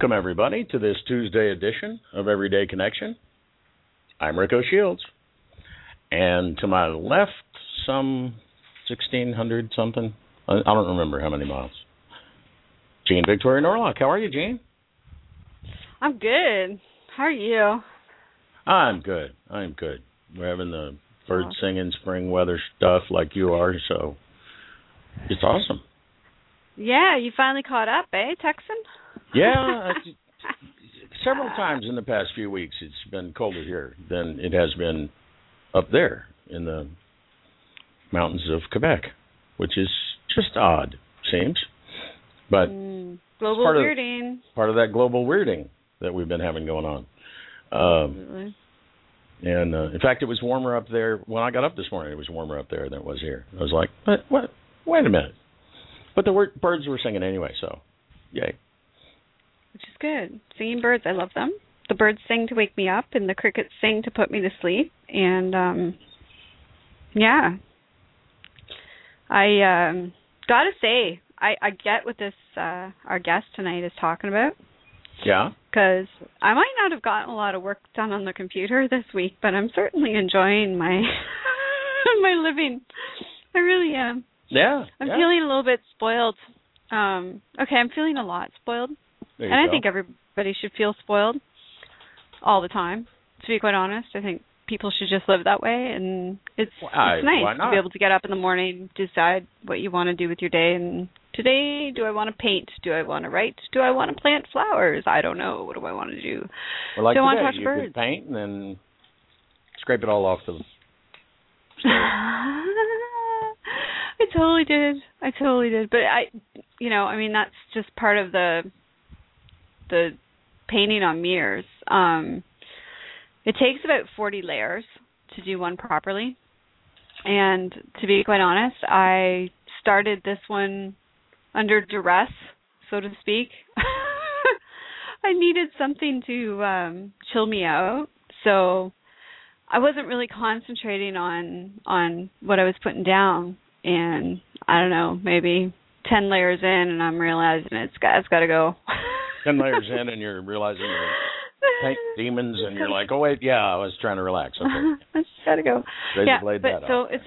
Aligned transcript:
Welcome, 0.00 0.16
everybody, 0.16 0.62
to 0.70 0.78
this 0.78 0.94
Tuesday 1.08 1.50
edition 1.50 1.98
of 2.12 2.28
Everyday 2.28 2.68
Connection. 2.68 3.16
I'm 4.20 4.38
Rico 4.38 4.60
Shields. 4.70 5.00
And 6.12 6.56
to 6.58 6.68
my 6.68 6.86
left, 6.86 7.32
some 7.84 8.34
1600 8.88 9.72
something. 9.74 10.14
I 10.46 10.60
don't 10.64 10.86
remember 10.86 11.18
how 11.18 11.30
many 11.30 11.46
miles. 11.46 11.72
Jean 13.08 13.24
Victoria 13.26 13.60
Norlock. 13.60 13.94
How 13.98 14.08
are 14.08 14.18
you, 14.20 14.30
Jean? 14.30 14.60
I'm 16.00 16.16
good. 16.20 16.80
How 17.16 17.24
are 17.24 17.30
you? 17.32 17.80
I'm 18.68 19.00
good. 19.00 19.32
I'm 19.50 19.72
good. 19.72 20.04
We're 20.36 20.48
having 20.48 20.70
the 20.70 20.96
bird 21.26 21.46
singing 21.60 21.92
spring 22.02 22.30
weather 22.30 22.60
stuff 22.76 23.02
like 23.10 23.34
you 23.34 23.52
are, 23.52 23.74
so 23.88 24.14
it's 25.28 25.42
awesome. 25.42 25.80
Yeah, 26.76 27.18
you 27.18 27.32
finally 27.36 27.64
caught 27.64 27.88
up, 27.88 28.06
eh, 28.12 28.36
Texan? 28.40 28.76
Yeah, 29.34 29.92
several 31.24 31.48
times 31.50 31.84
in 31.88 31.94
the 31.94 32.02
past 32.02 32.30
few 32.34 32.50
weeks 32.50 32.74
it's 32.80 33.10
been 33.10 33.32
colder 33.36 33.62
here 33.64 33.94
than 34.08 34.38
it 34.40 34.52
has 34.52 34.72
been 34.74 35.10
up 35.74 35.90
there 35.90 36.26
in 36.48 36.64
the 36.64 36.88
mountains 38.12 38.42
of 38.50 38.62
Quebec, 38.70 39.02
which 39.56 39.76
is 39.76 39.88
just 40.34 40.56
odd, 40.56 40.96
seems. 41.30 41.58
But 42.50 42.68
mm, 42.68 43.18
global 43.38 43.64
part 43.64 43.76
weirding. 43.76 44.34
Of, 44.34 44.54
part 44.54 44.70
of 44.70 44.76
that 44.76 44.88
global 44.92 45.26
weirding 45.26 45.68
that 46.00 46.14
we've 46.14 46.28
been 46.28 46.40
having 46.40 46.64
going 46.64 46.84
on. 46.86 47.06
Um, 47.70 48.54
and 49.42 49.74
uh, 49.74 49.90
in 49.90 50.00
fact, 50.00 50.22
it 50.22 50.26
was 50.26 50.40
warmer 50.42 50.76
up 50.76 50.86
there 50.90 51.18
when 51.26 51.42
I 51.42 51.50
got 51.50 51.64
up 51.64 51.76
this 51.76 51.86
morning. 51.92 52.12
It 52.12 52.16
was 52.16 52.28
warmer 52.30 52.58
up 52.58 52.70
there 52.70 52.88
than 52.88 53.00
it 53.00 53.04
was 53.04 53.20
here. 53.20 53.44
I 53.52 53.62
was 53.62 53.72
like, 53.72 53.90
"What? 54.04 54.20
What? 54.28 54.50
Wait 54.86 55.06
a 55.06 55.10
minute!" 55.10 55.34
But 56.16 56.24
the 56.24 56.32
word, 56.32 56.60
birds 56.60 56.88
were 56.88 56.98
singing 57.02 57.22
anyway, 57.22 57.52
so 57.60 57.80
yay. 58.32 58.56
Which 59.72 59.82
is 59.82 59.94
good. 60.00 60.40
Singing 60.56 60.80
birds, 60.80 61.04
I 61.06 61.12
love 61.12 61.30
them. 61.34 61.52
The 61.88 61.94
birds 61.94 62.18
sing 62.28 62.46
to 62.48 62.54
wake 62.54 62.76
me 62.76 62.88
up, 62.88 63.06
and 63.12 63.28
the 63.28 63.34
crickets 63.34 63.70
sing 63.80 64.02
to 64.04 64.10
put 64.10 64.30
me 64.30 64.40
to 64.40 64.50
sleep. 64.60 64.92
And 65.08 65.54
um 65.54 65.94
yeah, 67.14 67.56
I 69.30 69.88
um 69.88 70.12
gotta 70.46 70.70
say, 70.80 71.20
I 71.38 71.54
I 71.62 71.70
get 71.70 72.04
what 72.04 72.18
this 72.18 72.34
uh 72.56 72.90
our 73.06 73.18
guest 73.18 73.46
tonight 73.54 73.84
is 73.84 73.92
talking 74.00 74.28
about. 74.28 74.52
Yeah. 75.24 75.50
Because 75.70 76.06
I 76.40 76.54
might 76.54 76.72
not 76.80 76.92
have 76.92 77.02
gotten 77.02 77.30
a 77.30 77.36
lot 77.36 77.54
of 77.54 77.62
work 77.62 77.80
done 77.94 78.12
on 78.12 78.24
the 78.24 78.32
computer 78.32 78.86
this 78.88 79.04
week, 79.14 79.36
but 79.42 79.54
I'm 79.54 79.70
certainly 79.74 80.14
enjoying 80.14 80.78
my 80.78 81.02
my 82.22 82.34
living. 82.34 82.82
I 83.54 83.58
really 83.58 83.94
am. 83.94 84.24
Yeah. 84.48 84.84
I'm 85.00 85.08
yeah. 85.08 85.16
feeling 85.16 85.40
a 85.42 85.46
little 85.46 85.64
bit 85.64 85.80
spoiled. 85.94 86.36
Um 86.90 87.42
okay, 87.60 87.76
I'm 87.76 87.90
feeling 87.94 88.16
a 88.16 88.24
lot 88.24 88.50
spoiled. 88.60 88.90
And 89.38 89.54
I 89.54 89.66
go. 89.66 89.70
think 89.72 89.86
everybody 89.86 90.54
should 90.60 90.72
feel 90.76 90.94
spoiled 91.02 91.36
all 92.42 92.60
the 92.60 92.68
time. 92.68 93.06
To 93.42 93.46
be 93.48 93.58
quite 93.58 93.74
honest, 93.74 94.08
I 94.14 94.20
think 94.20 94.42
people 94.66 94.90
should 94.96 95.08
just 95.08 95.28
live 95.28 95.44
that 95.44 95.60
way, 95.62 95.92
and 95.94 96.38
it's 96.56 96.72
Why- 96.80 97.16
it's 97.16 97.24
nice 97.24 97.56
to 97.56 97.70
be 97.70 97.76
able 97.78 97.90
to 97.90 97.98
get 97.98 98.10
up 98.12 98.24
in 98.24 98.30
the 98.30 98.36
morning, 98.36 98.90
decide 98.94 99.46
what 99.64 99.80
you 99.80 99.90
want 99.90 100.08
to 100.08 100.14
do 100.14 100.28
with 100.28 100.40
your 100.40 100.50
day, 100.50 100.74
and 100.74 101.08
today, 101.34 101.90
do 101.94 102.04
I 102.04 102.10
want 102.10 102.28
to 102.28 102.36
paint? 102.36 102.68
Do 102.82 102.92
I 102.92 103.02
want 103.02 103.24
to 103.24 103.30
write? 103.30 103.56
Do 103.72 103.80
I 103.80 103.92
want 103.92 104.14
to 104.14 104.20
plant 104.20 104.46
flowers? 104.52 105.04
I 105.06 105.22
don't 105.22 105.38
know. 105.38 105.64
What 105.64 105.76
do 105.76 105.86
I 105.86 105.92
want 105.92 106.10
to 106.10 106.20
do? 106.20 106.46
Well, 106.96 107.04
like 107.04 107.14
do 107.14 107.20
I 107.20 107.22
want 107.22 107.38
to 107.38 107.44
touch 107.44 107.54
you 107.54 107.64
birds? 107.64 107.86
could 107.86 107.94
paint 107.94 108.26
and 108.26 108.34
then 108.36 108.78
scrape 109.80 110.02
it 110.02 110.08
all 110.08 110.26
off 110.26 110.40
the. 110.46 110.58
I 114.20 114.24
totally 114.36 114.64
did. 114.64 114.96
I 115.22 115.30
totally 115.30 115.70
did. 115.70 115.90
But 115.90 116.00
I, 116.00 116.24
you 116.80 116.90
know, 116.90 117.04
I 117.04 117.16
mean, 117.16 117.32
that's 117.32 117.54
just 117.72 117.94
part 117.96 118.18
of 118.18 118.32
the 118.32 118.62
the 119.90 120.10
painting 120.68 121.02
on 121.02 121.22
mirrors. 121.22 121.64
Um, 121.88 122.42
it 123.44 123.52
takes 123.52 123.84
about 123.84 124.04
forty 124.16 124.42
layers 124.42 124.84
to 125.36 125.42
do 125.42 125.58
one 125.58 125.76
properly. 125.76 126.36
And 127.24 127.72
to 128.00 128.06
be 128.06 128.22
quite 128.24 128.40
honest, 128.40 128.76
I 128.86 129.50
started 129.80 130.22
this 130.24 130.38
one 130.46 130.94
under 131.54 131.80
duress, 131.80 132.30
so 132.90 133.00
to 133.00 133.08
speak. 133.20 133.48
I 135.24 135.32
needed 135.32 135.68
something 135.78 136.22
to 136.26 136.62
um 136.62 137.12
chill 137.32 137.46
me 137.46 137.64
out. 137.64 138.06
So 138.44 138.92
I 139.70 139.78
wasn't 139.78 140.06
really 140.06 140.28
concentrating 140.28 141.16
on 141.16 141.72
on 141.86 142.30
what 142.40 142.58
I 142.58 142.64
was 142.64 142.74
putting 142.82 143.02
down 143.02 143.56
and 143.84 144.40
I 144.66 144.80
don't 144.80 144.90
know, 144.90 145.18
maybe 145.22 145.74
10 146.08 146.30
layers 146.30 146.60
in 146.62 146.68
and 146.68 147.02
I'm 147.02 147.18
realizing 147.18 147.68
it's 147.72 147.96
got 147.98 148.18
it's 148.18 148.28
got 148.28 148.40
to 148.40 148.46
go. 148.46 148.76
Ten 149.44 149.58
layers 149.58 149.88
in, 149.88 150.08
and 150.08 150.20
you're 150.20 150.42
realizing 150.42 150.82
you're 150.82 151.10
paint 151.82 151.98
demons, 152.16 152.56
and 152.66 152.76
you're 152.76 152.90
like, 152.90 153.10
"Oh 153.12 153.18
wait, 153.18 153.38
yeah, 153.42 153.64
I 153.64 153.76
was 153.76 153.92
trying 154.00 154.16
to 154.16 154.22
relax." 154.22 154.58
Okay, 154.60 155.02
it's 155.14 155.28
got 155.44 155.56
to 155.56 155.62
go. 155.62 155.82
Razor 156.16 156.26
yeah, 156.26 156.40
but 156.42 156.86
so 156.86 156.92
off. 157.02 157.08
it's 157.12 157.24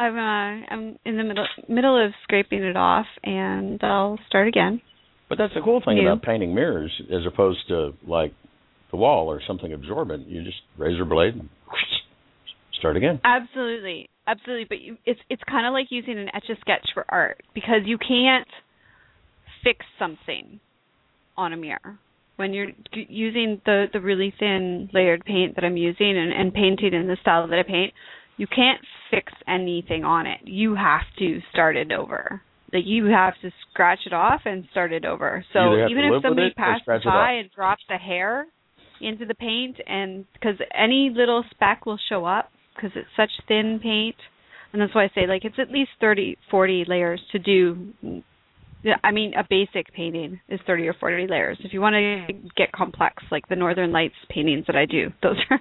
I'm 0.00 0.16
uh 0.16 0.64
I'm 0.70 0.98
in 1.04 1.18
the 1.18 1.24
middle 1.24 1.46
middle 1.68 2.06
of 2.06 2.12
scraping 2.22 2.62
it 2.62 2.76
off 2.76 3.06
and 3.22 3.78
I'll 3.82 4.18
start 4.28 4.48
again. 4.48 4.80
But 5.28 5.36
that's 5.38 5.52
the 5.54 5.60
cool 5.60 5.82
thing 5.84 5.98
You. 5.98 6.08
about 6.08 6.22
painting 6.22 6.54
mirrors, 6.54 6.90
as 7.12 7.26
opposed 7.26 7.60
to 7.68 7.92
like 8.06 8.32
the 8.90 8.96
wall 8.96 9.28
or 9.28 9.42
something 9.46 9.72
absorbent. 9.72 10.26
You 10.26 10.42
just 10.42 10.56
razor 10.78 11.04
blade, 11.04 11.34
and 11.34 11.50
start 12.78 12.96
again. 12.96 13.20
Absolutely, 13.22 14.08
absolutely. 14.26 14.64
But 14.68 14.80
you, 14.80 14.96
it's 15.04 15.20
it's 15.28 15.42
kind 15.48 15.66
of 15.66 15.72
like 15.74 15.88
using 15.90 16.18
an 16.18 16.28
etch 16.34 16.48
a 16.48 16.58
sketch 16.60 16.88
for 16.94 17.04
art 17.08 17.42
because 17.54 17.82
you 17.84 17.98
can't 17.98 18.48
fix 19.62 19.84
something 19.98 20.60
on 21.40 21.52
a 21.52 21.56
mirror 21.56 21.98
when 22.40 22.54
you're 22.54 22.70
using 22.92 23.60
the 23.66 23.86
the 23.92 24.00
really 24.00 24.32
thin 24.38 24.88
layered 24.94 25.24
paint 25.24 25.56
that 25.56 25.64
I'm 25.64 25.76
using 25.76 26.16
and, 26.16 26.32
and 26.32 26.54
painting 26.54 26.94
in 26.94 27.06
the 27.06 27.18
style 27.20 27.46
that 27.46 27.58
I 27.58 27.62
paint. 27.62 27.92
You 28.38 28.46
can't 28.46 28.80
fix 29.10 29.30
anything 29.46 30.04
on 30.04 30.26
it. 30.26 30.40
You 30.44 30.74
have 30.74 31.02
to 31.18 31.40
start 31.52 31.76
it 31.76 31.92
over. 31.92 32.40
Like 32.72 32.84
you 32.86 33.06
have 33.06 33.34
to 33.42 33.50
scratch 33.70 34.00
it 34.06 34.14
off 34.14 34.42
and 34.46 34.64
start 34.70 34.92
it 34.92 35.04
over. 35.04 35.44
So 35.52 35.58
even 35.90 36.04
if 36.04 36.22
somebody 36.22 36.50
passes 36.56 37.04
by 37.04 37.32
and 37.32 37.50
drops 37.54 37.82
a 37.90 37.98
hair 37.98 38.46
into 39.02 39.26
the 39.26 39.34
paint 39.34 39.76
and 39.86 40.24
because 40.32 40.56
any 40.74 41.12
little 41.14 41.44
speck 41.50 41.84
will 41.84 41.98
show 42.08 42.24
up 42.24 42.50
because 42.74 42.92
it's 42.94 43.08
such 43.16 43.30
thin 43.48 43.80
paint 43.82 44.16
and 44.72 44.80
that's 44.80 44.94
why 44.94 45.04
I 45.04 45.10
say 45.14 45.26
like 45.26 45.44
it's 45.44 45.56
at 45.58 45.70
least 45.70 45.90
30 46.00 46.36
40 46.50 46.84
layers 46.86 47.20
to 47.32 47.38
do 47.38 47.92
yeah, 48.82 48.96
I 49.04 49.10
mean 49.10 49.32
a 49.34 49.44
basic 49.48 49.92
painting 49.94 50.40
is 50.48 50.60
30 50.66 50.88
or 50.88 50.94
40 50.98 51.26
layers. 51.28 51.58
If 51.62 51.72
you 51.72 51.80
want 51.80 51.94
to 51.94 52.32
get 52.56 52.72
complex 52.72 53.22
like 53.30 53.48
the 53.48 53.56
northern 53.56 53.92
lights 53.92 54.14
paintings 54.28 54.64
that 54.66 54.76
I 54.76 54.86
do, 54.86 55.08
those 55.22 55.36
are 55.50 55.60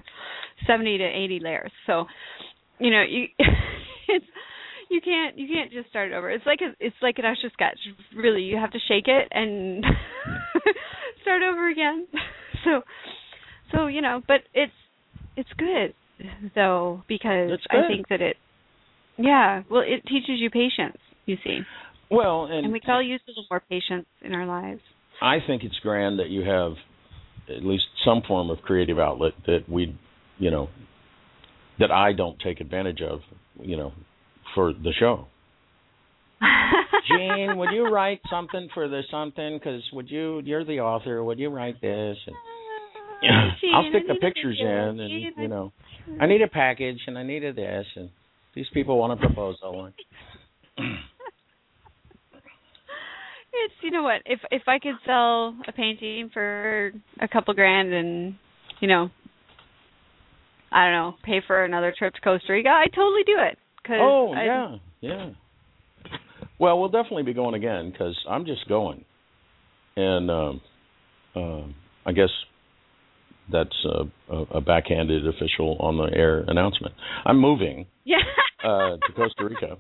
70 0.68 0.98
to 1.00 1.04
80 1.04 1.40
layers. 1.42 1.72
So, 1.86 2.06
you 2.80 2.92
know, 2.92 3.04
you 3.08 3.28
it's 4.08 4.26
you 4.90 5.02
can't 5.02 5.38
you 5.38 5.48
can't 5.48 5.72
just 5.72 5.90
start 5.90 6.12
it 6.12 6.16
over. 6.16 6.30
It's 6.30 6.46
like 6.46 6.60
a, 6.62 6.74
it's 6.80 6.96
like 7.02 7.20
an 7.20 7.26
etch 7.26 7.40
a 7.46 7.50
sketch. 7.52 7.78
Really, 8.16 8.42
you 8.44 8.58
have 8.58 8.72
to 8.72 8.80
shake 8.88 9.08
it 9.08 9.28
and 9.32 9.84
start 11.22 11.42
over 11.44 11.70
again. 11.70 12.08
So 12.64 12.82
so 13.74 13.88
you 13.88 14.02
know, 14.02 14.22
but 14.28 14.42
it's 14.54 14.74
it's 15.36 15.50
good 15.58 15.94
though 16.56 17.04
because 17.08 17.52
It's 17.52 17.64
I 17.70 17.88
think 17.88 18.08
that 18.10 18.22
it 18.22 18.38
yeah, 19.18 19.64
well 19.70 19.82
it 19.82 20.06
teaches 20.08 20.40
you 20.40 20.50
patience, 20.50 20.98
you 21.26 21.38
see. 21.44 21.60
Well, 22.12 22.46
and, 22.46 22.66
and 22.66 22.74
we 22.74 22.80
could 22.80 22.90
all 22.90 23.04
use 23.04 23.22
a 23.28 23.32
little 23.32 23.46
more 23.50 23.62
patience 23.70 24.08
in 24.22 24.34
our 24.34 24.46
lives. 24.46 24.82
I 25.22 25.38
think 25.46 25.64
it's 25.64 25.78
grand 25.82 26.20
that 26.20 26.30
you 26.30 26.42
have 26.44 26.74
at 27.50 27.64
least 27.64 27.86
some 28.06 28.22
form 28.28 28.50
of 28.50 28.60
creative 28.62 29.00
outlet 29.00 29.34
that 29.46 29.68
we, 29.68 29.98
you 30.38 30.52
know, 30.52 30.70
that 31.80 31.92
I 31.92 32.14
don't 32.14 32.38
take 32.40 32.62
advantage 32.62 33.02
of, 33.02 33.20
you 33.62 33.78
know, 33.78 33.94
for 34.56 34.74
the 34.74 34.92
show. 35.00 35.28
Jean, 37.10 37.58
would 37.58 37.70
you 37.72 37.88
write 37.88 38.22
something 38.30 38.70
for 38.74 38.88
the 38.88 39.02
something? 39.12 39.58
Because 39.58 39.82
would 39.94 40.10
you? 40.10 40.42
You're 40.46 40.64
the 40.64 40.80
author. 40.80 41.24
Would 41.24 41.40
you 41.40 41.50
write 41.50 41.82
this? 41.82 42.18
And, 42.26 42.36
Jean, 43.62 43.72
I'll 43.76 43.90
stick 43.90 44.04
the 44.08 44.16
pictures 44.16 44.58
video. 44.62 44.90
in, 44.90 45.00
and 45.00 45.10
Jean, 45.10 45.34
you 45.38 45.48
know, 45.48 45.74
I 46.20 46.28
need 46.28 46.42
a 46.42 46.48
package, 46.48 47.00
and 47.08 47.18
I 47.18 47.24
needed 47.24 47.56
this, 47.56 47.86
and 47.96 48.10
these 48.56 48.68
people 48.74 48.98
want 48.98 49.14
a 49.14 49.18
proposal. 49.18 49.92
It's 53.66 53.74
you 53.82 53.92
know 53.92 54.04
what 54.04 54.22
if 54.26 54.40
if 54.52 54.64
I 54.68 54.80
could 54.80 54.96
sell 55.06 55.56
a 55.68 55.72
painting 55.72 56.30
for 56.34 56.92
a 57.20 57.28
couple 57.28 57.54
grand 57.54 57.94
and 57.94 58.36
you 58.80 58.88
know 58.88 59.10
I 60.72 60.86
don't 60.86 60.94
know 60.94 61.16
pay 61.24 61.42
for 61.46 61.64
another 61.64 61.94
trip 61.98 62.14
to 62.14 62.22
Costa 62.22 62.54
Rica 62.54 62.70
I'd 62.70 62.94
totally 62.94 63.24
do 63.26 63.36
it. 63.38 63.58
Cause 63.86 63.98
Oh 64.00 64.34
I- 64.34 64.46
yeah, 64.46 64.76
yeah. 65.02 65.30
Well, 66.60 66.78
we'll 66.78 66.90
definitely 66.90 67.24
be 67.24 67.34
going 67.34 67.56
again 67.56 67.90
because 67.90 68.18
I'm 68.30 68.46
just 68.46 68.68
going, 68.68 69.06
and 69.96 70.30
um, 70.30 70.62
um, 71.34 71.76
I 72.06 72.12
guess 72.12 72.30
that's 73.52 73.86
a, 73.86 74.34
a, 74.34 74.42
a 74.56 74.62
backhanded 74.62 75.26
official 75.26 75.78
on 75.80 75.98
the 75.98 76.16
air 76.16 76.44
announcement. 76.48 76.94
I'm 77.26 77.40
moving 77.40 77.88
yeah. 78.04 78.18
uh, 78.62 78.98
to 78.98 79.14
Costa 79.16 79.46
Rica, 79.46 79.78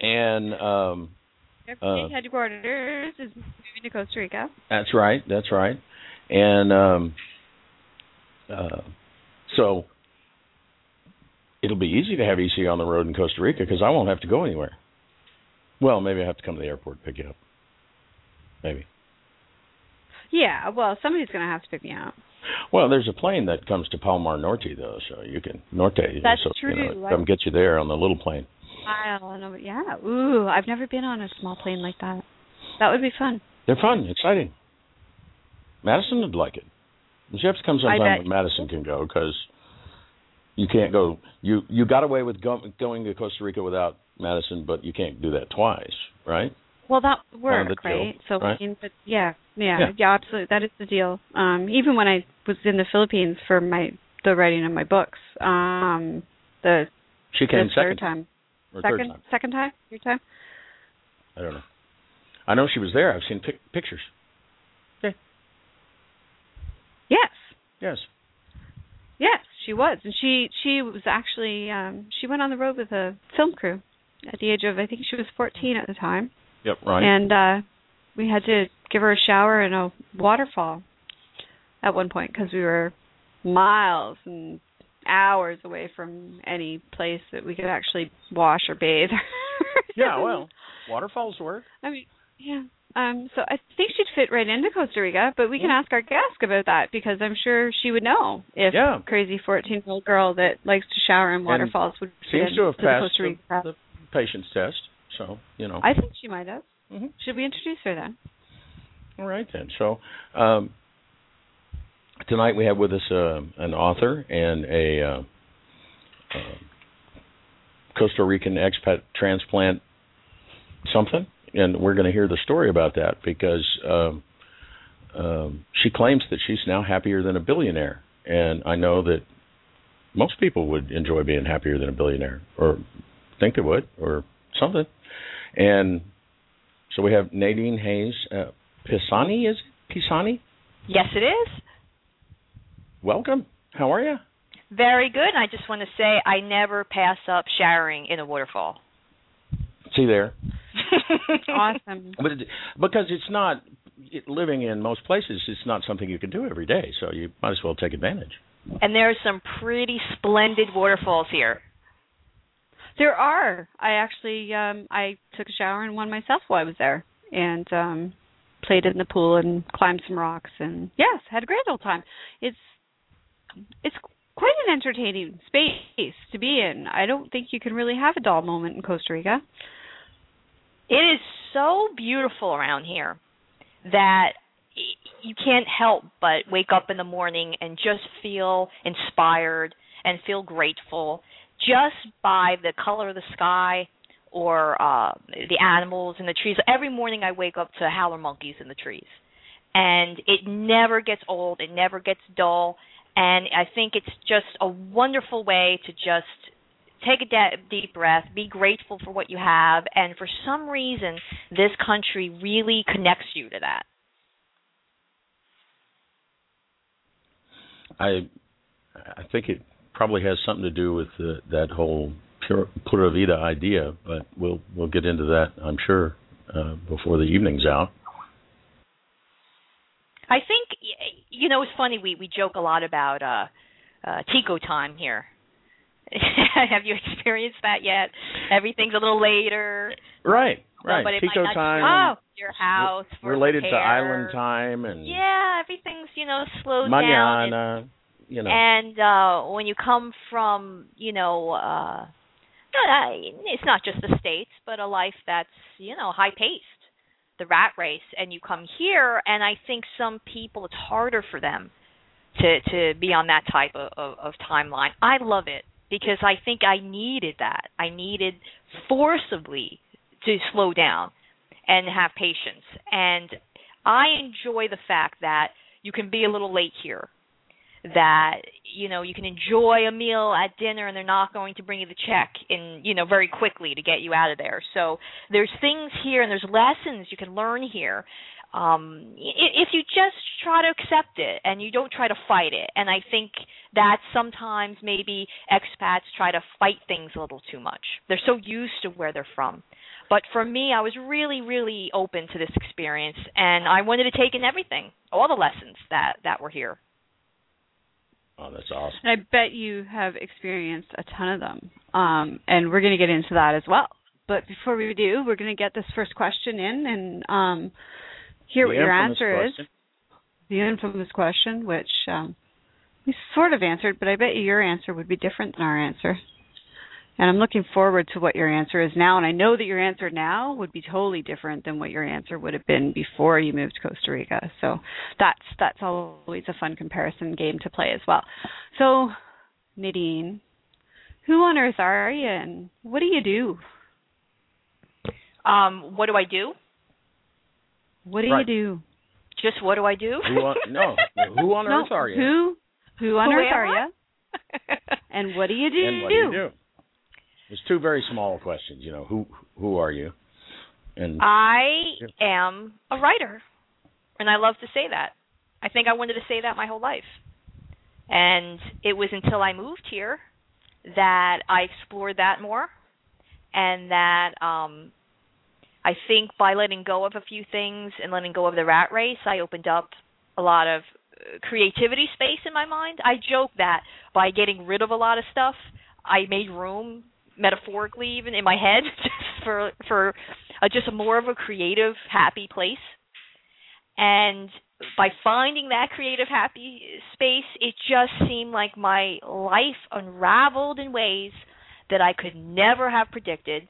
and 0.00 0.54
um, 0.54 1.10
uh, 1.82 2.08
headquarters 2.08 3.14
is 3.18 3.30
moving 3.34 3.82
to 3.82 3.90
Costa 3.90 4.18
Rica. 4.20 4.48
That's 4.70 4.92
right. 4.94 5.22
That's 5.28 5.50
right. 5.50 5.76
And 6.30 6.72
um, 6.72 7.14
uh, 8.50 8.82
so 9.56 9.84
it'll 11.62 11.78
be 11.78 11.86
easy 11.86 12.16
to 12.16 12.24
have 12.24 12.38
EC 12.38 12.68
on 12.68 12.78
the 12.78 12.84
road 12.84 13.06
in 13.06 13.14
Costa 13.14 13.40
Rica 13.40 13.60
because 13.60 13.82
I 13.84 13.90
won't 13.90 14.08
have 14.08 14.20
to 14.20 14.26
go 14.26 14.44
anywhere. 14.44 14.72
Well, 15.80 16.00
maybe 16.00 16.22
I 16.22 16.26
have 16.26 16.36
to 16.36 16.42
come 16.42 16.54
to 16.56 16.60
the 16.60 16.66
airport 16.66 16.96
and 16.98 17.04
pick 17.04 17.18
you 17.18 17.30
up. 17.30 17.36
Maybe. 18.62 18.86
Yeah, 20.30 20.70
well, 20.70 20.96
somebody's 21.02 21.28
going 21.28 21.44
to 21.44 21.50
have 21.50 21.62
to 21.62 21.68
pick 21.68 21.84
me 21.84 21.92
up. 21.92 22.14
Well, 22.72 22.88
there's 22.88 23.08
a 23.08 23.12
plane 23.12 23.46
that 23.46 23.66
comes 23.66 23.88
to 23.90 23.98
Palmar 23.98 24.36
Norte 24.36 24.76
though, 24.76 24.98
so 25.08 25.22
you 25.22 25.40
can 25.40 25.62
Norte. 25.72 25.96
That's 26.22 26.42
so, 26.42 26.50
You 26.62 26.74
true. 26.74 27.00
know, 27.00 27.08
come 27.08 27.24
get 27.24 27.38
you 27.46 27.52
there 27.52 27.78
on 27.78 27.88
the 27.88 27.96
little 27.96 28.16
plane. 28.18 28.46
I 28.86 29.18
don't 29.18 29.40
know. 29.40 29.54
Yeah. 29.54 29.82
Ooh, 30.04 30.46
I've 30.48 30.66
never 30.66 30.86
been 30.86 31.04
on 31.04 31.20
a 31.20 31.28
small 31.40 31.56
plane 31.56 31.82
like 31.82 31.96
that. 32.00 32.22
That 32.80 32.90
would 32.90 33.02
be 33.02 33.10
fun. 33.18 33.40
They're 33.66 33.76
fun, 33.80 34.06
exciting. 34.08 34.52
Madison 35.82 36.20
would 36.20 36.34
like 36.34 36.56
it. 36.56 36.64
You 37.30 37.38
have 37.46 37.56
to 37.56 37.62
come 37.64 37.78
sometime 37.80 38.18
when 38.18 38.28
Madison 38.28 38.68
can 38.68 38.82
go 38.82 39.06
because 39.06 39.34
you 40.56 40.66
can't 40.70 40.92
go. 40.92 41.18
You 41.42 41.62
you 41.68 41.84
got 41.84 42.04
away 42.04 42.22
with 42.22 42.40
go, 42.40 42.60
going 42.78 43.04
to 43.04 43.14
Costa 43.14 43.42
Rica 43.42 43.62
without 43.62 43.96
Madison, 44.18 44.64
but 44.66 44.84
you 44.84 44.92
can't 44.92 45.20
do 45.20 45.32
that 45.32 45.50
twice, 45.54 45.92
right? 46.26 46.52
Well, 46.88 47.00
that 47.00 47.18
would 47.32 47.42
Kind 47.42 47.62
of 47.62 47.68
work, 47.68 47.82
the 47.82 47.88
deal, 47.88 47.98
right? 47.98 48.20
So, 48.28 48.38
right? 48.38 48.56
I 48.60 48.62
mean, 48.62 48.76
but 48.80 48.90
yeah, 49.04 49.32
yeah, 49.56 49.78
Yeah. 49.78 49.86
yeah, 49.96 50.14
absolutely. 50.14 50.46
That 50.50 50.62
is 50.62 50.70
the 50.78 50.86
deal. 50.86 51.18
Um, 51.34 51.68
even 51.70 51.96
when 51.96 52.06
I 52.06 52.24
was 52.46 52.56
in 52.64 52.76
the 52.76 52.84
Philippines 52.92 53.36
for 53.46 53.60
my 53.60 53.90
the 54.24 54.36
writing 54.36 54.64
of 54.64 54.72
my 54.72 54.84
books, 54.84 55.18
um, 55.40 56.22
the 56.62 56.84
She 57.32 57.46
came 57.46 57.66
the 57.66 57.72
second 57.74 57.88
third 57.88 57.98
time, 57.98 58.26
or 58.74 58.80
second, 58.82 59.08
time. 59.10 59.22
second 59.30 59.50
time, 59.52 59.72
your 59.90 60.00
time. 60.00 60.20
I 61.36 61.42
don't 61.42 61.54
know. 61.54 61.62
I 62.46 62.54
know 62.54 62.66
she 62.72 62.80
was 62.80 62.90
there. 62.92 63.12
I've 63.14 63.22
seen 63.28 63.40
pic- 63.40 63.60
pictures. 63.72 64.00
Yes, 67.10 67.28
Yes. 67.80 67.98
yes, 69.18 69.38
she 69.66 69.72
was, 69.74 69.98
and 70.04 70.14
she 70.20 70.48
she 70.62 70.80
was 70.80 71.02
actually 71.06 71.70
um, 71.70 72.06
she 72.20 72.26
went 72.26 72.40
on 72.40 72.48
the 72.50 72.56
road 72.56 72.76
with 72.78 72.90
a 72.92 73.14
film 73.36 73.52
crew 73.52 73.82
at 74.32 74.38
the 74.40 74.50
age 74.50 74.62
of 74.64 74.78
I 74.78 74.86
think 74.86 75.02
she 75.08 75.16
was 75.16 75.26
14 75.36 75.76
at 75.76 75.86
the 75.86 75.92
time, 75.94 76.30
Yep. 76.64 76.78
Right. 76.84 77.02
and 77.02 77.30
uh, 77.32 77.66
we 78.16 78.28
had 78.28 78.44
to 78.44 78.64
give 78.90 79.02
her 79.02 79.12
a 79.12 79.16
shower 79.18 79.62
in 79.62 79.74
a 79.74 79.92
waterfall 80.18 80.82
at 81.82 81.94
one 81.94 82.08
point 82.08 82.32
because 82.32 82.48
we 82.52 82.60
were 82.60 82.92
miles 83.44 84.16
and 84.24 84.60
hours 85.06 85.58
away 85.64 85.90
from 85.94 86.40
any 86.46 86.82
place 86.92 87.20
that 87.32 87.44
we 87.44 87.54
could 87.54 87.66
actually 87.66 88.10
wash 88.32 88.62
or 88.68 88.74
bathe. 88.74 89.10
yeah. 89.96 90.20
Well, 90.20 90.48
waterfalls 90.88 91.38
work. 91.40 91.64
I 91.82 91.90
mean, 91.90 92.06
yeah. 92.38 92.62
Um, 92.96 93.28
so 93.34 93.42
I 93.42 93.56
think 93.76 93.90
she'd 93.96 94.06
fit 94.14 94.30
right 94.32 94.46
into 94.46 94.68
Costa 94.72 95.00
Rica, 95.00 95.34
but 95.36 95.50
we 95.50 95.58
can 95.58 95.70
ask 95.70 95.92
our 95.92 96.00
guest 96.00 96.38
about 96.42 96.66
that 96.66 96.86
because 96.92 97.18
I'm 97.20 97.34
sure 97.42 97.72
she 97.82 97.90
would 97.90 98.04
know 98.04 98.44
if 98.54 98.72
Yeah. 98.72 99.00
crazy 99.04 99.40
14 99.44 99.72
year 99.72 99.82
old 99.88 100.04
girl 100.04 100.34
that 100.34 100.58
likes 100.64 100.86
to 100.86 101.00
shower 101.06 101.34
in 101.34 101.44
waterfalls 101.44 101.94
would 102.00 102.12
fit 102.30 102.30
Seems 102.30 102.50
in 102.50 102.56
to 102.56 102.62
have 102.66 102.76
the 102.76 102.82
passed 102.82 103.14
the, 103.18 103.62
the 103.64 103.74
patience 104.12 104.46
test. 104.54 104.76
So 105.18 105.38
you 105.56 105.66
know. 105.66 105.80
I 105.82 105.94
think 105.94 106.12
she 106.20 106.28
might 106.28 106.46
have. 106.46 106.62
Mhm. 106.92 107.12
Should 107.24 107.34
we 107.36 107.44
introduce 107.44 107.78
her 107.82 107.94
then? 107.96 108.16
All 109.18 109.26
right 109.26 109.46
then. 109.52 109.68
So 109.78 109.98
um, 110.34 110.70
tonight 112.28 112.56
we 112.56 112.64
have 112.66 112.76
with 112.76 112.92
us 112.92 113.02
uh, 113.10 113.40
an 113.58 113.74
author 113.74 114.24
and 114.28 114.64
a 114.64 115.02
uh, 115.02 115.22
uh, 116.34 116.54
Costa 117.98 118.24
Rican 118.24 118.54
expat 118.54 119.02
transplant 119.14 119.82
something, 120.92 121.26
and 121.52 121.80
we're 121.80 121.94
going 121.94 122.06
to 122.06 122.12
hear 122.12 122.28
the 122.28 122.38
story 122.44 122.68
about 122.68 122.94
that 122.96 123.16
because 123.24 123.64
um, 123.88 124.22
um, 125.16 125.64
she 125.82 125.90
claims 125.90 126.22
that 126.30 126.38
she's 126.46 126.58
now 126.66 126.82
happier 126.82 127.22
than 127.22 127.36
a 127.36 127.40
billionaire, 127.40 128.02
and 128.26 128.62
I 128.66 128.76
know 128.76 129.02
that 129.02 129.20
most 130.14 130.38
people 130.40 130.68
would 130.68 130.90
enjoy 130.90 131.22
being 131.24 131.44
happier 131.44 131.78
than 131.78 131.88
a 131.88 131.92
billionaire, 131.92 132.42
or 132.58 132.78
think 133.40 133.56
they 133.56 133.62
would, 133.62 133.88
or 134.00 134.24
something. 134.58 134.84
And 135.56 136.02
so 136.94 137.02
we 137.02 137.12
have 137.12 137.32
Nadine 137.32 137.78
Hays 137.78 138.14
uh, 138.32 138.50
Pisani. 138.84 139.46
Is 139.46 139.56
it 139.56 139.94
Pisani? 139.94 140.40
Yes, 140.88 141.06
it 141.14 141.20
is. 141.20 141.62
Welcome. 143.04 143.46
How 143.72 143.92
are 143.92 144.02
you? 144.02 144.16
Very 144.70 145.10
good. 145.10 145.28
And 145.34 145.38
I 145.38 145.46
just 145.50 145.68
want 145.68 145.82
to 145.82 145.86
say 145.98 146.20
I 146.24 146.40
never 146.40 146.84
pass 146.84 147.18
up 147.30 147.44
showering 147.58 148.06
in 148.06 148.18
a 148.18 148.24
waterfall. 148.24 148.78
See 149.94 150.06
there, 150.06 150.34
Awesome. 151.48 152.12
but 152.20 152.32
it, 152.32 152.48
because 152.80 153.04
it's 153.08 153.30
not 153.30 153.62
it, 154.10 154.26
living 154.26 154.62
in 154.62 154.80
most 154.80 155.04
places, 155.04 155.40
it's 155.46 155.60
not 155.66 155.82
something 155.86 156.10
you 156.10 156.18
can 156.18 156.30
do 156.30 156.46
every 156.46 156.66
day. 156.66 156.92
So 156.98 157.12
you 157.12 157.30
might 157.42 157.52
as 157.52 157.58
well 157.62 157.76
take 157.76 157.92
advantage. 157.92 158.32
and 158.82 158.92
there 158.92 159.08
are 159.10 159.14
some 159.22 159.40
pretty 159.60 159.98
splendid 160.16 160.68
waterfalls 160.74 161.28
here. 161.30 161.60
There 162.98 163.14
are. 163.14 163.68
I 163.78 163.90
actually 163.92 164.52
um 164.54 164.88
I 164.90 165.16
took 165.36 165.46
a 165.48 165.52
shower 165.52 165.84
in 165.84 165.94
one 165.94 166.10
myself 166.10 166.42
while 166.48 166.60
I 166.60 166.64
was 166.64 166.74
there 166.78 167.04
and 167.30 167.72
um 167.72 168.12
played 168.64 168.86
in 168.86 168.96
the 168.98 169.04
pool 169.04 169.36
and 169.36 169.62
climbed 169.72 170.02
some 170.08 170.18
rocks 170.18 170.50
and 170.58 170.90
yes, 170.96 171.20
had 171.30 171.42
a 171.44 171.46
great 171.46 171.60
old 171.68 171.82
time. 171.82 172.02
It's 172.40 172.56
it's 173.82 173.96
quite 174.36 174.52
an 174.66 174.72
entertaining 174.74 175.38
space 175.46 176.14
to 176.32 176.38
be 176.38 176.60
in. 176.60 176.86
I 176.86 177.06
don't 177.06 177.30
think 177.30 177.48
you 177.50 177.60
can 177.60 177.72
really 177.72 177.96
have 177.96 178.14
a 178.16 178.20
dull 178.20 178.42
moment 178.42 178.76
in 178.76 178.82
Costa 178.82 179.12
Rica. 179.12 179.40
It 180.88 180.94
is 180.94 181.20
so 181.52 181.88
beautiful 181.96 182.54
around 182.54 182.84
here 182.84 183.16
that 183.90 184.32
you 185.22 185.34
can't 185.42 185.66
help 185.66 186.04
but 186.20 186.50
wake 186.50 186.68
up 186.74 186.90
in 186.90 186.96
the 186.96 187.04
morning 187.04 187.54
and 187.60 187.76
just 187.76 188.02
feel 188.22 188.68
inspired 188.84 189.74
and 190.04 190.18
feel 190.26 190.42
grateful 190.42 191.22
just 191.60 192.12
by 192.22 192.56
the 192.62 192.72
color 192.84 193.08
of 193.08 193.14
the 193.14 193.22
sky 193.32 193.88
or 194.30 194.80
uh 194.82 195.12
the 195.28 195.58
animals 195.62 196.16
in 196.18 196.26
the 196.26 196.34
trees. 196.42 196.56
Every 196.68 196.90
morning 196.90 197.22
I 197.22 197.32
wake 197.32 197.56
up 197.56 197.70
to 197.78 197.88
howler 197.88 198.18
monkeys 198.18 198.56
in 198.60 198.68
the 198.68 198.74
trees. 198.74 199.06
And 199.76 200.20
it 200.26 200.46
never 200.46 201.00
gets 201.00 201.22
old, 201.26 201.60
it 201.60 201.70
never 201.72 201.98
gets 201.98 202.20
dull, 202.36 202.76
and 203.16 203.46
I 203.56 203.64
think 203.74 203.92
it's 203.94 204.06
just 204.26 204.46
a 204.60 204.66
wonderful 204.68 205.44
way 205.44 205.80
to 205.86 205.92
just 205.92 206.26
take 207.06 207.20
a 207.20 207.26
de- 207.26 207.62
deep 207.70 207.94
breath, 207.94 208.24
be 208.34 208.48
grateful 208.48 208.98
for 209.04 209.12
what 209.12 209.30
you 209.30 209.38
have, 209.38 209.84
and 209.94 210.16
for 210.16 210.26
some 210.46 210.68
reason, 210.68 211.18
this 211.50 211.70
country 211.84 212.30
really 212.42 212.84
connects 212.92 213.26
you 213.34 213.50
to 213.50 213.56
that. 213.60 213.82
I 218.00 218.28
I 219.16 219.22
think 219.30 219.48
it 219.48 219.62
probably 219.92 220.22
has 220.22 220.38
something 220.44 220.64
to 220.64 220.70
do 220.70 220.94
with 220.94 221.08
the, 221.18 221.40
that 221.50 221.70
whole 221.70 222.12
pure, 222.46 222.68
pura 222.86 223.10
vida 223.10 223.34
idea, 223.34 223.94
but 224.06 224.26
we'll 224.36 224.60
we'll 224.74 224.88
get 224.88 225.04
into 225.04 225.24
that, 225.24 225.52
I'm 225.62 225.76
sure, 225.86 226.16
uh, 226.54 226.74
before 226.88 227.18
the 227.18 227.24
evening's 227.24 227.66
out. 227.66 227.90
I 230.28 230.38
think 230.46 230.68
you 231.30 231.48
know 231.48 231.62
it's 231.62 231.72
funny 231.76 231.98
we 231.98 232.14
we 232.14 232.28
joke 232.28 232.52
a 232.54 232.60
lot 232.60 232.82
about 232.82 233.22
uh 233.22 233.46
uh 234.08 234.22
Tico 234.32 234.58
time 234.58 234.96
here. 234.96 235.26
have 236.12 236.82
you 236.84 236.94
experienced 236.94 237.58
that 237.62 237.82
yet? 237.82 238.10
Everything's 238.50 238.92
a 238.92 238.98
little 238.98 239.20
later. 239.20 239.94
Right. 240.24 240.64
Right. 240.84 241.02
but 241.02 241.12
not 241.34 241.54
time 241.54 242.16
oh, 242.18 242.20
your 242.36 242.52
house 242.52 243.06
for 243.22 243.30
related 243.30 243.62
to 243.62 243.70
island 243.70 244.28
time 244.32 244.84
and 244.84 245.06
Yeah, 245.06 245.62
everything's 245.62 246.10
you 246.14 246.26
know 246.26 246.44
slowed 246.62 246.90
down. 246.90 247.42
and- 247.42 247.50
manana. 247.50 247.88
You 248.28 248.42
know. 248.42 248.50
and 248.50 248.98
uh 248.98 249.52
when 249.52 249.66
you 249.66 249.74
come 249.74 250.12
from 250.30 250.86
you 250.96 251.12
know 251.12 251.50
uh 251.50 252.06
it's 253.46 253.62
not 253.64 253.82
just 253.84 254.00
the 254.00 254.16
states 254.18 254.50
but 254.66 254.78
a 254.80 254.86
life 254.86 255.14
that's 255.26 255.48
you 255.78 255.94
know 255.96 256.10
high 256.10 256.30
paced 256.30 256.73
the 257.38 257.46
rat 257.46 257.72
race 257.76 258.00
and 258.16 258.32
you 258.32 258.40
come 258.40 258.66
here 258.78 259.20
and 259.26 259.42
i 259.42 259.52
think 259.66 259.84
some 259.98 260.20
people 260.32 260.64
it's 260.64 260.74
harder 260.74 261.24
for 261.30 261.40
them 261.40 261.70
to 262.38 262.60
to 262.62 262.98
be 262.98 263.08
on 263.08 263.26
that 263.28 263.42
type 263.50 263.70
of, 263.74 263.90
of, 263.96 264.18
of 264.18 264.34
timeline. 264.50 264.90
I 265.00 265.18
love 265.20 265.44
it 265.46 265.64
because 265.90 266.18
i 266.22 266.34
think 266.44 266.62
i 266.64 266.78
needed 266.78 267.36
that. 267.38 267.68
I 267.78 267.90
needed 267.90 268.34
forcibly 268.88 269.80
to 270.24 270.36
slow 270.52 270.72
down 270.72 271.10
and 271.66 271.86
have 271.86 272.10
patience. 272.16 272.64
And 272.90 273.30
i 273.84 274.06
enjoy 274.18 274.68
the 274.68 274.78
fact 274.88 275.16
that 275.20 275.48
you 275.82 275.92
can 275.92 276.10
be 276.10 276.24
a 276.24 276.30
little 276.30 276.52
late 276.52 276.72
here 276.82 277.08
that 277.92 278.40
you 278.74 278.88
know 278.88 279.02
you 279.02 279.14
can 279.14 279.24
enjoy 279.24 279.86
a 279.86 279.92
meal 279.92 280.32
at 280.32 280.56
dinner 280.58 280.88
and 280.88 280.96
they're 280.96 281.04
not 281.04 281.32
going 281.32 281.54
to 281.54 281.62
bring 281.62 281.80
you 281.80 281.86
the 281.86 281.94
check 282.06 282.32
in 282.48 282.80
you 282.82 282.94
know 282.94 283.04
very 283.04 283.28
quickly 283.28 283.74
to 283.74 283.82
get 283.82 284.00
you 284.00 284.14
out 284.14 284.30
of 284.30 284.38
there. 284.38 284.62
So 284.72 284.98
there's 285.30 285.50
things 285.60 285.90
here 286.02 286.22
and 286.22 286.30
there's 286.30 286.44
lessons 286.44 287.08
you 287.10 287.16
can 287.16 287.34
learn 287.34 287.62
here 287.62 288.04
um 288.54 289.14
if 289.16 289.68
you 289.72 289.82
just 289.82 290.16
try 290.42 290.62
to 290.62 290.68
accept 290.68 291.18
it 291.18 291.40
and 291.44 291.60
you 291.60 291.70
don't 291.70 291.92
try 291.92 292.08
to 292.08 292.14
fight 292.26 292.52
it. 292.52 292.70
And 292.74 292.88
i 292.88 293.04
think 293.10 293.32
that 293.74 293.98
sometimes 294.14 294.76
maybe 294.82 295.26
expats 295.52 296.06
try 296.16 296.30
to 296.30 296.40
fight 296.58 296.76
things 296.86 297.10
a 297.16 297.20
little 297.20 297.42
too 297.50 297.58
much. 297.58 297.84
They're 298.08 298.20
so 298.24 298.36
used 298.36 298.74
to 298.82 298.88
where 298.90 299.12
they're 299.12 299.26
from. 299.34 299.62
But 300.08 300.22
for 300.32 300.44
me 300.44 300.72
i 300.74 300.80
was 300.80 300.94
really 300.96 301.42
really 301.42 301.90
open 301.92 302.28
to 302.32 302.38
this 302.38 302.50
experience 302.56 303.18
and 303.36 303.68
i 303.68 303.82
wanted 303.82 304.04
to 304.04 304.18
take 304.18 304.34
in 304.34 304.42
everything 304.44 304.90
all 305.12 305.28
the 305.28 305.34
lessons 305.34 305.76
that 305.90 306.14
that 306.24 306.40
were 306.40 306.50
here 306.50 306.78
oh, 308.38 308.50
that's 308.52 308.70
awesome. 308.70 308.98
And 309.02 309.20
I 309.20 309.24
bet 309.30 309.52
you 309.52 309.84
have 309.90 310.14
experienced 310.16 310.88
a 310.96 311.04
ton 311.16 311.28
of 311.34 311.40
them. 311.40 311.70
Um, 311.92 312.40
and 312.48 312.70
we're 312.70 312.80
going 312.80 312.92
to 312.92 312.98
get 312.98 313.10
into 313.10 313.34
that 313.34 313.54
as 313.54 313.62
well. 313.68 313.86
But 314.26 314.48
before 314.48 314.76
we 314.76 314.92
do, 314.94 315.22
we're 315.26 315.36
going 315.36 315.54
to 315.54 315.62
get 315.62 315.74
this 315.74 315.84
first 315.94 316.14
question 316.14 316.58
in 316.58 316.86
and 316.86 317.24
um, 317.28 317.72
hear 318.46 318.64
The 318.66 318.68
what 318.68 318.76
your 318.76 318.92
answer 318.92 319.34
question. 319.36 319.64
is. 319.64 319.68
The 320.50 320.60
infamous 320.60 321.08
question, 321.12 321.66
which 321.66 321.88
um, 322.08 322.36
we 323.06 323.14
sort 323.34 323.52
of 323.52 323.62
answered, 323.62 323.98
but 323.98 324.08
I 324.08 324.16
bet 324.16 324.34
you 324.34 324.42
your 324.42 324.62
answer 324.62 324.92
would 324.92 325.08
be 325.08 325.16
different 325.16 325.56
than 325.56 325.64
our 325.64 325.78
answer. 325.78 326.18
And 327.16 327.30
I'm 327.30 327.36
looking 327.36 327.64
forward 327.72 328.08
to 328.12 328.20
what 328.20 328.34
your 328.34 328.48
answer 328.52 328.82
is 328.82 328.90
now. 328.96 329.16
And 329.16 329.24
I 329.24 329.30
know 329.30 329.56
that 329.56 329.64
your 329.64 329.78
answer 329.78 330.10
now 330.10 330.54
would 330.54 330.72
be 330.72 330.82
totally 330.82 331.22
different 331.22 331.64
than 331.64 331.78
what 331.78 331.90
your 331.90 332.02
answer 332.02 332.38
would 332.38 332.54
have 332.54 332.66
been 332.66 332.92
before 332.92 333.38
you 333.38 333.52
moved 333.52 333.74
to 333.80 333.88
Costa 333.88 334.10
Rica. 334.10 334.50
So 334.60 334.78
that's 335.18 335.38
that's 335.58 335.78
always 335.80 336.42
a 336.48 336.54
fun 336.58 336.74
comparison 336.74 337.34
game 337.36 337.58
to 337.62 337.70
play 337.70 337.92
as 337.94 338.00
well. 338.08 338.22
So 338.78 339.10
Nadine, 339.76 340.40
who 341.26 341.34
on 341.44 341.56
earth 341.56 341.76
are 341.78 342.10
you 342.10 342.26
and 342.28 342.68
what 342.82 343.00
do 343.00 343.06
you 343.06 343.22
do? 343.22 343.58
um 345.46 345.94
what 345.96 346.06
do 346.06 346.16
i 346.16 346.24
do 346.24 346.54
What 348.04 348.22
do 348.22 348.28
Right. 348.28 348.48
you 348.48 348.54
do? 348.76 348.82
just 349.42 349.62
what 349.62 349.74
do 349.74 349.84
i 349.84 349.94
do 349.94 350.20
Who 350.26 350.34
on, 350.40 350.56
no, 350.72 350.96
who 351.34 351.54
on 351.54 351.66
no, 351.66 351.82
earth 351.82 351.92
are 351.92 352.08
you? 352.08 352.16
Who 352.18 352.56
who 352.98 353.18
on 353.18 353.30
Who 353.30 353.36
earth 353.38 353.52
are 353.52 353.66
I? 353.66 353.86
you? 353.86 353.92
And 355.10 355.36
what 355.36 355.48
do 355.48 355.54
you 355.54 355.70
do? 355.70 355.86
And 355.86 356.02
what 356.02 356.08
do 356.08 356.14
you 356.14 356.30
do? 356.32 356.48
There's 357.48 357.60
two 357.68 357.78
very 357.78 358.02
small 358.10 358.38
questions. 358.38 358.82
You 358.82 358.92
know, 358.92 359.04
who 359.04 359.26
who 359.58 359.76
are 359.76 359.92
you? 359.92 360.12
And 360.96 361.20
I 361.20 361.82
am 362.20 362.74
a 362.90 362.96
writer, 362.96 363.42
and 364.18 364.30
I 364.30 364.36
love 364.36 364.54
to 364.60 364.66
say 364.68 364.86
that. 364.90 365.10
I 365.62 365.68
think 365.68 365.88
I 365.88 365.94
wanted 365.94 366.14
to 366.14 366.20
say 366.28 366.40
that 366.42 366.56
my 366.56 366.66
whole 366.66 366.80
life, 366.80 367.02
and 368.08 368.58
it 368.82 368.92
was 368.92 369.08
until 369.12 369.42
I 369.42 369.52
moved 369.52 369.82
here 369.90 370.18
that 370.96 371.38
I 371.48 371.62
explored 371.62 372.18
that 372.18 372.40
more, 372.40 372.68
and 373.52 373.90
that 373.90 374.30
um, 374.40 374.92
I 375.84 375.92
think 376.08 376.30
by 376.38 376.54
letting 376.54 376.84
go 376.84 377.04
of 377.04 377.12
a 377.16 377.20
few 377.22 377.44
things 377.50 377.92
and 378.02 378.12
letting 378.12 378.32
go 378.32 378.46
of 378.46 378.54
the 378.54 378.64
rat 378.64 378.90
race, 378.92 379.18
I 379.26 379.40
opened 379.40 379.66
up 379.66 379.90
a 380.36 380.42
lot 380.42 380.66
of 380.66 380.82
uh, 381.14 381.38
creativity 381.42 382.06
space 382.14 382.40
in 382.46 382.52
my 382.52 382.66
mind. 382.66 382.98
I 383.04 383.14
joke 383.16 383.50
that 383.58 383.82
by 384.14 384.30
getting 384.30 384.66
rid 384.66 384.82
of 384.82 384.90
a 384.90 384.96
lot 384.96 385.18
of 385.18 385.24
stuff, 385.32 385.54
I 386.04 386.26
made 386.28 386.50
room 386.50 387.04
metaphorically 387.38 388.18
even 388.18 388.34
in 388.34 388.44
my 388.44 388.56
head 388.56 388.84
for 389.44 389.70
for 389.88 390.14
uh, 390.62 390.68
just 390.72 390.88
a 390.88 390.92
more 390.92 391.18
of 391.18 391.28
a 391.28 391.34
creative 391.34 391.94
happy 392.10 392.48
place. 392.52 392.76
And 393.96 394.50
by 394.96 395.08
finding 395.22 395.68
that 395.68 395.90
creative 395.94 396.28
happy 396.28 396.80
space 397.12 397.44
it 397.60 397.74
just 397.88 398.12
seemed 398.28 398.50
like 398.50 398.76
my 398.76 399.18
life 399.26 399.76
unraveled 399.92 400.78
in 400.78 400.92
ways 400.92 401.32
that 401.90 402.00
I 402.00 402.12
could 402.12 402.36
never 402.36 402.90
have 402.90 403.08
predicted. 403.10 403.68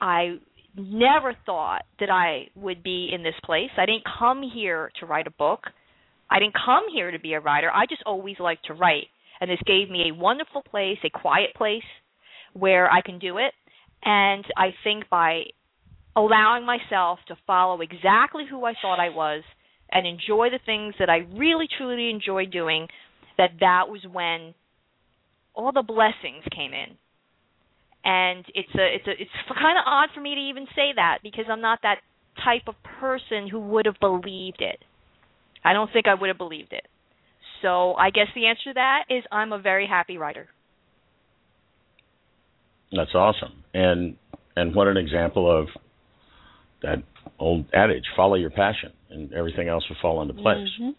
I 0.00 0.38
never 0.76 1.36
thought 1.46 1.82
that 2.00 2.10
I 2.10 2.48
would 2.54 2.82
be 2.82 3.10
in 3.12 3.22
this 3.22 3.34
place. 3.44 3.70
I 3.76 3.86
didn't 3.86 4.04
come 4.18 4.42
here 4.42 4.90
to 5.00 5.06
write 5.06 5.26
a 5.26 5.30
book. 5.30 5.60
I 6.30 6.38
didn't 6.38 6.54
come 6.54 6.84
here 6.92 7.10
to 7.10 7.18
be 7.18 7.34
a 7.34 7.40
writer. 7.40 7.70
I 7.70 7.86
just 7.86 8.02
always 8.06 8.36
liked 8.40 8.66
to 8.66 8.74
write. 8.74 9.06
And 9.40 9.50
this 9.50 9.60
gave 9.66 9.90
me 9.90 10.10
a 10.10 10.14
wonderful 10.14 10.62
place 10.62 10.98
a 11.04 11.10
quiet 11.10 11.54
place 11.56 11.82
where 12.54 12.90
I 12.90 13.02
can 13.02 13.18
do 13.18 13.38
it. 13.38 13.52
And 14.04 14.44
I 14.56 14.74
think 14.82 15.08
by 15.10 15.44
allowing 16.16 16.64
myself 16.64 17.18
to 17.28 17.36
follow 17.46 17.80
exactly 17.80 18.44
who 18.48 18.64
I 18.64 18.74
thought 18.80 19.00
I 19.00 19.10
was 19.10 19.42
and 19.90 20.06
enjoy 20.06 20.48
the 20.50 20.60
things 20.64 20.94
that 20.98 21.10
I 21.10 21.26
really 21.36 21.66
truly 21.78 22.10
enjoy 22.10 22.46
doing, 22.46 22.88
that 23.36 23.50
that 23.60 23.88
was 23.88 24.00
when 24.10 24.54
all 25.54 25.72
the 25.72 25.82
blessings 25.82 26.44
came 26.54 26.72
in. 26.72 26.96
And 28.04 28.44
it's 28.54 28.74
a 28.74 28.94
it's 28.94 29.06
a 29.06 29.10
it's 29.12 29.30
kind 29.48 29.78
of 29.78 29.84
odd 29.86 30.10
for 30.14 30.20
me 30.20 30.34
to 30.34 30.40
even 30.40 30.66
say 30.74 30.92
that 30.96 31.18
because 31.22 31.46
I'm 31.50 31.62
not 31.62 31.80
that 31.82 31.98
type 32.44 32.62
of 32.66 32.74
person 33.00 33.48
who 33.48 33.60
would 33.60 33.86
have 33.86 33.98
believed 34.00 34.60
it. 34.60 34.78
I 35.64 35.72
don't 35.72 35.90
think 35.92 36.06
I 36.06 36.14
would 36.14 36.28
have 36.28 36.38
believed 36.38 36.72
it. 36.72 36.86
So 37.62 37.94
I 37.94 38.10
guess 38.10 38.26
the 38.34 38.46
answer 38.46 38.70
to 38.70 38.74
that 38.74 39.04
is 39.08 39.24
I'm 39.32 39.52
a 39.52 39.58
very 39.58 39.86
happy 39.86 40.18
writer. 40.18 40.48
That's 42.96 43.14
awesome. 43.14 43.64
And 43.72 44.16
and 44.56 44.74
what 44.74 44.88
an 44.88 44.96
example 44.96 45.50
of 45.50 45.68
that 46.82 47.02
old 47.38 47.66
adage: 47.74 48.04
follow 48.16 48.34
your 48.34 48.50
passion, 48.50 48.92
and 49.10 49.32
everything 49.32 49.68
else 49.68 49.84
will 49.88 49.96
fall 50.00 50.22
into 50.22 50.34
place. 50.34 50.68
Mhm. 50.80 50.94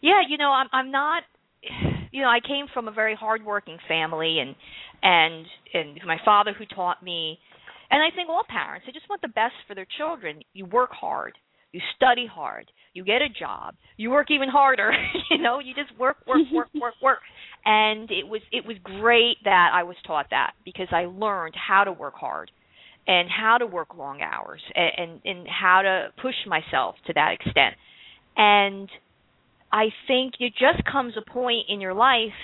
Yeah, 0.00 0.20
you 0.28 0.36
know, 0.36 0.50
I'm 0.50 0.68
I'm 0.72 0.90
not 0.90 1.24
you 2.12 2.22
know, 2.22 2.28
I 2.28 2.40
came 2.40 2.66
from 2.72 2.88
a 2.88 2.92
very 2.92 3.14
hardworking 3.14 3.78
family 3.88 4.38
and 4.38 4.54
and 5.02 5.46
and 5.72 6.00
my 6.06 6.18
father 6.24 6.52
who 6.52 6.64
taught 6.66 7.02
me 7.02 7.38
and 7.90 8.02
I 8.02 8.14
think 8.14 8.28
all 8.28 8.44
parents 8.48 8.86
they 8.86 8.92
just 8.92 9.08
want 9.08 9.22
the 9.22 9.28
best 9.28 9.54
for 9.66 9.74
their 9.74 9.86
children. 9.98 10.42
You 10.52 10.66
work 10.66 10.90
hard, 10.92 11.32
you 11.72 11.80
study 11.96 12.26
hard, 12.26 12.70
you 12.92 13.04
get 13.04 13.22
a 13.22 13.28
job, 13.28 13.74
you 13.96 14.10
work 14.10 14.30
even 14.30 14.48
harder, 14.48 14.92
you 15.30 15.38
know, 15.38 15.58
you 15.58 15.74
just 15.74 15.98
work 15.98 16.18
work 16.26 16.42
work 16.52 16.68
work 16.74 16.94
work. 17.02 17.18
And 17.64 18.10
it 18.10 18.26
was 18.28 18.42
it 18.52 18.66
was 18.66 18.76
great 18.82 19.36
that 19.44 19.70
I 19.72 19.84
was 19.84 19.96
taught 20.06 20.26
that 20.30 20.52
because 20.64 20.88
I 20.90 21.06
learned 21.06 21.54
how 21.56 21.84
to 21.84 21.92
work 21.92 22.14
hard 22.14 22.50
and 23.06 23.28
how 23.28 23.58
to 23.58 23.66
work 23.66 23.96
long 23.96 24.20
hours 24.20 24.60
and 24.74 24.90
and, 24.96 25.20
and 25.24 25.48
how 25.48 25.82
to 25.82 26.08
push 26.20 26.34
myself 26.46 26.96
to 27.06 27.12
that 27.14 27.32
extent. 27.32 27.74
And 28.36 28.88
I 29.74 29.86
think 30.06 30.34
it 30.38 30.52
just 30.52 30.84
comes 30.90 31.14
a 31.16 31.30
point 31.30 31.66
in 31.68 31.80
your 31.80 31.94
life, 31.94 32.38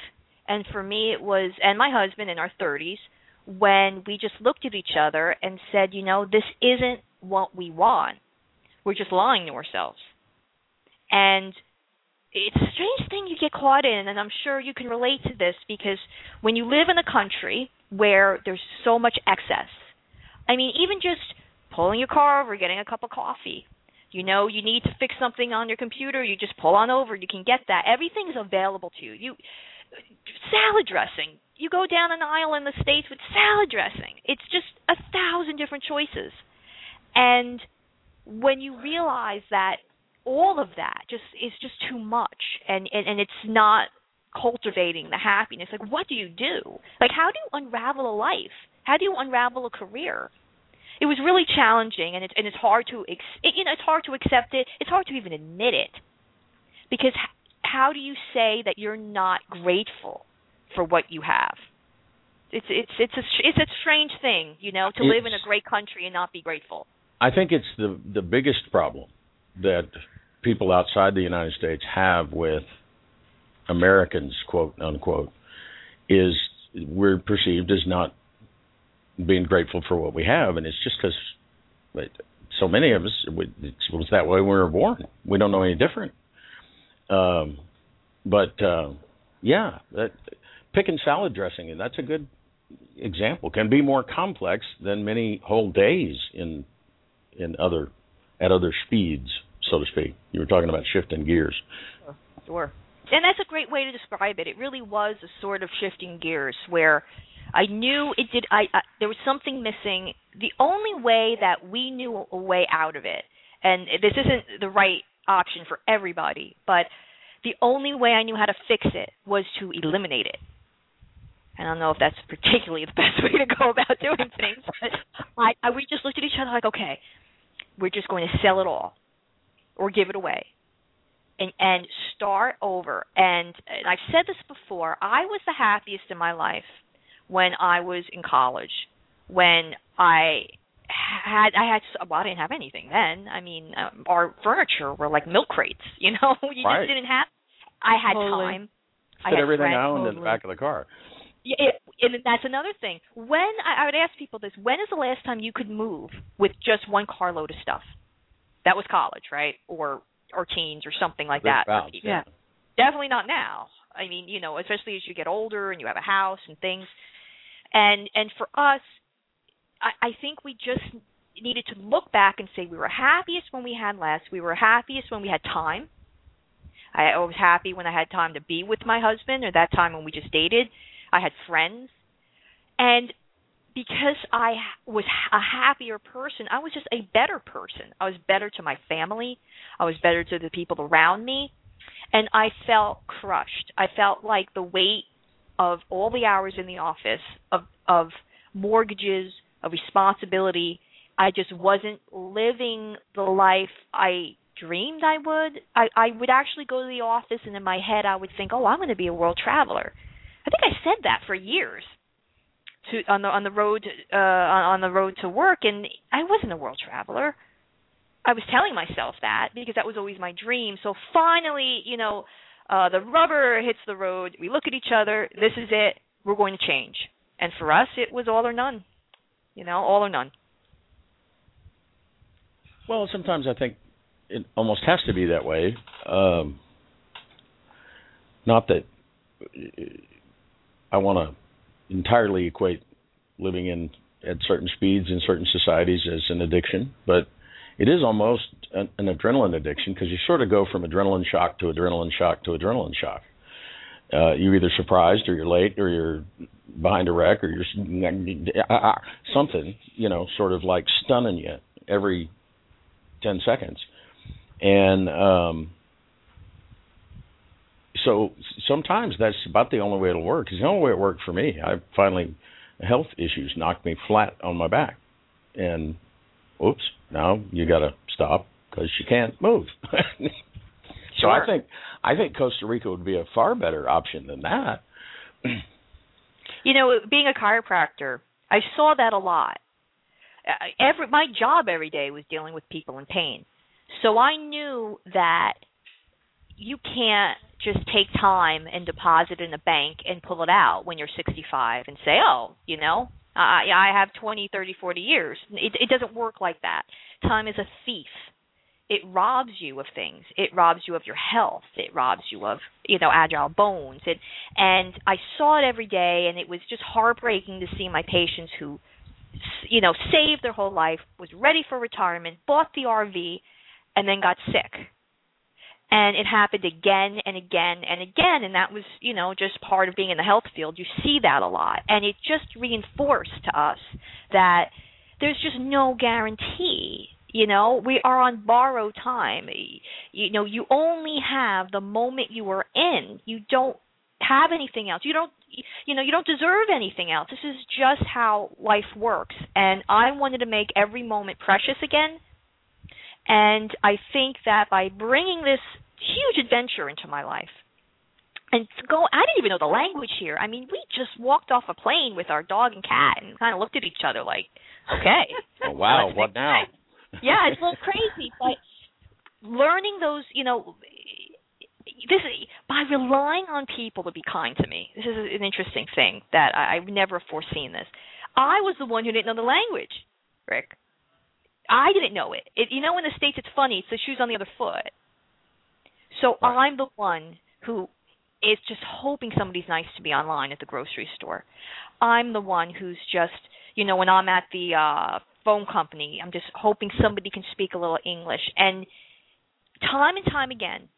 and 0.49 0.65
for 0.73 0.83
me 0.83 1.12
it 1.12 1.21
was, 1.21 1.53
and 1.62 1.79
my 1.79 1.91
husband 1.93 2.29
in 2.29 2.41
our 2.41 2.50
30s, 2.61 2.99
when 3.47 4.03
we 4.05 4.19
just 4.19 4.35
looked 4.41 4.67
at 4.67 4.75
each 4.75 4.97
other 4.99 5.37
and 5.41 5.61
said, 5.71 5.91
you 5.93 6.05
know, 6.05 6.25
this 6.25 6.43
isn't 6.61 7.00
what 7.21 7.55
we 7.55 7.71
want. 7.71 8.19
We're 8.85 8.95
just 8.95 9.12
lying 9.12 9.47
to 9.47 9.53
ourselves. 9.53 9.99
And 11.11 11.55
it's 12.33 12.57
a 12.57 12.71
strange 12.75 13.11
thing 13.11 13.27
you 13.27 13.37
get 13.41 13.53
caught 13.53 13.85
in, 13.85 14.09
and 14.09 14.19
I'm 14.19 14.31
sure 14.45 14.61
you 14.61 14.75
can 14.75 14.87
relate 14.87 15.23
to 15.25 15.35
this 15.37 15.55
because 15.67 15.99
when 16.41 16.57
you 16.57 16.65
live 16.65 16.89
in 16.89 16.99
a 16.99 17.05
country 17.05 17.71
where 17.91 18.39
there's 18.45 18.61
so 18.85 18.99
much 18.99 19.19
excess, 19.27 19.71
I 20.49 20.57
mean, 20.57 20.73
even 20.81 20.99
just 21.03 21.23
pulling 21.75 21.99
your 21.99 22.09
car 22.09 22.43
over, 22.43 22.57
getting 22.57 22.79
a 22.79 22.85
cup 22.85 23.03
of 23.03 23.11
coffee, 23.11 23.67
you 24.13 24.23
know, 24.23 24.49
you 24.49 24.63
need 24.63 24.83
to 24.85 24.97
fix 24.99 25.15
something 25.19 25.53
on 25.53 25.69
your 25.69 25.77
computer, 25.77 26.23
you 26.23 26.37
just 26.37 26.57
pull 26.59 26.75
on 26.75 26.91
over, 26.91 27.15
you 27.15 27.29
can 27.31 27.45
get 27.45 27.61
that. 27.69 27.85
Everything's 27.87 28.35
available 28.39 28.91
to 28.99 29.07
you. 29.07 29.13
You 29.13 29.35
salad 30.51 30.87
dressing. 30.87 31.39
You 31.57 31.69
go 31.69 31.85
down 31.87 32.11
an 32.11 32.23
aisle 32.23 32.55
in 32.55 32.65
the 32.65 32.73
states 32.81 33.07
with 33.11 33.19
salad 33.35 33.71
dressing. 33.71 34.19
It's 34.25 34.43
just 34.51 34.71
a 34.89 34.97
thousand 35.13 35.59
different 35.59 35.85
choices. 35.85 36.33
And 37.15 37.61
when 38.27 38.61
you 38.61 38.81
realize 38.81 39.43
that 39.51 39.77
all 40.25 40.61
of 40.61 40.69
that 40.77 41.03
just 41.09 41.23
is 41.43 41.53
just 41.61 41.75
too 41.91 41.99
much 41.99 42.43
and 42.69 42.89
and, 42.93 43.07
and 43.07 43.21
it's 43.21 43.31
not 43.47 43.89
cultivating 44.41 45.11
the 45.11 45.19
happiness 45.19 45.69
like 45.73 45.91
what 45.91 46.07
do 46.09 46.15
you 46.15 46.29
do 46.29 46.61
like 47.00 47.11
how 47.11 47.29
do 47.33 47.39
you 47.39 47.67
unravel 47.67 48.09
a 48.09 48.15
life 48.15 48.55
how 48.85 48.97
do 48.97 49.05
you 49.05 49.15
unravel 49.17 49.67
a 49.67 49.71
career 49.71 50.31
it 51.00 51.07
was 51.07 51.19
really 51.25 51.45
challenging, 51.57 52.15
and 52.15 52.23
it's 52.23 52.35
and 52.37 52.47
it's 52.47 52.57
hard 52.57 52.87
to 52.91 53.05
ex- 53.09 53.25
it, 53.43 53.55
you 53.57 53.65
know 53.65 53.73
it's 53.73 53.83
hard 53.83 54.05
to 54.05 54.12
accept 54.12 54.53
it. 54.53 54.69
It's 54.81 54.91
hard 54.91 55.07
to 55.07 55.15
even 55.15 55.33
admit 55.33 55.73
it 55.73 55.91
because 56.91 57.12
h- 57.17 57.31
how 57.62 57.93
do 57.93 57.99
you 57.99 58.15
say 58.35 58.62
that 58.67 58.75
you're 58.77 58.99
not 58.99 59.41
grateful 59.49 60.27
for 60.75 60.85
what 60.85 61.05
you 61.09 61.23
have? 61.23 61.57
It's 62.53 62.67
it's 62.69 62.93
it's 62.99 63.15
a 63.17 63.23
it's 63.43 63.59
a 63.59 63.67
strange 63.81 64.12
thing, 64.21 64.57
you 64.61 64.73
know, 64.73 64.91
to 64.95 65.03
live 65.03 65.25
in 65.25 65.33
a 65.33 65.41
great 65.43 65.65
country 65.65 66.05
and 66.05 66.12
not 66.12 66.33
be 66.33 66.43
grateful. 66.43 66.87
I 67.19 67.31
think 67.31 67.50
it's 67.50 67.65
the 67.79 67.99
the 68.12 68.23
biggest 68.23 68.71
problem 68.71 69.09
that 69.62 69.88
people 70.43 70.73
outside 70.73 71.14
the 71.14 71.23
United 71.23 71.52
States 71.55 71.83
have 71.95 72.33
with 72.33 72.62
Americans, 73.69 74.35
quote 74.49 74.75
unquote, 74.81 75.31
is 76.09 76.35
we're 76.75 77.19
perceived 77.19 77.71
as 77.71 77.87
not 77.87 78.14
being 79.25 79.45
grateful 79.45 79.83
for 79.87 79.97
what 79.97 80.14
we 80.14 80.25
have, 80.25 80.57
and 80.57 80.67
it's 80.67 80.76
just 80.83 80.97
because 81.00 81.14
so 82.59 82.69
many 82.69 82.93
of 82.93 83.05
us 83.05 83.26
it 83.26 83.35
was 83.93 84.09
that 84.11 84.26
way 84.26 84.40
we 84.40 84.47
were 84.47 84.69
born. 84.69 85.05
We 85.25 85.38
don't 85.38 85.50
know 85.50 85.62
any 85.62 85.75
different. 85.75 86.12
Um, 87.09 87.59
but 88.25 88.62
uh, 88.62 88.93
yeah, 89.43 89.79
that 89.93 90.12
picking 90.75 90.99
salad 91.05 91.35
dressing, 91.35 91.71
and 91.71 91.81
that's 91.81 91.99
a 91.99 92.02
good 92.02 92.26
example. 92.97 93.50
Can 93.50 93.69
be 93.69 93.83
more 93.83 94.05
complex 94.05 94.64
than 94.83 95.05
many 95.05 95.40
whole 95.45 95.73
days 95.73 96.17
in 96.35 96.64
in 97.37 97.57
other 97.59 97.90
at 98.40 98.52
other 98.52 98.73
speeds, 98.87 99.29
so 99.71 99.79
to 99.79 99.87
speak. 99.93 100.15
You 100.33 100.41
were 100.41 100.47
talking 100.47 100.69
about 100.69 100.83
shifting 100.93 101.25
gears. 101.25 101.55
Sure. 102.47 102.73
And 103.12 103.25
that's 103.25 103.39
a 103.41 103.49
great 103.49 103.71
way 103.71 103.85
to 103.85 103.93
describe 103.93 104.39
it. 104.39 104.47
It 104.47 104.57
really 104.57 104.83
was 104.83 105.17
a 105.23 105.27
sort 105.41 105.62
of 105.62 105.71
shifting 105.81 106.19
gears 106.23 106.57
where 106.69 107.05
I 107.53 107.67
knew 107.67 108.15
it 108.17 108.27
did 108.33 108.47
I, 108.50 108.65
I 108.73 108.81
there 108.99 109.09
was 109.09 109.17
something 109.25 109.62
missing. 109.62 110.15
The 110.39 110.53
only 110.61 111.03
way 111.03 111.37
that 111.41 111.69
we 111.69 111.91
knew 111.91 112.27
a 112.31 112.37
way 112.37 112.67
out 112.73 112.97
of 112.97 113.05
it 113.05 113.25
and 113.62 113.87
this 114.00 114.12
isn't 114.17 114.61
the 114.61 114.69
right 114.69 115.03
option 115.29 115.62
for 115.69 115.81
everybody, 115.87 116.57
but 116.67 116.87
the 117.45 117.55
only 117.61 117.95
way 117.95 118.11
I 118.11 118.23
knew 118.23 118.37
how 118.37 118.47
to 118.47 118.55
fix 118.69 118.87
it 118.95 119.11
was 119.27 119.45
to 119.61 119.71
eliminate 119.71 120.27
it. 120.27 120.39
I 121.59 121.65
don't 121.65 121.79
know 121.79 121.91
if 121.91 121.99
that's 122.00 122.17
particularly 122.29 122.87
the 122.87 122.93
best 122.97 123.23
way 123.23 123.39
to 123.39 123.47
go 123.47 123.71
about 123.71 123.99
doing 124.00 124.31
things, 124.39 124.65
but 124.81 124.91
I, 125.37 125.53
I 125.62 125.71
we 125.71 125.87
just 125.91 126.05
looked 126.05 126.19
at 126.19 126.25
each 126.25 126.39
other 126.41 126.50
like, 126.50 126.65
okay, 126.65 126.99
we're 127.79 127.91
just 127.91 128.09
going 128.09 128.27
to 128.27 128.39
sell 128.43 128.61
it 128.61 128.67
all 128.67 128.95
or 129.81 129.91
give 129.91 130.11
it 130.11 130.15
away 130.17 130.45
and 131.41 131.53
and 131.59 131.87
start 132.15 132.57
over. 132.63 133.07
And, 133.17 133.55
and 133.67 133.87
I've 133.89 133.99
said 134.13 134.25
this 134.29 134.37
before. 134.47 134.97
I 135.01 135.25
was 135.25 135.41
the 135.47 135.55
happiest 135.57 136.05
in 136.11 136.19
my 136.19 136.33
life 136.33 136.69
when 137.29 137.53
I 137.59 137.81
was 137.81 138.05
in 138.13 138.23
college, 138.23 138.71
when 139.29 139.73
I 139.99 140.43
had 140.89 141.51
I 141.59 141.73
had 141.73 142.09
well 142.09 142.21
I 142.21 142.25
didn't 142.25 142.39
have 142.39 142.53
anything 142.53 142.89
then. 142.91 143.27
I 143.29 143.41
mean, 143.41 143.73
um, 143.77 144.05
our 144.07 144.35
furniture 144.45 144.95
were 144.95 145.09
like 145.09 145.27
milk 145.27 145.49
crates. 145.49 145.81
You 145.99 146.13
know, 146.13 146.37
you 146.55 146.65
Right. 146.65 146.81
just 146.81 146.89
didn't 146.89 147.07
have. 147.07 147.27
I 147.83 147.97
had 148.01 148.15
Totally. 148.15 148.45
time. 148.45 148.69
I 149.25 149.31
Fit 149.31 149.37
had 149.37 149.43
everything 149.43 149.65
friends. 149.65 149.77
out 149.77 150.09
in 150.09 150.15
the 150.15 150.21
back 150.21 150.45
of 150.45 150.51
the 150.51 150.57
car. 150.57 150.87
Yeah, 151.45 151.57
it, 151.59 151.75
and 152.03 152.15
that's 152.25 152.45
another 152.45 152.73
thing. 152.81 153.01
When 153.15 153.53
I, 153.65 153.83
I 153.83 153.85
would 153.87 153.95
ask 153.95 154.13
people 154.19 154.39
this, 154.39 154.53
when 154.63 154.75
is 154.81 154.89
the 154.91 154.97
last 154.97 155.25
time 155.25 155.41
you 155.41 155.53
could 155.55 155.71
move 155.71 156.11
with 156.39 156.53
just 156.65 156.89
one 156.89 157.07
carload 157.07 157.51
of 157.51 157.57
stuff? 157.63 157.83
That 158.64 158.76
was 158.76 158.85
college, 158.90 159.25
right? 159.33 159.55
Or 159.69 160.02
or 160.35 160.47
teens 160.47 160.85
or 160.87 160.93
something 161.00 161.26
like 161.26 161.43
that. 161.43 161.64
Thereabouts, 161.67 161.97
Yeah. 162.02 162.23
Definitely 162.76 163.09
not 163.09 163.26
now. 163.26 163.67
I 163.95 164.09
mean, 164.09 164.29
you 164.29 164.40
know, 164.40 164.59
especially 164.59 164.97
as 164.97 165.02
you 165.07 165.14
get 165.14 165.26
older 165.26 165.73
and 165.73 165.81
you 165.81 165.87
have 165.87 165.97
a 165.97 166.00
house 166.00 166.38
and 166.49 166.59
things. 166.61 166.87
And 167.73 168.09
and 168.14 168.31
for 168.38 168.49
us, 168.55 168.81
I, 169.81 170.09
I 170.09 170.11
think 170.21 170.45
we 170.45 170.55
just 170.55 170.85
needed 171.40 171.64
to 171.75 171.81
look 171.81 172.12
back 172.12 172.37
and 172.38 172.49
say 172.55 172.67
we 172.67 172.76
were 172.76 172.88
happiest 172.88 173.47
when 173.50 173.62
we 173.62 173.76
had 173.81 173.99
less. 173.99 174.21
We 174.31 174.40
were 174.40 174.55
happiest 174.55 175.11
when 175.11 175.23
we 175.23 175.29
had 175.29 175.43
time. 175.43 175.88
I 176.92 177.16
was 177.18 177.35
happy 177.38 177.73
when 177.73 177.87
I 177.87 177.96
had 177.96 178.11
time 178.11 178.35
to 178.35 178.40
be 178.40 178.64
with 178.64 178.81
my 178.85 179.01
husband, 179.01 179.44
or 179.44 179.53
that 179.53 179.70
time 179.73 179.92
when 179.92 180.05
we 180.05 180.11
just 180.11 180.31
dated. 180.33 180.66
I 181.12 181.20
had 181.20 181.33
friends, 181.46 181.88
and 182.79 183.12
because 183.74 184.16
I 184.33 184.54
was 184.87 185.04
a 185.33 185.38
happier 185.40 185.98
person, 185.98 186.46
I 186.50 186.59
was 186.59 186.72
just 186.72 186.87
a 186.92 187.09
better 187.12 187.38
person. 187.38 187.92
I 188.00 188.06
was 188.06 188.14
better 188.26 188.50
to 188.50 188.62
my 188.62 188.76
family. 188.88 189.38
I 189.78 189.85
was 189.85 189.94
better 190.02 190.24
to 190.24 190.38
the 190.38 190.50
people 190.50 190.80
around 190.80 191.24
me, 191.24 191.52
and 192.12 192.28
I 192.33 192.48
felt 192.66 193.06
crushed. 193.06 193.72
I 193.78 193.87
felt 193.94 194.24
like 194.24 194.52
the 194.54 194.62
weight 194.62 195.04
of 195.59 195.80
all 195.90 196.11
the 196.11 196.24
hours 196.24 196.54
in 196.56 196.66
the 196.66 196.78
office 196.78 197.20
of 197.52 197.62
of 197.87 198.09
mortgages, 198.54 199.33
of 199.62 199.72
responsibility. 199.72 200.80
I 201.18 201.30
just 201.30 201.52
wasn't 201.52 202.00
living 202.12 202.96
the 203.14 203.22
life 203.22 203.68
I 203.92 204.37
dreamed 204.59 205.02
I 205.04 205.18
would. 205.18 205.61
I 205.76 205.88
I 205.96 206.09
would 206.18 206.30
actually 206.30 206.64
go 206.64 206.83
to 206.83 206.88
the 206.88 207.02
office 207.02 207.40
and 207.44 207.56
in 207.56 207.62
my 207.62 207.78
head 207.78 208.06
I 208.06 208.16
would 208.16 208.30
think, 208.37 208.52
"Oh, 208.52 208.66
I'm 208.66 208.78
going 208.78 208.88
to 208.88 208.96
be 208.96 209.09
a 209.09 209.14
world 209.14 209.38
traveler." 209.42 209.92
I 210.46 210.50
think 210.50 210.62
I 210.62 210.85
said 210.85 211.02
that 211.04 211.20
for 211.26 211.35
years 211.35 211.85
to 212.90 213.03
on 213.09 213.23
the 213.23 213.29
on 213.29 213.43
the 213.43 213.51
road 213.51 213.87
uh 214.12 214.16
on 214.16 214.81
the 214.81 214.90
road 214.90 215.14
to 215.21 215.29
work 215.29 215.61
and 215.62 215.87
I 216.12 216.25
wasn't 216.25 216.53
a 216.53 216.57
world 216.57 216.79
traveler. 216.85 217.35
I 218.25 218.33
was 218.33 218.43
telling 218.51 218.75
myself 218.75 219.14
that 219.23 219.51
because 219.55 219.75
that 219.77 219.87
was 219.87 219.97
always 219.97 220.19
my 220.19 220.33
dream. 220.33 220.77
So 220.83 220.95
finally, 221.12 221.83
you 221.85 221.97
know, 221.97 222.25
uh 222.69 222.88
the 222.88 223.01
rubber 223.01 223.61
hits 223.62 223.79
the 223.87 223.97
road. 223.97 224.37
We 224.40 224.49
look 224.49 224.64
at 224.66 224.75
each 224.75 224.93
other. 224.95 225.29
This 225.35 225.53
is 225.57 225.69
it. 225.71 225.99
We're 226.25 226.37
going 226.37 226.57
to 226.59 226.66
change. 226.66 226.97
And 227.38 227.53
for 227.59 227.73
us, 227.73 227.88
it 227.97 228.12
was 228.12 228.29
all 228.29 228.47
or 228.47 228.53
none. 228.53 228.85
You 229.55 229.64
know, 229.64 229.79
all 229.79 230.03
or 230.03 230.11
none. 230.11 230.31
Well, 232.88 233.09
sometimes 233.11 233.47
I 233.47 233.59
think 233.59 233.77
it 234.29 234.45
almost 234.57 234.83
has 234.87 234.99
to 235.07 235.14
be 235.14 235.27
that 235.27 235.45
way. 235.45 235.77
Um, 236.07 236.59
not 238.47 238.69
that 238.69 238.85
I 240.93 240.97
want 240.99 241.31
to 241.31 241.37
entirely 241.90 242.46
equate 242.46 242.83
living 243.38 243.66
in 243.66 243.90
at 244.26 244.37
certain 244.46 244.68
speeds 244.76 245.07
in 245.09 245.20
certain 245.26 245.46
societies 245.50 246.00
as 246.12 246.20
an 246.29 246.42
addiction, 246.42 246.94
but 247.07 247.26
it 247.79 247.88
is 247.88 248.03
almost 248.05 248.42
an, 248.72 248.88
an 248.98 249.07
adrenaline 249.07 249.55
addiction 249.57 249.94
because 249.94 250.09
you 250.09 250.18
sort 250.26 250.42
of 250.42 250.50
go 250.50 250.66
from 250.70 250.83
adrenaline 250.83 251.24
shock 251.31 251.59
to 251.59 251.66
adrenaline 251.66 252.11
shock 252.16 252.44
to 252.44 252.50
adrenaline 252.50 252.94
shock. 252.94 253.22
Uh, 254.12 254.35
you're 254.35 254.55
either 254.55 254.70
surprised 254.76 255.29
or 255.29 255.35
you're 255.35 255.46
late 255.46 255.79
or 255.79 255.88
you're 255.88 256.24
behind 256.81 257.09
a 257.09 257.12
wreck 257.12 257.42
or 257.42 257.48
you're 257.48 257.64
something, 259.33 259.76
you 259.94 260.09
know, 260.09 260.26
sort 260.37 260.53
of 260.53 260.64
like 260.64 260.85
stunning 261.05 261.38
you 261.38 261.57
every 261.88 262.31
10 263.22 263.40
seconds. 263.44 263.79
And 264.61 265.09
um, 265.09 265.70
so 268.05 268.31
sometimes 268.69 269.15
that's 269.19 269.37
about 269.49 269.71
the 269.71 269.79
only 269.79 269.99
way 269.99 270.11
it'll 270.11 270.23
work. 270.23 270.49
It's 270.51 270.61
the 270.61 270.67
only 270.67 270.83
way 270.83 270.91
it 270.93 270.99
worked 270.99 271.23
for 271.25 271.33
me. 271.33 271.59
I 271.65 271.75
finally, 271.95 272.37
health 272.87 273.07
issues 273.17 273.55
knocked 273.57 273.85
me 273.85 273.97
flat 274.07 274.37
on 274.43 274.57
my 274.57 274.69
back. 274.69 274.97
And 275.55 275.97
oops, 276.65 276.83
now 277.11 277.43
you 277.51 277.67
got 277.67 277.81
to 277.81 277.91
stop 278.15 278.47
because 278.71 278.91
you 278.99 279.07
can't 279.09 279.41
move. 279.41 279.67
so 281.21 281.29
I 281.29 281.45
think 281.47 281.65
I 282.03 282.15
think 282.17 282.37
Costa 282.37 282.67
Rica 282.67 282.91
would 282.91 283.05
be 283.05 283.17
a 283.17 283.25
far 283.35 283.55
better 283.55 283.89
option 283.89 284.27
than 284.27 284.41
that. 284.41 284.83
You 286.65 286.75
know, 286.75 286.93
being 287.11 287.27
a 287.27 287.39
chiropractor, 287.39 288.21
I 288.51 288.59
saw 288.77 288.95
that 288.97 289.13
a 289.13 289.19
lot. 289.19 289.59
Uh, 290.47 290.85
Every 290.85 291.07
my 291.07 291.27
job 291.39 291.69
every 291.69 291.91
day 291.91 292.11
was 292.11 292.25
dealing 292.29 292.55
with 292.55 292.69
people 292.69 292.99
in 292.99 293.07
pain. 293.07 293.45
So 294.03 294.19
I 294.19 294.37
knew 294.37 295.01
that 295.13 295.55
you 296.61 296.77
can't 296.79 297.38
just 297.64 297.79
take 297.87 298.07
time 298.20 298.66
and 298.73 298.87
deposit 298.87 299.40
in 299.40 299.53
a 299.53 299.59
bank 299.59 299.99
and 300.07 300.23
pull 300.23 300.42
it 300.42 300.49
out 300.49 300.83
when 300.85 300.99
you're 300.99 301.09
65 301.16 301.85
and 301.88 301.96
say, 302.05 302.18
"Oh, 302.25 302.55
you 302.66 302.77
know, 302.77 303.09
I 303.35 303.70
I 303.75 303.99
have 303.99 304.12
20, 304.14 304.49
30, 304.53 304.75
40 304.75 305.01
years." 305.01 305.38
It 305.51 305.75
it 305.81 305.88
doesn't 305.88 306.14
work 306.14 306.40
like 306.40 306.61
that. 306.62 306.83
Time 307.23 307.49
is 307.49 307.59
a 307.59 307.68
thief. 307.85 308.07
It 308.88 309.03
robs 309.07 309.53
you 309.61 309.79
of 309.79 309.87
things. 309.94 310.25
It 310.37 310.53
robs 310.53 310.81
you 310.87 310.96
of 310.96 311.07
your 311.07 311.16
health. 311.16 311.62
It 311.77 311.94
robs 311.94 312.25
you 312.33 312.44
of, 312.44 312.59
you 312.88 312.99
know, 312.99 313.11
agile 313.12 313.49
bones. 313.49 314.01
It 314.05 314.18
and 314.57 314.94
I 315.07 315.16
saw 315.38 315.59
it 315.59 315.64
every 315.64 315.87
day 315.87 316.27
and 316.29 316.38
it 316.38 316.49
was 316.49 316.61
just 316.68 316.83
heartbreaking 316.83 317.61
to 317.61 317.77
see 317.77 317.88
my 317.88 318.03
patients 318.03 318.53
who 318.59 318.81
you 319.68 319.81
know, 319.81 319.92
saved 320.11 320.42
their 320.42 320.53
whole 320.53 320.73
life, 320.73 320.99
was 321.18 321.29
ready 321.33 321.62
for 321.68 321.79
retirement, 321.79 322.37
bought 322.46 322.68
the 322.75 322.83
RV, 322.83 323.40
and 323.96 324.09
then 324.09 324.20
got 324.20 324.37
sick. 324.46 324.88
And 325.90 326.16
it 326.16 326.24
happened 326.24 326.64
again 326.64 327.18
and 327.24 327.37
again 327.37 327.83
and 327.88 328.00
again, 328.00 328.44
and 328.44 328.55
that 328.55 328.72
was, 328.72 328.85
you 329.00 329.12
know, 329.12 329.35
just 329.37 329.61
part 329.61 329.88
of 329.88 329.96
being 329.96 330.11
in 330.11 330.16
the 330.16 330.22
health 330.22 330.44
field. 330.55 330.79
You 330.79 330.85
see 331.03 331.18
that 331.22 331.42
a 331.42 331.48
lot, 331.48 331.81
and 331.88 332.05
it 332.05 332.14
just 332.26 332.55
reinforced 332.57 333.44
to 333.44 333.61
us 333.61 333.79
that 334.33 334.66
there's 335.20 335.40
just 335.42 335.59
no 335.59 335.96
guarantee. 335.98 337.09
You 337.33 337.46
know, 337.46 337.83
we 337.85 338.00
are 338.05 338.20
on 338.20 338.44
borrowed 338.44 338.94
time. 339.03 339.48
You 340.12 340.31
know, 340.31 340.44
you 340.44 340.64
only 340.70 341.16
have 341.29 341.70
the 341.70 341.81
moment 341.81 342.29
you 342.31 342.50
are 342.50 342.64
in. 342.74 343.20
You 343.24 343.40
don't 343.48 343.76
have 344.20 344.50
anything 344.53 344.90
else. 344.90 345.03
You 345.05 345.12
don't 345.12 345.33
you 345.87 345.94
know, 345.94 346.03
you 346.03 346.12
don't 346.12 346.26
deserve 346.26 346.68
anything 346.74 347.11
else. 347.11 347.29
This 347.31 347.40
is 347.42 347.57
just 347.66 348.09
how 348.09 348.50
life 348.59 348.85
works. 348.96 349.35
And 349.55 349.83
I 349.88 350.12
wanted 350.12 350.38
to 350.38 350.46
make 350.46 350.68
every 350.76 351.03
moment 351.03 351.38
precious 351.38 351.76
again. 351.83 352.18
And 353.28 353.70
I 353.85 353.96
think 354.12 354.37
that 354.44 354.68
by 354.70 354.88
bringing 354.88 355.42
this 355.44 355.61
huge 356.00 356.44
adventure 356.44 356.88
into 356.88 357.06
my 357.09 357.24
life, 357.24 357.52
and 358.52 358.66
to 358.80 358.87
go 358.87 359.06
I 359.12 359.22
didn't 359.26 359.38
even 359.38 359.50
know 359.50 359.62
the 359.62 359.70
language 359.70 360.11
here. 360.18 360.37
I 360.37 360.46
mean, 360.46 360.66
we 360.70 360.83
just 360.90 361.18
walked 361.20 361.50
off 361.50 361.64
a 361.68 361.74
plane 361.74 362.14
with 362.16 362.30
our 362.30 362.42
dog 362.42 362.72
and 362.72 362.83
cat 362.83 363.22
and 363.22 363.38
kind 363.38 363.54
of 363.54 363.61
looked 363.61 363.76
at 363.76 363.85
each 363.85 364.02
other 364.06 364.22
like, 364.22 364.46
okay. 364.90 365.30
Oh, 365.62 365.72
wow, 365.72 366.11
what 366.16 366.35
now? 366.35 366.62
yeah, 367.22 367.48
it's 367.50 367.61
a 367.61 367.64
little 367.64 367.76
crazy, 367.85 368.33
but 368.40 368.56
learning 369.42 369.98
those, 370.00 370.24
you 370.35 370.42
know, 370.42 370.74
this 372.09 372.20
by 372.68 372.85
relying 372.90 373.46
on 373.50 373.66
people 373.76 374.04
to 374.04 374.12
be 374.12 374.22
kind 374.30 374.56
to 374.56 374.66
me. 374.66 374.88
This 374.96 375.04
is 375.04 375.16
an 375.16 375.44
interesting 375.44 375.87
thing 375.94 376.22
that 376.33 376.52
I, 376.54 376.76
I've 376.76 376.88
never 376.88 377.22
foreseen 377.30 377.72
this. 377.72 377.87
I 378.37 378.61
was 378.62 378.76
the 378.78 378.87
one 378.87 379.04
who 379.04 379.12
didn't 379.12 379.26
know 379.26 379.35
the 379.35 379.46
language, 379.46 379.92
Rick. 380.48 380.70
I 381.68 381.92
didn't 381.92 382.14
know 382.14 382.33
it. 382.33 382.42
it 382.57 382.68
you 382.70 382.81
know, 382.81 382.99
in 382.99 383.05
the 383.05 383.11
states, 383.16 383.38
it's 383.38 383.49
funny. 383.55 383.79
It's 383.79 383.90
the 383.90 383.99
shoes 384.07 384.18
on 384.20 384.29
the 384.29 384.35
other 384.35 384.49
foot. 384.59 384.90
So 386.20 386.37
right. 386.42 386.66
I'm 386.66 386.77
the 386.77 386.88
one 386.96 387.38
who 387.66 387.88
is 388.42 388.59
just 388.68 388.81
hoping 388.87 389.31
somebody's 389.37 389.68
nice 389.68 389.85
to 389.96 390.03
me 390.03 390.11
online 390.11 390.53
at 390.53 390.59
the 390.59 390.66
grocery 390.66 391.09
store. 391.16 391.44
I'm 392.01 392.33
the 392.33 392.40
one 392.40 392.73
who's 392.73 392.99
just, 393.12 393.40
you 393.75 393.85
know, 393.85 393.96
when 393.96 394.09
I'm 394.09 394.29
at 394.29 394.44
the 394.53 394.75
uh 394.75 395.18
phone 395.44 395.66
company, 395.70 396.20
I'm 396.23 396.33
just 396.33 396.46
hoping 396.55 396.90
somebody 397.03 397.31
can 397.31 397.44
speak 397.53 397.75
a 397.75 397.79
little 397.79 397.99
English. 398.05 398.40
And 398.57 398.87
time 399.81 400.16
and 400.16 400.25
time 400.27 400.51
again, 400.51 400.88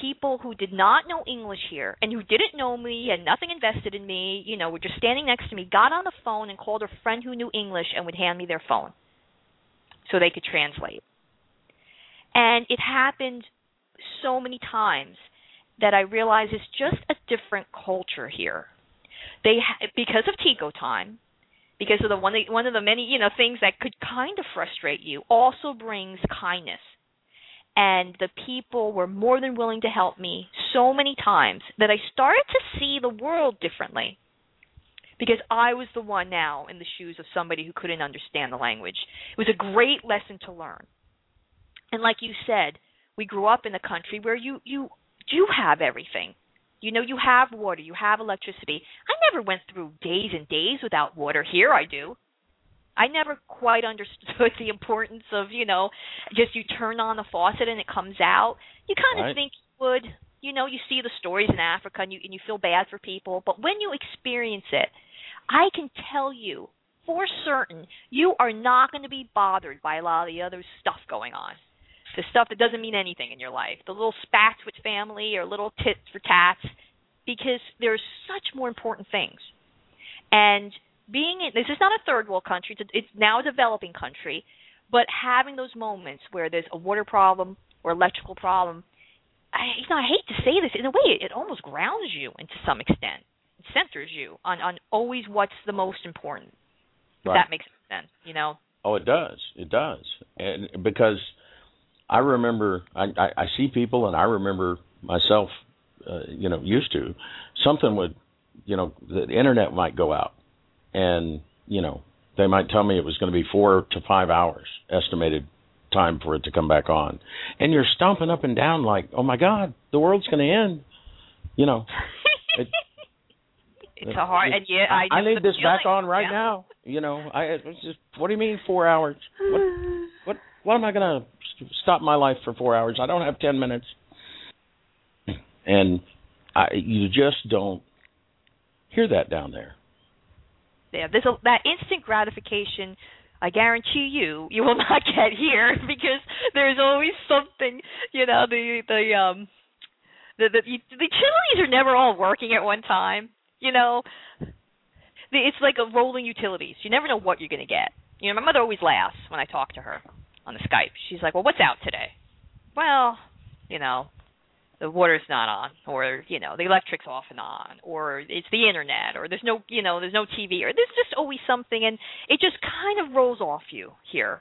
people 0.00 0.38
who 0.42 0.54
did 0.54 0.72
not 0.72 1.04
know 1.08 1.22
English 1.26 1.60
here 1.70 1.96
and 2.02 2.12
who 2.12 2.22
didn't 2.22 2.56
know 2.56 2.76
me 2.76 3.10
and 3.10 3.24
nothing 3.24 3.50
invested 3.50 3.94
in 3.94 4.06
me, 4.06 4.42
you 4.46 4.56
know, 4.56 4.70
were 4.70 4.78
just 4.78 4.96
standing 4.96 5.26
next 5.26 5.48
to 5.50 5.56
me, 5.56 5.68
got 5.70 5.92
on 5.92 6.04
the 6.04 6.12
phone 6.24 6.50
and 6.50 6.58
called 6.58 6.82
a 6.82 6.88
friend 7.02 7.22
who 7.24 7.36
knew 7.36 7.50
English 7.54 7.86
and 7.94 8.04
would 8.04 8.16
hand 8.16 8.38
me 8.38 8.46
their 8.46 8.62
phone 8.68 8.92
so 10.10 10.18
they 10.18 10.30
could 10.30 10.44
translate. 10.44 11.02
And 12.34 12.66
it 12.68 12.78
happened 12.80 13.44
so 14.22 14.40
many 14.40 14.58
times 14.70 15.16
that 15.80 15.94
I 15.94 16.00
realized 16.00 16.52
it's 16.52 16.64
just 16.78 17.02
a 17.10 17.14
different 17.28 17.66
culture 17.72 18.28
here. 18.28 18.66
They 19.44 19.58
because 19.96 20.24
of 20.26 20.34
Tico 20.42 20.70
time, 20.70 21.18
because 21.78 21.98
of 22.02 22.08
the 22.08 22.16
one 22.16 22.34
one 22.48 22.66
of 22.66 22.72
the 22.72 22.80
many 22.80 23.04
you 23.04 23.18
know 23.18 23.30
things 23.36 23.58
that 23.60 23.78
could 23.80 23.94
kind 24.00 24.38
of 24.38 24.44
frustrate 24.54 25.00
you, 25.00 25.22
also 25.28 25.72
brings 25.78 26.18
kindness. 26.40 26.80
And 27.76 28.16
the 28.18 28.28
people 28.44 28.92
were 28.92 29.06
more 29.06 29.40
than 29.40 29.54
willing 29.54 29.82
to 29.82 29.88
help 29.88 30.18
me 30.18 30.48
so 30.72 30.92
many 30.92 31.14
times 31.24 31.62
that 31.78 31.90
I 31.90 31.96
started 32.12 32.42
to 32.48 32.78
see 32.78 32.98
the 33.00 33.08
world 33.08 33.56
differently. 33.60 34.18
Because 35.18 35.38
I 35.50 35.74
was 35.74 35.88
the 35.94 36.00
one 36.00 36.30
now 36.30 36.66
in 36.70 36.78
the 36.78 36.86
shoes 36.96 37.16
of 37.18 37.24
somebody 37.34 37.66
who 37.66 37.72
couldn't 37.74 38.02
understand 38.02 38.52
the 38.52 38.56
language. 38.56 38.96
It 39.32 39.38
was 39.38 39.48
a 39.52 39.56
great 39.56 40.04
lesson 40.04 40.38
to 40.46 40.52
learn. 40.52 40.86
And 41.90 42.02
like 42.02 42.18
you 42.20 42.32
said, 42.46 42.78
we 43.16 43.24
grew 43.24 43.46
up 43.46 43.66
in 43.66 43.74
a 43.74 43.80
country 43.80 44.20
where 44.20 44.36
you 44.36 44.60
you 44.64 44.88
do 45.30 45.46
have 45.54 45.80
everything. 45.80 46.34
You 46.80 46.92
know, 46.92 47.00
you 47.00 47.16
have 47.22 47.48
water, 47.52 47.80
you 47.80 47.94
have 47.94 48.20
electricity. 48.20 48.82
I 49.08 49.32
never 49.32 49.42
went 49.42 49.62
through 49.72 49.92
days 50.00 50.30
and 50.32 50.48
days 50.48 50.78
without 50.82 51.16
water. 51.16 51.42
Here 51.42 51.72
I 51.72 51.84
do. 51.84 52.16
I 52.96 53.06
never 53.08 53.38
quite 53.46 53.84
understood 53.84 54.52
the 54.58 54.68
importance 54.68 55.24
of, 55.32 55.50
you 55.50 55.66
know, 55.66 55.90
just 56.34 56.54
you 56.54 56.62
turn 56.64 57.00
on 57.00 57.16
the 57.16 57.24
faucet 57.30 57.68
and 57.68 57.80
it 57.80 57.86
comes 57.86 58.20
out. 58.20 58.56
You 58.88 58.94
kind 58.94 59.20
of 59.20 59.26
right. 59.26 59.34
think 59.34 59.52
you 59.54 59.86
would, 59.86 60.04
you 60.40 60.52
know, 60.52 60.66
you 60.66 60.78
see 60.88 61.00
the 61.02 61.10
stories 61.18 61.48
in 61.52 61.58
Africa 61.58 62.02
and 62.02 62.12
you 62.12 62.20
and 62.22 62.32
you 62.32 62.40
feel 62.46 62.58
bad 62.58 62.86
for 62.90 62.98
people, 62.98 63.42
but 63.44 63.60
when 63.60 63.80
you 63.80 63.92
experience 63.92 64.66
it, 64.72 64.88
I 65.48 65.68
can 65.74 65.90
tell 66.12 66.32
you 66.32 66.68
for 67.06 67.26
certain 67.44 67.86
you 68.10 68.34
are 68.38 68.52
not 68.52 68.92
going 68.92 69.02
to 69.02 69.08
be 69.08 69.30
bothered 69.34 69.80
by 69.82 69.96
a 69.96 70.02
lot 70.02 70.28
of 70.28 70.34
the 70.34 70.42
other 70.42 70.62
stuff 70.80 71.00
going 71.08 71.32
on. 71.32 71.52
The 72.16 72.24
stuff 72.30 72.48
that 72.48 72.58
doesn't 72.58 72.80
mean 72.80 72.94
anything 72.94 73.30
in 73.32 73.38
your 73.38 73.50
life, 73.50 73.78
the 73.86 73.92
little 73.92 74.14
spats 74.22 74.58
with 74.66 74.74
family 74.82 75.36
or 75.36 75.44
little 75.44 75.72
tits 75.84 76.00
for 76.12 76.18
tats, 76.18 76.60
because 77.26 77.60
there's 77.78 78.02
such 78.26 78.56
more 78.56 78.68
important 78.68 79.06
things. 79.12 79.38
And 80.32 80.72
being 81.10 81.40
in, 81.40 81.50
this 81.54 81.70
is 81.70 81.78
not 81.80 81.92
a 81.92 82.04
third 82.04 82.28
world 82.28 82.44
country; 82.44 82.76
it's, 82.78 82.90
it's 82.92 83.08
now 83.16 83.40
a 83.40 83.42
developing 83.42 83.92
country, 83.92 84.44
but 84.90 85.06
having 85.08 85.54
those 85.54 85.74
moments 85.76 86.22
where 86.32 86.50
there's 86.50 86.64
a 86.72 86.76
water 86.76 87.04
problem 87.04 87.56
or 87.84 87.92
electrical 87.92 88.34
problem, 88.34 88.82
I, 89.52 89.78
you 89.80 89.86
know, 89.88 89.96
I 89.96 90.08
hate 90.08 90.26
to 90.34 90.42
say 90.42 90.60
this, 90.60 90.72
in 90.78 90.86
a 90.86 90.90
way, 90.90 91.20
it, 91.20 91.32
almost 91.32 91.62
grounds 91.62 92.10
you, 92.18 92.32
and 92.38 92.48
to 92.48 92.54
some 92.66 92.80
extent, 92.80 93.22
centers 93.74 94.10
you 94.12 94.36
on 94.44 94.60
on 94.60 94.78
always 94.90 95.24
what's 95.28 95.52
the 95.66 95.72
most 95.72 95.98
important. 96.04 96.52
Right. 97.24 97.34
That 97.34 97.50
makes 97.50 97.64
sense, 97.88 98.08
you 98.24 98.34
know. 98.34 98.54
Oh, 98.84 98.94
it 98.94 99.04
does. 99.04 99.38
It 99.56 99.70
does, 99.70 100.04
and 100.38 100.68
because 100.82 101.18
I 102.08 102.18
remember 102.18 102.84
I, 102.94 103.04
I, 103.16 103.28
I 103.36 103.44
see 103.56 103.68
people 103.72 104.06
and 104.06 104.16
I 104.16 104.22
remember 104.22 104.78
myself, 105.02 105.50
uh, 106.08 106.20
you 106.28 106.48
know, 106.48 106.60
used 106.62 106.92
to 106.92 107.14
something 107.64 107.96
would, 107.96 108.14
you 108.64 108.76
know, 108.76 108.92
the 109.08 109.24
internet 109.24 109.72
might 109.72 109.96
go 109.96 110.12
out, 110.12 110.34
and 110.94 111.40
you 111.66 111.82
know 111.82 112.02
they 112.36 112.46
might 112.46 112.70
tell 112.70 112.84
me 112.84 112.98
it 112.98 113.04
was 113.04 113.18
going 113.18 113.32
to 113.32 113.36
be 113.36 113.44
four 113.50 113.86
to 113.92 114.00
five 114.06 114.30
hours 114.30 114.66
estimated 114.90 115.46
time 115.92 116.20
for 116.22 116.34
it 116.34 116.44
to 116.44 116.50
come 116.50 116.68
back 116.68 116.88
on, 116.88 117.18
and 117.58 117.72
you're 117.72 117.86
stomping 117.96 118.30
up 118.30 118.44
and 118.44 118.56
down 118.56 118.84
like, 118.84 119.10
oh 119.16 119.22
my 119.22 119.36
God, 119.36 119.74
the 119.92 119.98
world's 119.98 120.26
going 120.28 120.46
to 120.46 120.54
end, 120.54 120.84
you 121.56 121.66
know. 121.66 121.84
It, 122.58 122.68
it's 124.00 124.16
a 124.16 124.26
hard, 124.26 124.52
and 124.52 124.66
yeah, 124.68 124.86
I, 124.90 125.08
I, 125.10 125.18
I 125.18 125.24
need 125.24 125.42
this 125.42 125.56
back 125.62 125.86
on 125.86 126.06
right 126.06 126.22
yeah. 126.22 126.30
now. 126.30 126.66
You 126.84 127.00
know, 127.00 127.28
I 127.32 127.44
it's 127.44 127.64
just. 127.82 127.98
What 128.18 128.28
do 128.28 128.32
you 128.34 128.38
mean 128.38 128.60
four 128.66 128.86
hours? 128.86 129.16
What? 129.40 129.60
What? 130.24 130.36
What 130.64 130.74
am 130.74 130.84
I 130.84 130.92
gonna 130.92 131.26
stop 131.82 132.02
my 132.02 132.14
life 132.14 132.36
for 132.44 132.54
four 132.54 132.76
hours. 132.76 132.98
I 133.00 133.06
don't 133.06 133.22
have 133.22 133.38
ten 133.38 133.58
minutes, 133.58 133.86
and 135.66 136.00
I, 136.54 136.66
you 136.74 137.08
just 137.08 137.48
don't 137.48 137.82
hear 138.90 139.08
that 139.08 139.30
down 139.30 139.50
there. 139.52 139.74
Yeah, 140.92 141.06
there's 141.10 141.26
a, 141.26 141.34
that 141.44 141.60
instant 141.64 142.04
gratification. 142.04 142.96
I 143.40 143.50
guarantee 143.50 144.10
you, 144.10 144.48
you 144.50 144.62
will 144.62 144.76
not 144.90 145.02
get 145.04 145.38
here 145.38 145.76
because 145.86 146.20
there's 146.54 146.78
always 146.80 147.12
something. 147.28 147.80
You 148.12 148.26
know, 148.26 148.44
the 148.48 148.82
the 148.86 149.14
um 149.14 149.48
the 150.38 150.48
the, 150.52 150.62
the 150.62 150.72
utilities 150.90 151.60
are 151.60 151.68
never 151.68 151.94
all 151.94 152.16
working 152.16 152.54
at 152.54 152.64
one 152.64 152.82
time. 152.82 153.30
You 153.60 153.72
know, 153.72 154.02
it's 155.32 155.56
like 155.60 155.76
a 155.78 155.94
rolling 155.94 156.24
utilities. 156.24 156.76
You 156.82 156.90
never 156.90 157.08
know 157.08 157.18
what 157.18 157.40
you're 157.40 157.48
going 157.48 157.66
to 157.66 157.66
get. 157.66 157.92
You 158.20 158.32
know, 158.32 158.40
my 158.40 158.46
mother 158.46 158.60
always 158.60 158.82
laughs 158.82 159.16
when 159.28 159.40
I 159.40 159.44
talk 159.44 159.72
to 159.74 159.80
her 159.80 160.00
on 160.46 160.54
the 160.54 160.60
Skype. 160.60 160.94
She's 161.08 161.22
like, 161.22 161.34
"Well, 161.34 161.44
what's 161.44 161.60
out 161.60 161.76
today?" 161.84 162.12
Well, 162.76 163.18
you 163.68 163.78
know, 163.78 164.06
the 164.80 164.90
water's 164.90 165.22
not 165.28 165.48
on, 165.48 165.70
or 165.86 166.24
you 166.28 166.40
know, 166.40 166.54
the 166.56 166.64
electric's 166.64 167.06
off 167.06 167.24
and 167.30 167.40
on, 167.40 167.78
or 167.82 168.20
it's 168.20 168.46
the 168.50 168.68
internet, 168.68 169.16
or 169.16 169.28
there's 169.28 169.42
no, 169.44 169.62
you 169.68 169.82
know, 169.82 170.00
there's 170.00 170.12
no 170.12 170.24
TV, 170.24 170.62
or 170.62 170.72
there's 170.74 170.94
just 170.96 171.14
always 171.16 171.38
something, 171.46 171.84
and 171.84 171.98
it 172.28 172.40
just 172.40 172.56
kind 172.62 173.06
of 173.06 173.14
rolls 173.14 173.40
off 173.40 173.62
you 173.70 173.92
here. 174.10 174.40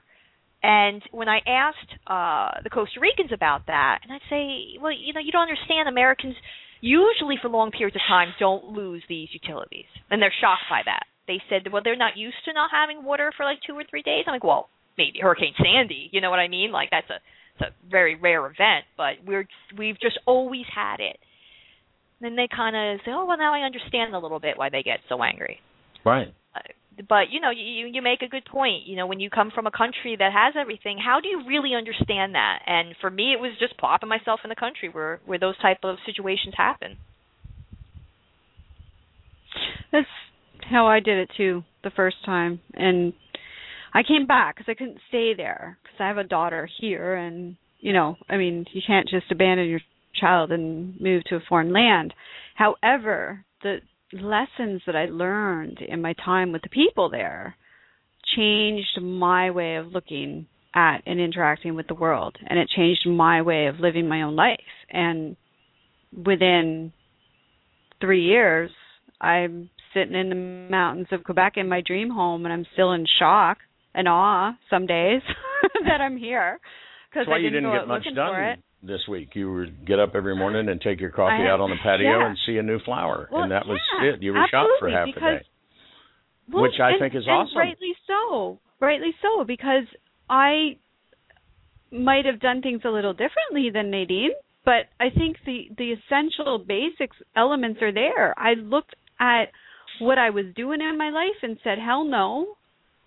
And 0.63 1.03
when 1.11 1.29
I 1.29 1.39
asked 1.45 1.91
uh 2.07 2.61
the 2.63 2.69
Costa 2.69 2.99
Ricans 2.99 3.31
about 3.33 3.67
that, 3.67 3.99
and 4.03 4.11
I'd 4.11 4.25
say, 4.29 4.77
well, 4.81 4.91
you 4.91 5.13
know, 5.13 5.19
you 5.19 5.31
don't 5.31 5.49
understand. 5.49 5.87
Americans 5.87 6.35
usually 6.81 7.35
for 7.41 7.49
long 7.49 7.71
periods 7.71 7.95
of 7.95 8.01
time 8.07 8.33
don't 8.39 8.65
lose 8.65 9.03
these 9.09 9.29
utilities, 9.31 9.89
and 10.09 10.21
they're 10.21 10.33
shocked 10.41 10.69
by 10.69 10.81
that. 10.85 11.03
They 11.27 11.41
said, 11.49 11.71
well, 11.71 11.81
they're 11.83 11.97
not 11.97 12.15
used 12.15 12.37
to 12.45 12.53
not 12.53 12.69
having 12.71 13.03
water 13.03 13.31
for 13.35 13.43
like 13.43 13.59
two 13.65 13.73
or 13.73 13.83
three 13.89 14.01
days. 14.01 14.23
I'm 14.27 14.33
like, 14.33 14.43
well, 14.43 14.69
maybe 14.97 15.19
Hurricane 15.21 15.53
Sandy. 15.57 16.09
You 16.11 16.21
know 16.21 16.29
what 16.29 16.39
I 16.39 16.47
mean? 16.47 16.71
Like 16.71 16.89
that's 16.89 17.09
a 17.09 17.19
it's 17.59 17.69
a 17.69 17.89
very 17.89 18.15
rare 18.15 18.45
event, 18.45 18.85
but 18.95 19.13
we're 19.25 19.47
we've 19.77 19.99
just 19.99 20.19
always 20.25 20.65
had 20.73 20.99
it. 20.99 21.17
then 22.21 22.35
they 22.35 22.47
kind 22.47 22.75
of 22.75 22.99
say, 23.03 23.11
"Oh, 23.11 23.25
well, 23.25 23.37
now 23.37 23.53
I 23.53 23.65
understand 23.65 24.13
a 24.13 24.19
little 24.19 24.39
bit 24.39 24.57
why 24.57 24.69
they 24.69 24.83
get 24.83 24.99
so 25.09 25.21
angry." 25.23 25.59
Right. 26.05 26.33
Uh, 26.55 26.59
but 27.07 27.29
you 27.31 27.39
know, 27.39 27.51
you 27.51 27.87
you 27.91 28.01
make 28.01 28.21
a 28.21 28.27
good 28.27 28.45
point. 28.45 28.85
You 28.85 28.95
know, 28.95 29.07
when 29.07 29.19
you 29.19 29.29
come 29.29 29.51
from 29.53 29.67
a 29.67 29.71
country 29.71 30.15
that 30.17 30.31
has 30.33 30.55
everything, 30.59 30.97
how 31.03 31.19
do 31.19 31.27
you 31.27 31.43
really 31.47 31.73
understand 31.75 32.35
that? 32.35 32.59
And 32.65 32.95
for 32.99 33.09
me, 33.09 33.33
it 33.33 33.39
was 33.39 33.51
just 33.59 33.77
plopping 33.77 34.09
myself 34.09 34.41
in 34.43 34.49
the 34.49 34.55
country 34.55 34.89
where 34.89 35.19
where 35.25 35.39
those 35.39 35.57
type 35.59 35.79
of 35.83 35.97
situations 36.05 36.53
happen. 36.55 36.97
That's 39.91 40.07
how 40.69 40.87
I 40.87 40.99
did 40.99 41.17
it 41.17 41.29
too 41.37 41.63
the 41.83 41.91
first 41.91 42.17
time, 42.25 42.59
and 42.73 43.13
I 43.93 44.03
came 44.03 44.27
back 44.27 44.57
because 44.57 44.69
I 44.69 44.75
couldn't 44.75 44.99
stay 45.09 45.33
there 45.35 45.77
because 45.83 45.97
I 45.99 46.07
have 46.07 46.17
a 46.17 46.23
daughter 46.23 46.67
here, 46.79 47.15
and 47.15 47.55
you 47.79 47.93
know, 47.93 48.15
I 48.29 48.37
mean, 48.37 48.65
you 48.73 48.81
can't 48.85 49.07
just 49.07 49.31
abandon 49.31 49.69
your 49.69 49.81
child 50.19 50.51
and 50.51 50.99
move 50.99 51.23
to 51.25 51.35
a 51.35 51.43
foreign 51.47 51.71
land. 51.71 52.13
However, 52.55 53.45
the 53.61 53.77
lessons 54.13 54.81
that 54.85 54.95
I 54.95 55.05
learned 55.05 55.79
in 55.87 56.01
my 56.01 56.13
time 56.13 56.51
with 56.51 56.61
the 56.61 56.69
people 56.69 57.09
there 57.09 57.55
changed 58.35 58.99
my 59.01 59.51
way 59.51 59.75
of 59.75 59.87
looking 59.87 60.47
at 60.75 61.01
and 61.05 61.19
interacting 61.19 61.75
with 61.75 61.87
the 61.87 61.95
world, 61.95 62.37
and 62.45 62.59
it 62.59 62.69
changed 62.75 63.07
my 63.07 63.41
way 63.41 63.67
of 63.67 63.79
living 63.79 64.07
my 64.07 64.21
own 64.21 64.35
life. 64.35 64.59
And 64.89 65.35
within 66.13 66.91
three 67.99 68.23
years, 68.23 68.69
I'm 69.19 69.69
sitting 69.93 70.15
in 70.15 70.29
the 70.29 70.69
mountains 70.71 71.07
of 71.11 71.23
Quebec 71.23 71.53
in 71.55 71.67
my 71.67 71.81
dream 71.81 72.09
home, 72.09 72.45
and 72.45 72.53
I'm 72.53 72.65
still 72.73 72.91
in 72.91 73.05
shock 73.19 73.57
and 73.93 74.07
awe 74.07 74.53
some 74.69 74.85
days 74.85 75.21
that 75.87 76.01
I'm 76.01 76.17
here 76.17 76.59
because 77.09 77.27
I 77.31 77.37
didn't 77.37 77.53
didn't 77.53 77.63
go 77.63 77.71
get 77.71 77.81
out 77.81 77.87
much 77.87 78.03
looking 78.03 78.15
done 78.15 78.31
for 78.31 78.43
it. 78.43 78.59
This 78.83 79.01
week. 79.09 79.29
You 79.33 79.53
would 79.53 79.85
get 79.85 79.99
up 79.99 80.11
every 80.15 80.35
morning 80.35 80.69
and 80.69 80.79
take 80.79 80.99
your 80.99 81.09
coffee 81.09 81.43
I- 81.43 81.49
out 81.49 81.59
on 81.59 81.69
the 81.69 81.77
patio 81.81 82.19
yeah. 82.19 82.27
and 82.27 82.37
see 82.45 82.57
a 82.57 82.63
new 82.63 82.79
flower, 82.79 83.27
Well, 83.31 83.43
and 83.43 83.51
that 83.51 83.67
was 83.67 83.79
yeah, 84.01 84.13
it. 84.13 84.23
You 84.23 84.33
were 84.33 84.45
shot 84.51 84.67
for 84.79 84.89
half 84.89 85.07
because, 85.07 85.21
the 85.21 85.39
day. 85.39 85.45
Well, 86.51 86.63
Which 86.63 86.79
I 86.81 86.91
and- 86.91 86.99
think 86.99 87.15
is 87.15 87.23
and 87.25 87.31
awesome. 87.35 87.57
Rightly 87.57 87.93
so. 88.05 88.59
Rightly 88.79 89.13
so, 89.21 89.43
because 89.43 89.85
I 90.29 90.77
might 91.91 92.25
have 92.25 92.39
done 92.39 92.61
things 92.61 92.81
a 92.85 92.89
little 92.89 93.13
differently 93.13 93.69
than 93.73 93.89
Nadine, 93.89 94.31
but 94.65 94.87
I 94.99 95.09
think 95.09 95.37
the 95.45 95.69
the 95.77 95.93
essential 95.93 96.59
basics 96.59 97.17
elements 97.35 97.81
are 97.81 97.91
there. 97.93 98.37
I 98.37 98.53
looked 98.53 98.95
at 99.19 99.45
what 99.99 100.17
I 100.19 100.29
was 100.29 100.45
doing 100.55 100.81
in 100.81 100.97
my 100.97 101.09
life 101.09 101.41
and 101.41 101.57
said, 101.63 101.79
"Hell 101.79 102.03
no. 102.03 102.57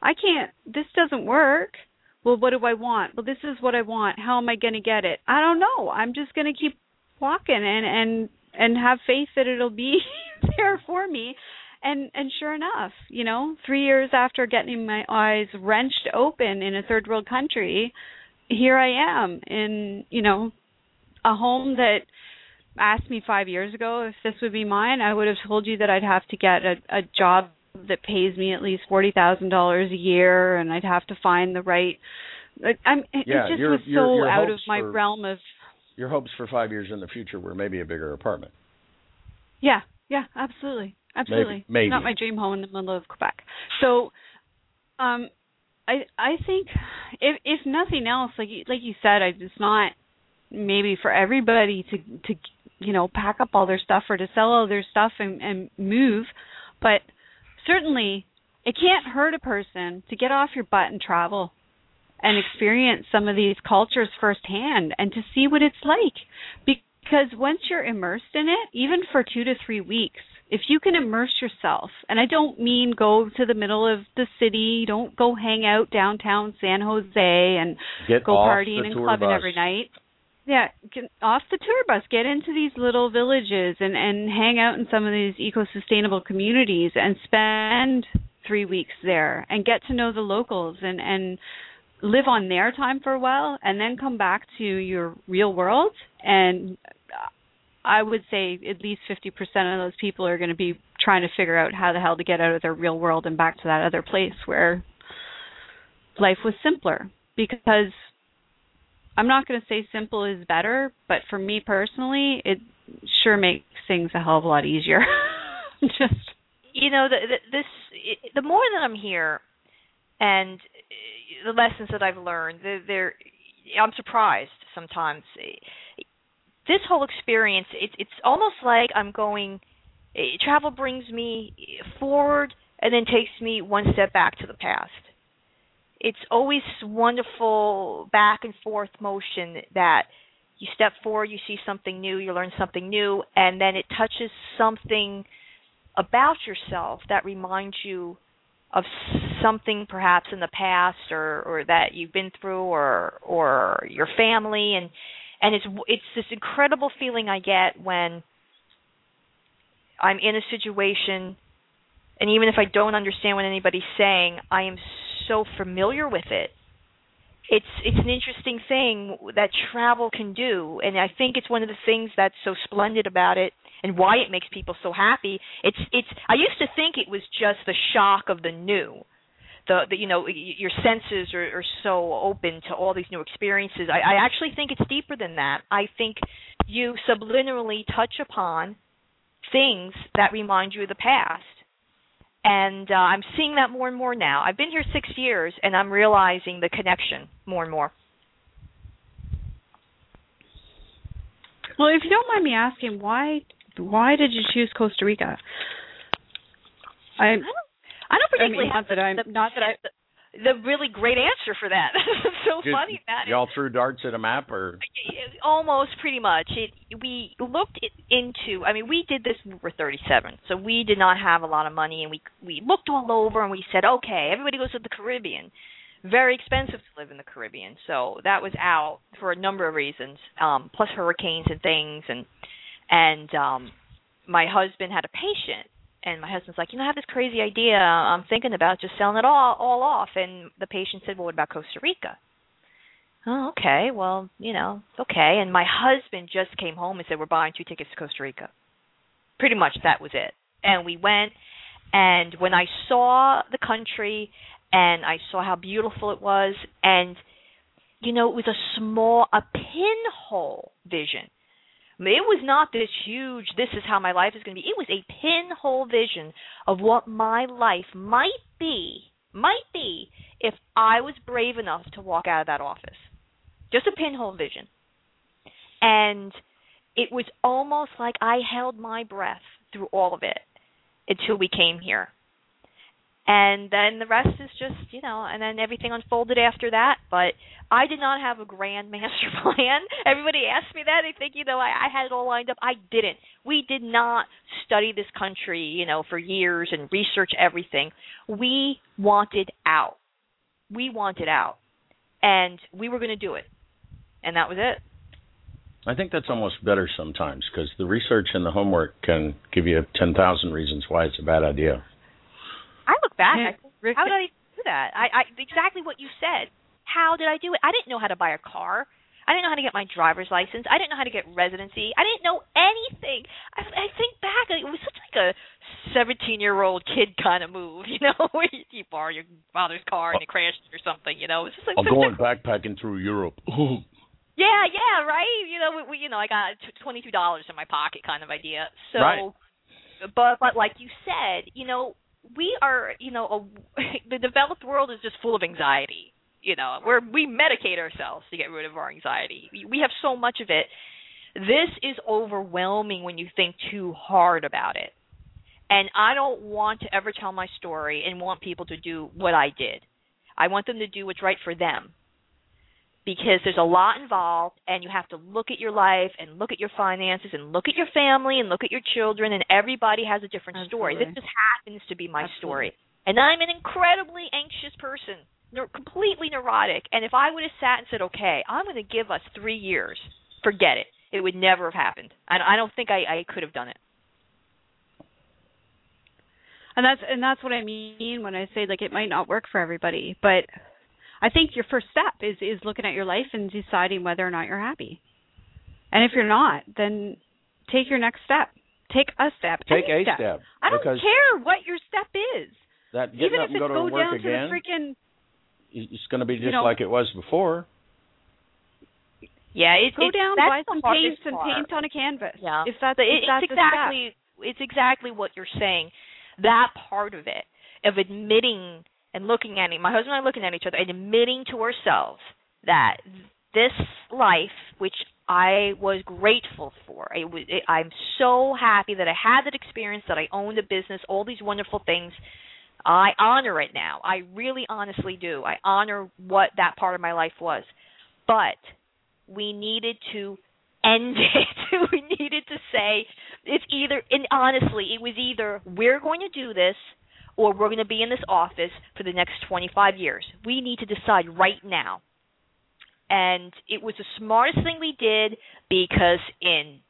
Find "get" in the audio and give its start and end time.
4.80-5.04, 26.37-26.64, 60.16-60.33, 78.06-78.24, 82.11-82.26, 89.64-89.83, 102.24-102.40, 157.40-157.82, 319.66-319.76, 321.14-321.22, 348.38-348.50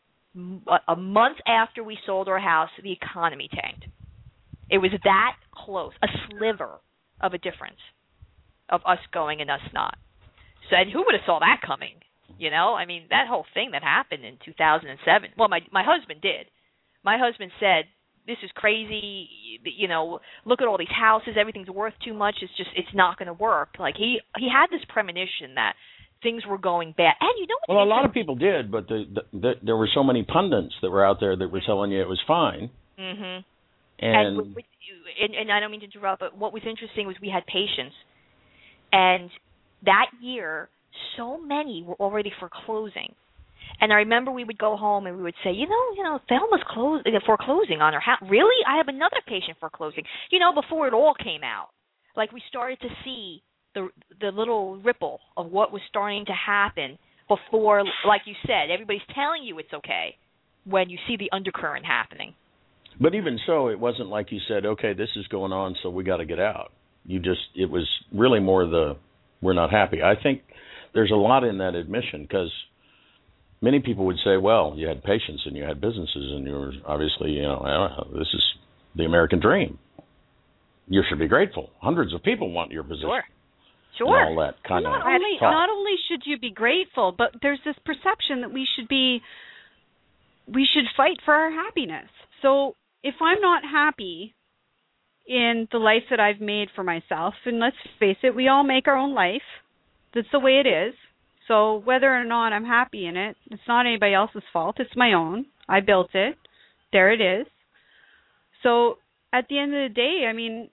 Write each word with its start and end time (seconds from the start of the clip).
a 0.86 0.96
month 0.96 1.38
after 1.46 1.82
we 1.82 1.98
sold 2.06 2.28
our 2.28 2.38
house, 2.38 2.68
the 2.82 2.92
economy 2.92 3.48
tanked. 3.52 3.86
It 4.70 4.78
was 4.78 4.90
that 5.02 5.36
close, 5.52 5.92
a 6.02 6.06
sliver 6.28 6.78
of 7.20 7.32
a 7.32 7.38
difference 7.38 7.80
of 8.68 8.82
us 8.86 8.98
going 9.12 9.40
and 9.40 9.50
us 9.50 9.60
not. 9.74 9.96
So, 10.68 10.76
and 10.76 10.90
who 10.90 11.02
would 11.04 11.14
have 11.14 11.26
saw 11.26 11.40
that 11.40 11.60
coming? 11.66 11.94
You 12.38 12.50
know, 12.50 12.74
I 12.74 12.86
mean, 12.86 13.06
that 13.10 13.26
whole 13.28 13.44
thing 13.52 13.72
that 13.72 13.82
happened 13.82 14.24
in 14.24 14.38
2007. 14.44 15.30
Well, 15.36 15.48
my 15.48 15.60
my 15.72 15.82
husband 15.84 16.20
did. 16.22 16.46
My 17.02 17.18
husband 17.18 17.50
said, 17.58 17.84
"This 18.30 18.42
is 18.44 18.50
crazy. 18.54 19.28
You 19.64 19.88
know, 19.88 20.20
look 20.44 20.62
at 20.62 20.68
all 20.68 20.78
these 20.78 20.88
houses. 20.88 21.34
Everything's 21.38 21.68
worth 21.68 21.94
too 22.04 22.14
much. 22.14 22.36
It's 22.42 22.56
just, 22.56 22.70
it's 22.76 22.94
not 22.94 23.18
going 23.18 23.26
to 23.26 23.34
work." 23.34 23.70
Like 23.78 23.96
he 23.96 24.20
he 24.38 24.48
had 24.48 24.68
this 24.70 24.84
premonition 24.88 25.56
that 25.56 25.74
things 26.22 26.42
were 26.46 26.58
going 26.58 26.94
bad. 26.96 27.14
And 27.20 27.32
you 27.38 27.46
know 27.46 27.56
what? 27.66 27.74
Well, 27.74 27.84
a 27.84 27.90
lot 27.90 28.04
of 28.04 28.12
people 28.12 28.34
did, 28.34 28.70
but 28.70 28.88
the, 28.88 29.04
the, 29.14 29.38
the, 29.38 29.52
there 29.62 29.76
were 29.76 29.88
so 29.92 30.02
many 30.02 30.22
pundits 30.22 30.74
that 30.82 30.90
were 30.90 31.04
out 31.04 31.18
there 31.18 31.36
that 31.36 31.50
were 31.50 31.62
telling 31.64 31.90
you 31.90 32.00
it 32.00 32.08
was 32.08 32.20
fine. 32.26 32.70
Mm-hmm. 32.98 33.40
And, 34.02 34.26
and, 34.28 34.36
with, 34.36 34.64
and 35.20 35.34
and 35.34 35.52
I 35.52 35.60
don't 35.60 35.70
mean 35.70 35.80
to 35.80 35.86
interrupt, 35.86 36.20
but 36.20 36.36
what 36.36 36.52
was 36.52 36.62
interesting 36.68 37.06
was 37.06 37.16
we 37.20 37.28
had 37.28 37.44
patients, 37.46 37.94
and 38.92 39.30
that 39.84 40.06
year, 40.20 40.68
so 41.16 41.38
many 41.38 41.84
were 41.86 41.96
already 41.96 42.32
foreclosing. 42.38 43.14
And 43.80 43.92
I 43.92 43.96
remember 43.96 44.30
we 44.30 44.44
would 44.44 44.58
go 44.58 44.76
home 44.76 45.06
and 45.06 45.16
we 45.16 45.22
would 45.22 45.34
say, 45.42 45.52
you 45.52 45.66
know, 45.66 45.84
you 45.96 46.02
know, 46.02 46.18
Thelma's 46.28 46.62
close, 46.68 47.02
uh, 47.06 47.10
foreclosing 47.24 47.80
on 47.80 47.94
her 47.94 48.00
house. 48.00 48.20
Really? 48.28 48.64
I 48.68 48.76
have 48.76 48.88
another 48.88 49.16
patient 49.26 49.56
foreclosing. 49.58 50.04
You 50.30 50.38
know, 50.38 50.52
before 50.54 50.86
it 50.86 50.92
all 50.92 51.14
came 51.14 51.42
out, 51.42 51.68
like 52.16 52.32
we 52.32 52.42
started 52.48 52.78
to 52.80 52.88
see 53.04 53.42
the 53.74 53.88
the 54.20 54.28
little 54.28 54.76
ripple 54.78 55.20
of 55.36 55.50
what 55.50 55.72
was 55.72 55.80
starting 55.88 56.24
to 56.26 56.32
happen 56.32 56.98
before, 57.28 57.84
like 58.06 58.22
you 58.26 58.34
said, 58.46 58.70
everybody's 58.70 59.00
telling 59.14 59.44
you 59.44 59.58
it's 59.58 59.72
okay 59.72 60.16
when 60.64 60.90
you 60.90 60.98
see 61.06 61.16
the 61.16 61.30
undercurrent 61.32 61.86
happening. 61.86 62.34
but 63.00 63.14
even 63.14 63.38
so, 63.46 63.68
it 63.68 63.78
wasn't 63.78 64.08
like 64.08 64.32
you 64.32 64.40
said, 64.48 64.66
"Okay, 64.66 64.92
this 64.92 65.08
is 65.16 65.26
going 65.28 65.52
on, 65.52 65.76
so 65.82 65.88
we 65.88 66.04
got 66.04 66.18
to 66.18 66.26
get 66.26 66.40
out." 66.40 66.72
You 67.06 67.18
just 67.18 67.40
it 67.54 67.70
was 67.70 67.88
really 68.12 68.40
more 68.40 68.66
the 68.66 68.96
we're 69.40 69.54
not 69.54 69.70
happy. 69.70 70.02
I 70.02 70.14
think 70.20 70.42
there's 70.92 71.10
a 71.10 71.16
lot 71.16 71.44
in 71.44 71.58
that 71.58 71.74
admission 71.74 72.22
because 72.22 72.52
many 73.60 73.80
people 73.80 74.04
would 74.06 74.18
say, 74.24 74.36
"Well, 74.36 74.74
you 74.76 74.86
had 74.88 75.02
patients 75.02 75.42
and 75.46 75.56
you 75.56 75.64
had 75.64 75.80
businesses 75.80 76.32
and 76.32 76.46
you 76.46 76.52
were 76.52 76.72
obviously, 76.86 77.32
you 77.32 77.42
know, 77.42 77.60
I 77.64 77.70
don't 77.70 78.12
know, 78.12 78.18
this 78.18 78.28
is 78.32 78.42
the 78.94 79.04
American 79.04 79.40
dream. 79.40 79.78
You 80.88 81.02
should 81.08 81.18
be 81.18 81.28
grateful. 81.28 81.70
Hundreds 81.80 82.12
of 82.14 82.22
people 82.22 82.50
want 82.50 82.72
your 82.72 82.82
position." 82.82 83.08
Sure. 83.08 83.18
And 83.18 84.08
Sure. 84.08 84.24
all 84.24 84.36
that 84.36 84.62
kind 84.62 84.84
not 84.84 85.02
of 85.02 85.06
only 85.06 85.36
talk. 85.38 85.52
not 85.52 85.68
only 85.68 85.92
should 86.08 86.22
you 86.24 86.38
be 86.38 86.50
grateful, 86.50 87.12
but 87.12 87.34
there's 87.42 87.60
this 87.64 87.76
perception 87.84 88.40
that 88.40 88.50
we 88.50 88.64
should 88.74 88.88
be 88.88 89.20
we 90.48 90.64
should 90.64 90.88
fight 90.96 91.20
for 91.24 91.34
our 91.34 91.50
happiness. 91.50 92.08
So 92.40 92.76
if 93.02 93.14
I'm 93.20 93.40
not 93.40 93.62
happy 93.62 94.34
in 95.26 95.68
the 95.70 95.78
life 95.78 96.04
that 96.08 96.18
I've 96.18 96.40
made 96.40 96.70
for 96.74 96.82
myself, 96.82 97.34
and 97.44 97.58
let's 97.60 97.76
face 97.98 98.16
it, 98.22 98.34
we 98.34 98.48
all 98.48 98.64
make 98.64 98.88
our 98.88 98.96
own 98.96 99.14
life. 99.14 99.42
That's 100.14 100.30
the 100.32 100.40
way 100.40 100.58
it 100.58 100.66
is. 100.66 100.94
So 101.50 101.82
whether 101.84 102.06
or 102.14 102.22
not 102.22 102.52
I'm 102.52 102.64
happy 102.64 103.06
in 103.06 103.16
it, 103.16 103.36
it's 103.50 103.66
not 103.66 103.84
anybody 103.84 104.14
else's 104.14 104.44
fault. 104.52 104.76
It's 104.78 104.94
my 104.94 105.14
own. 105.14 105.46
I 105.68 105.80
built 105.80 106.10
it. 106.14 106.36
There 106.92 107.10
it 107.12 107.20
is. 107.20 107.44
So 108.62 108.98
at 109.32 109.46
the 109.48 109.58
end 109.58 109.74
of 109.74 109.90
the 109.90 109.94
day, 109.94 110.26
I 110.28 110.32
mean, 110.32 110.70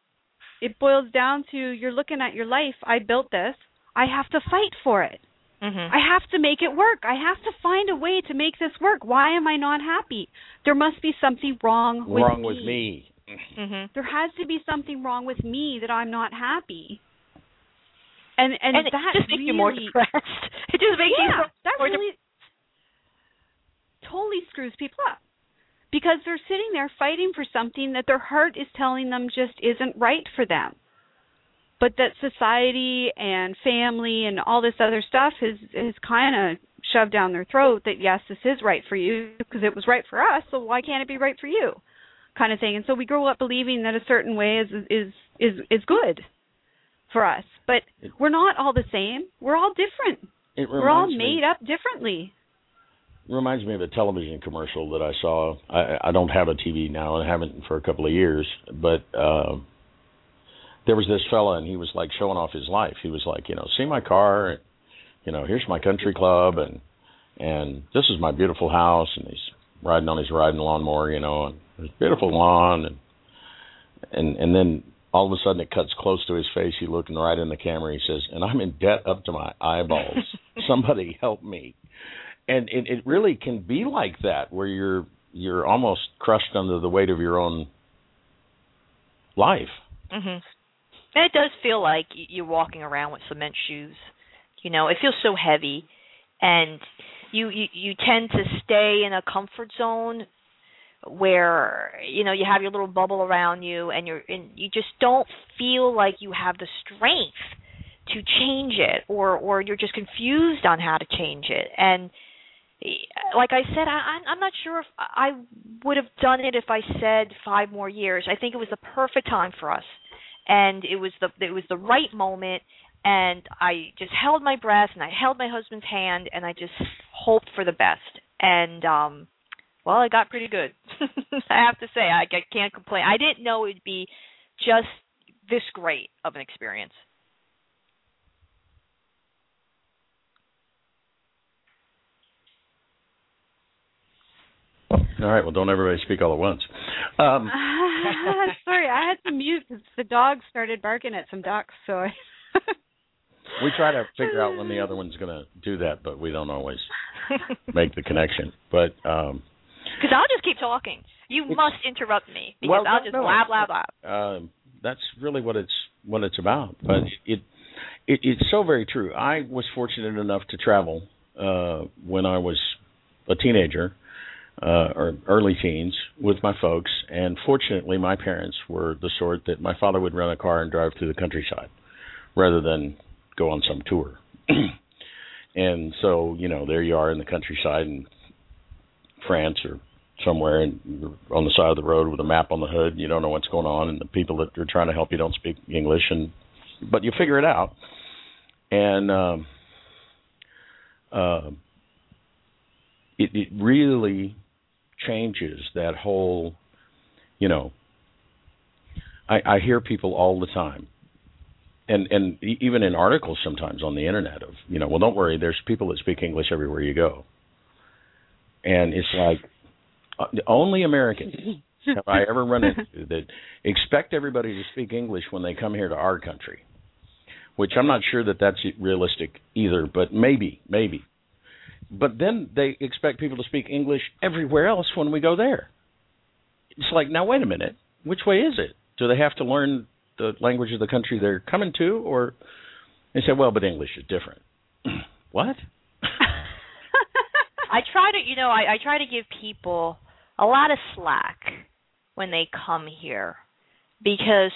it 0.62 0.78
boils 0.78 1.12
down 1.12 1.46
to 1.50 1.58
you're 1.58 1.92
looking 1.92 2.22
at 2.22 2.36
your 2.36 2.46
life. 2.46 2.76
I 2.84 3.00
built 3.00 3.32
this. 3.32 3.56
I 3.96 4.06
have 4.06 4.30
to 4.30 4.40
fight 4.52 4.76
for 4.84 5.02
it. 5.02 5.20
Mhm. 5.64 5.90
I 5.92 5.98
have 5.98 6.30
to 6.30 6.38
make 6.38 6.62
it 6.62 6.76
work. 6.76 7.00
I 7.04 7.16
have 7.16 7.42
to 7.42 7.52
find 7.64 7.90
a 7.90 7.96
way 7.96 8.22
to 8.22 8.36
make 8.36 8.60
this 8.60 8.80
work. 8.80 9.04
Why 9.04 9.32
am 9.32 9.48
I 9.48 9.56
not 9.56 9.82
happy? 9.82 10.30
There 10.64 10.76
must 10.76 11.02
be 11.02 11.16
something 11.20 11.58
wrong 11.64 12.06
with 12.08 12.22
Wrong 12.24 12.42
me. 12.44 12.48
with 12.48 12.64
me. 12.64 13.12
Mhm. 13.58 13.94
There 13.94 14.04
has 14.04 14.32
to 14.36 14.46
be 14.46 14.62
something 14.70 15.02
wrong 15.02 15.26
with 15.26 15.44
me 15.44 15.80
that 15.80 15.90
I'm 15.90 16.12
not 16.12 16.32
happy. 16.34 17.02
And 18.38 18.54
and, 18.62 18.78
And 18.78 18.86
that 18.86 19.14
just 19.14 19.30
makes 19.30 19.40
really, 19.40 19.46
you 19.46 19.54
more 19.54 19.72
depressed. 19.74 20.14
It 20.74 20.82
just 20.82 21.00
makes 21.00 21.16
yeah, 21.18 21.26
you 21.26 21.44
that 21.64 21.80
really 21.80 22.18
totally 24.04 24.42
screws 24.50 24.74
people 24.78 25.00
up 25.10 25.20
because 25.92 26.20
they're 26.26 26.40
sitting 26.48 26.70
there 26.74 26.92
fighting 27.00 27.32
for 27.34 27.46
something 27.52 27.94
that 27.94 28.06
their 28.08 28.20
heart 28.20 28.58
is 28.58 28.68
telling 28.76 29.10
them 29.10 29.28
just 29.28 29.58
isn't 29.62 29.96
right 29.98 30.28
for 30.36 30.46
them. 30.46 30.76
But 31.80 31.94
that 31.98 32.12
society 32.20 33.10
and 33.16 33.56
family 33.64 34.26
and 34.26 34.40
all 34.40 34.62
this 34.62 34.80
other 34.80 35.04
stuff 35.08 35.34
has 35.40 35.58
has 35.74 35.94
kind 36.06 36.52
of 36.52 36.58
shoved 36.94 37.12
down 37.12 37.34
their 37.34 37.46
throat 37.46 37.84
that 37.86 38.00
yes, 38.00 38.20
this 38.28 38.38
is 38.46 38.60
right 38.64 38.84
for 38.90 38.96
you 38.96 39.32
because 39.38 39.64
it 39.64 39.76
was 39.76 39.88
right 39.88 40.04
for 40.10 40.22
us, 40.22 40.44
so 40.52 40.60
why 40.60 40.82
can't 40.82 41.02
it 41.02 41.08
be 41.08 41.18
right 41.18 41.40
for 41.40 41.48
you? 41.48 41.74
Kind 42.38 42.54
of 42.54 42.60
thing. 42.60 42.76
And 42.76 42.86
so 42.86 42.94
we 42.94 43.06
grow 43.06 43.26
up 43.26 43.40
believing 43.40 43.84
that 43.84 43.96
a 43.96 44.06
certain 44.08 44.36
way 44.36 44.60
is 44.60 44.70
is 44.90 45.14
is 45.40 45.60
is 45.70 45.86
good 45.86 46.22
for 47.14 47.26
us. 47.26 47.44
But 47.66 47.82
we're 48.20 48.30
not 48.30 48.58
all 48.58 48.74
the 48.74 48.84
same. 48.92 49.28
We're 49.40 49.56
all 49.58 49.72
different. 49.74 50.28
It 50.56 50.70
We're 50.70 50.90
all 50.90 51.04
reminds 51.08 51.18
me- 51.18 51.36
made 51.36 51.44
up 51.44 51.60
differently. 51.60 52.34
reminds 53.30 53.66
me 53.66 53.76
of 53.76 53.82
a 53.82 53.88
television 53.88 54.40
commercial 54.42 54.90
that 54.92 55.02
I 55.04 55.12
saw. 55.22 55.56
I, 55.70 56.10
I 56.10 56.12
don't 56.12 56.30
have 56.30 56.48
a 56.48 56.54
TV 56.56 56.90
now 56.90 57.18
and 57.18 57.30
haven't 57.30 57.64
for 57.68 57.78
a 57.78 57.82
couple 57.82 58.06
of 58.06 58.12
years, 58.14 58.48
but 58.72 59.04
uh, 59.18 59.58
there 60.86 60.96
was 60.96 61.06
this 61.08 61.22
fella 61.30 61.58
and 61.58 61.68
he 61.68 61.76
was 61.78 61.90
like 61.94 62.10
showing 62.18 62.38
off 62.38 62.52
his 62.54 62.68
life. 62.70 62.96
He 63.04 63.10
was 63.10 63.24
like, 63.26 63.50
you 63.50 63.56
know, 63.56 63.68
see 63.78 63.86
my 63.86 64.00
car, 64.02 64.50
and, 64.52 64.60
you 65.26 65.32
know, 65.32 65.46
here's 65.46 65.66
my 65.68 65.80
country 65.80 66.14
club, 66.14 66.58
and 66.58 66.80
and 67.40 67.84
this 67.94 68.06
is 68.10 68.20
my 68.20 68.32
beautiful 68.32 68.70
house, 68.70 69.10
and 69.18 69.28
he's 69.28 69.38
riding 69.84 70.10
on 70.10 70.18
his 70.18 70.32
riding 70.32 70.60
lawnmower, 70.60 71.12
you 71.12 71.20
know, 71.20 71.48
and 71.48 71.58
there's 71.78 71.90
beautiful 72.00 72.32
lawn, 72.36 72.86
and 72.86 72.98
and 74.12 74.38
and 74.38 74.56
then 74.56 74.84
all 75.14 75.26
of 75.26 75.32
a 75.32 75.38
sudden 75.44 75.62
it 75.62 75.72
cuts 75.72 75.94
close 75.98 76.26
to 76.28 76.34
his 76.34 76.46
face. 76.54 76.74
He 76.80 76.88
looking 76.88 77.16
right 77.16 77.38
in 77.38 77.50
the 77.50 77.58
camera. 77.58 77.94
He 77.94 78.00
says, 78.06 78.28
"And 78.32 78.44
I'm 78.44 78.62
in 78.62 78.72
debt 78.80 79.08
up 79.08 79.26
to 79.26 79.32
my 79.32 79.54
eyeballs. 79.62 80.36
Somebody 80.68 81.18
help 81.20 81.44
me." 81.44 81.76
And 82.48 82.70
it, 82.70 82.88
it 82.88 83.06
really 83.06 83.36
can 83.36 83.60
be 83.60 83.86
like 83.86 84.20
that, 84.24 84.52
where 84.52 84.68
you're 84.68 85.06
you're 85.34 85.66
almost 85.66 86.02
crushed 86.20 86.56
under 86.56 86.80
the 86.80 86.90
weight 86.90 87.10
of 87.10 87.20
your 87.20 87.40
own 87.40 87.68
life. 89.36 89.70
Mhm. 90.12 90.42
And 91.16 91.26
it 91.26 91.32
does 91.32 91.52
feel 91.64 91.82
like 91.82 92.08
you're 92.14 92.46
walking 92.46 92.84
around 92.84 93.12
with 93.12 93.22
cement 93.28 93.56
shoes. 93.68 93.96
You 94.62 94.70
know, 94.72 94.88
it 94.88 94.98
feels 95.02 95.16
so 95.24 95.36
heavy, 95.36 95.86
and 96.42 96.80
you 97.32 97.50
you 97.50 97.68
you 97.74 97.94
tend 97.96 98.30
to 98.32 98.44
stay 98.64 99.04
in 99.06 99.14
a 99.14 99.22
comfort 99.22 99.72
zone 99.78 100.26
where 101.06 101.94
you 102.10 102.24
know 102.24 102.32
you 102.32 102.46
have 102.52 102.62
your 102.62 102.72
little 102.72 102.88
bubble 102.88 103.22
around 103.22 103.64
you, 103.64 103.92
and 103.92 104.08
you're 104.08 104.24
and 104.28 104.52
you 104.56 104.70
just 104.74 104.88
don't 105.00 105.28
feel 105.58 105.96
like 105.96 106.16
you 106.20 106.32
have 106.32 106.58
the 106.58 106.68
strength 106.84 107.38
to 108.10 108.22
change 108.40 108.74
it, 108.78 109.04
or 109.08 109.38
or 109.38 109.62
you're 109.62 109.78
just 109.78 109.94
confused 109.94 110.66
on 110.66 110.80
how 110.80 110.98
to 110.98 111.06
change 111.18 111.46
it, 111.50 111.68
and 111.78 112.10
like 113.36 113.50
I 113.52 113.62
said, 113.70 113.88
I, 113.88 114.20
I'm 114.28 114.40
not 114.40 114.54
sure 114.64 114.80
if 114.80 114.86
I 115.00 115.32
would 115.84 115.98
have 115.98 116.06
done 116.22 116.42
it 116.42 116.56
if 116.56 116.66
I 116.70 116.82
said 117.00 117.34
five 117.44 117.72
more 117.72 117.90
years. 117.90 118.28
I 118.30 118.40
think 118.40 118.54
it 118.54 118.58
was 118.58 118.68
the 118.70 118.78
perfect 118.78 119.28
time 119.28 119.52
for 119.60 119.72
us, 119.72 119.84
and 120.48 120.84
it 120.86 120.98
was 120.98 121.12
the 121.20 121.30
it 121.44 121.52
was 121.52 121.64
the 121.70 121.78
right 121.78 122.14
moment. 122.14 122.64
And 123.06 123.42
I 123.62 123.94
just 123.98 124.12
held 124.12 124.44
my 124.44 124.58
breath, 124.58 124.90
and 124.94 125.04
I 125.04 125.10
held 125.10 125.38
my 125.38 125.48
husband's 125.50 125.86
hand, 125.90 126.30
and 126.34 126.46
I 126.46 126.54
just 126.54 126.74
hoped 127.14 127.50
for 127.56 127.64
the 127.64 127.72
best. 127.72 128.02
And 128.40 128.84
um, 128.86 129.28
well, 129.88 130.02
it 130.02 130.12
got 130.12 130.30
pretty 130.30 130.50
good. 130.50 130.74
I 131.50 131.66
have 131.66 131.80
to 131.80 131.88
say, 131.94 132.02
I, 132.02 132.24
I 132.24 132.44
can't 132.52 132.74
complain. 132.74 133.06
I 133.08 133.16
didn't 133.16 133.42
know 133.42 133.66
it'd 133.66 133.86
be 133.86 134.06
just 134.60 134.88
this 135.50 135.62
great 135.74 136.10
of 136.26 136.36
an 136.36 136.42
experience. 136.42 136.92
All 144.92 145.00
right. 145.20 145.42
Well, 145.42 145.54
don't 145.54 145.70
everybody 145.70 146.02
speak 146.04 146.22
all 146.22 146.34
at 146.34 146.38
once. 146.38 146.62
Um, 147.18 147.50
Sorry, 148.66 148.90
I 148.90 149.10
had 149.10 149.30
to 149.30 149.36
mute 149.36 149.64
because 149.70 149.84
the 149.96 150.04
dog 150.04 150.40
started 150.50 150.82
barking 150.82 151.16
at 151.16 151.28
some 151.32 151.42
ducks. 151.42 151.74
So 151.86 151.94
I. 151.94 152.08
we 153.64 153.72
try 153.78 153.94
to 153.94 154.04
figure 154.18 154.42
out 154.42 154.58
when 154.58 154.68
the 154.68 154.82
other 154.82 154.98
one's 154.98 155.16
going 155.16 155.30
to 155.30 155.46
do 155.64 155.78
that, 155.78 156.04
but 156.04 156.20
we 156.20 156.30
don't 156.30 156.50
always 156.50 156.78
make 157.74 157.96
the 157.96 158.04
connection. 158.04 158.52
But 158.70 158.94
um, 159.10 159.44
Because 159.96 160.16
I'll 160.16 160.28
just 160.34 160.44
keep 160.44 160.60
talking. 160.60 161.04
You 161.30 161.46
must 161.46 161.76
interrupt 161.86 162.28
me 162.30 162.56
because 162.62 162.84
Well, 162.84 162.88
I'll 162.88 163.04
just 163.04 163.14
no, 163.14 163.22
blah 163.22 163.44
blah 163.48 163.66
blah. 163.66 164.12
um, 164.12 164.50
that's 164.84 165.00
really 165.22 165.42
what 165.42 165.56
it's 165.56 165.72
what 166.06 166.24
it's 166.24 166.40
about. 166.40 166.76
But 166.82 167.04
it, 167.26 167.40
it 168.08 168.20
it's 168.24 168.42
so 168.52 168.64
very 168.64 168.86
true. 168.86 169.14
I 169.14 169.42
was 169.50 169.66
fortunate 169.76 170.20
enough 170.20 170.44
to 170.50 170.58
travel 170.58 171.04
uh, 171.40 171.86
when 172.06 172.26
I 172.26 172.38
was 172.38 172.60
a 173.30 173.36
teenager 173.36 173.94
uh, 174.62 174.90
or 174.96 175.18
early 175.28 175.56
teens 175.62 175.96
with 176.20 176.38
my 176.42 176.54
folks, 176.62 176.92
and 177.10 177.38
fortunately, 177.46 177.98
my 177.98 178.16
parents 178.16 178.58
were 178.70 178.96
the 179.02 179.10
sort 179.20 179.44
that 179.48 179.62
my 179.62 179.74
father 179.80 180.00
would 180.00 180.14
rent 180.14 180.32
a 180.32 180.38
car 180.38 180.62
and 180.62 180.72
drive 180.72 180.94
through 180.98 181.10
the 181.10 181.20
countryside 181.20 181.70
rather 182.36 182.62
than 182.62 182.96
go 183.36 183.50
on 183.52 183.62
some 183.68 183.82
tour. 183.86 184.18
and 185.56 185.94
so, 186.02 186.36
you 186.40 186.48
know, 186.48 186.66
there 186.66 186.82
you 186.82 186.96
are 186.96 187.12
in 187.12 187.18
the 187.18 187.26
countryside 187.26 187.86
in 187.88 188.08
France 189.28 189.60
or 189.66 189.80
somewhere 190.26 190.62
and 190.62 190.80
you're 190.86 191.38
on 191.38 191.46
the 191.46 191.52
side 191.56 191.70
of 191.70 191.76
the 191.76 191.84
road 191.84 192.08
with 192.08 192.20
a 192.20 192.24
map 192.24 192.52
on 192.52 192.60
the 192.60 192.68
hood 192.68 192.98
you 192.98 193.08
don't 193.08 193.22
know 193.22 193.30
what's 193.30 193.48
going 193.50 193.68
on 193.68 193.88
and 193.88 194.02
the 194.02 194.06
people 194.06 194.38
that 194.38 194.58
are 194.58 194.66
trying 194.68 194.88
to 194.88 194.94
help 194.94 195.12
you 195.12 195.18
don't 195.18 195.36
speak 195.36 195.58
english 195.70 196.02
and 196.10 196.32
but 196.82 197.04
you 197.04 197.12
figure 197.18 197.40
it 197.40 197.46
out. 197.46 197.74
And 198.72 199.12
um 199.12 199.48
uh 201.12 201.50
it 203.18 203.32
it 203.34 203.48
really 203.54 204.36
changes 205.08 205.60
that 205.76 205.96
whole 205.96 206.56
you 207.40 207.48
know 207.48 207.72
i 209.30 209.36
i 209.46 209.60
hear 209.60 209.80
people 209.80 210.14
all 210.14 210.40
the 210.40 210.48
time. 210.48 210.88
And 211.88 212.08
and 212.12 212.44
even 212.44 212.84
in 212.84 212.96
articles 212.96 213.40
sometimes 213.44 213.82
on 213.82 213.96
the 213.96 214.06
internet 214.06 214.44
of 214.44 214.50
you 214.68 214.80
know 214.80 214.88
well 214.88 215.00
don't 215.00 215.16
worry 215.16 215.38
there's 215.38 215.60
people 215.66 215.88
that 215.90 216.00
speak 216.00 216.22
english 216.22 216.48
everywhere 216.52 216.82
you 216.82 216.94
go 216.94 217.24
and 218.68 218.94
it's 218.94 219.08
like 219.16 219.38
uh, 220.20 220.26
only 220.46 220.84
Americans 220.84 221.34
have 221.86 222.08
I 222.08 222.24
ever 222.30 222.46
run 222.46 222.64
into 222.66 223.06
that 223.08 223.26
expect 223.64 224.14
everybody 224.14 224.54
to 224.54 224.62
speak 224.74 224.92
English 224.92 225.24
when 225.32 225.42
they 225.42 225.54
come 225.54 225.74
here 225.74 225.88
to 225.88 225.96
our 225.96 226.20
country, 226.20 226.60
which 227.56 227.72
I'm 227.78 227.88
not 227.88 228.02
sure 228.12 228.26
that 228.26 228.38
that's 228.40 228.58
realistic 228.80 229.40
either, 229.56 229.88
but 229.92 230.14
maybe, 230.14 230.60
maybe. 230.68 231.04
But 231.90 232.18
then 232.20 232.50
they 232.54 232.76
expect 232.82 233.20
people 233.20 233.38
to 233.38 233.44
speak 233.44 233.68
English 233.70 234.02
everywhere 234.22 234.68
else 234.68 234.88
when 234.96 235.12
we 235.12 235.22
go 235.22 235.38
there. 235.38 235.70
It's 236.72 236.92
like, 236.92 237.10
now 237.10 237.24
wait 237.24 237.42
a 237.42 237.46
minute, 237.46 237.78
which 238.04 238.20
way 238.28 238.40
is 238.40 238.56
it? 238.58 238.76
Do 239.00 239.08
they 239.08 239.18
have 239.18 239.36
to 239.36 239.46
learn 239.46 239.88
the 240.18 240.34
language 240.42 240.74
of 240.74 240.82
the 240.82 240.88
country 240.88 241.20
they're 241.20 241.40
coming 241.40 241.72
to, 241.78 242.02
or 242.06 242.34
they 243.14 243.22
say, 243.22 243.32
well, 243.38 243.52
but 243.52 243.64
English 243.64 243.92
is 243.98 244.04
different. 244.10 244.42
what? 245.32 245.56
I 247.72 247.82
try 247.92 248.12
to, 248.12 248.18
you 248.18 248.36
know, 248.36 248.50
I, 248.50 248.74
I 248.74 248.78
try 248.82 248.98
to 248.98 249.06
give 249.06 249.26
people 249.42 249.98
a 250.40 250.46
lot 250.46 250.72
of 250.72 250.78
slack 250.96 251.40
when 252.16 252.32
they 252.32 252.48
come 252.66 252.88
here 252.88 253.36
because 254.04 254.52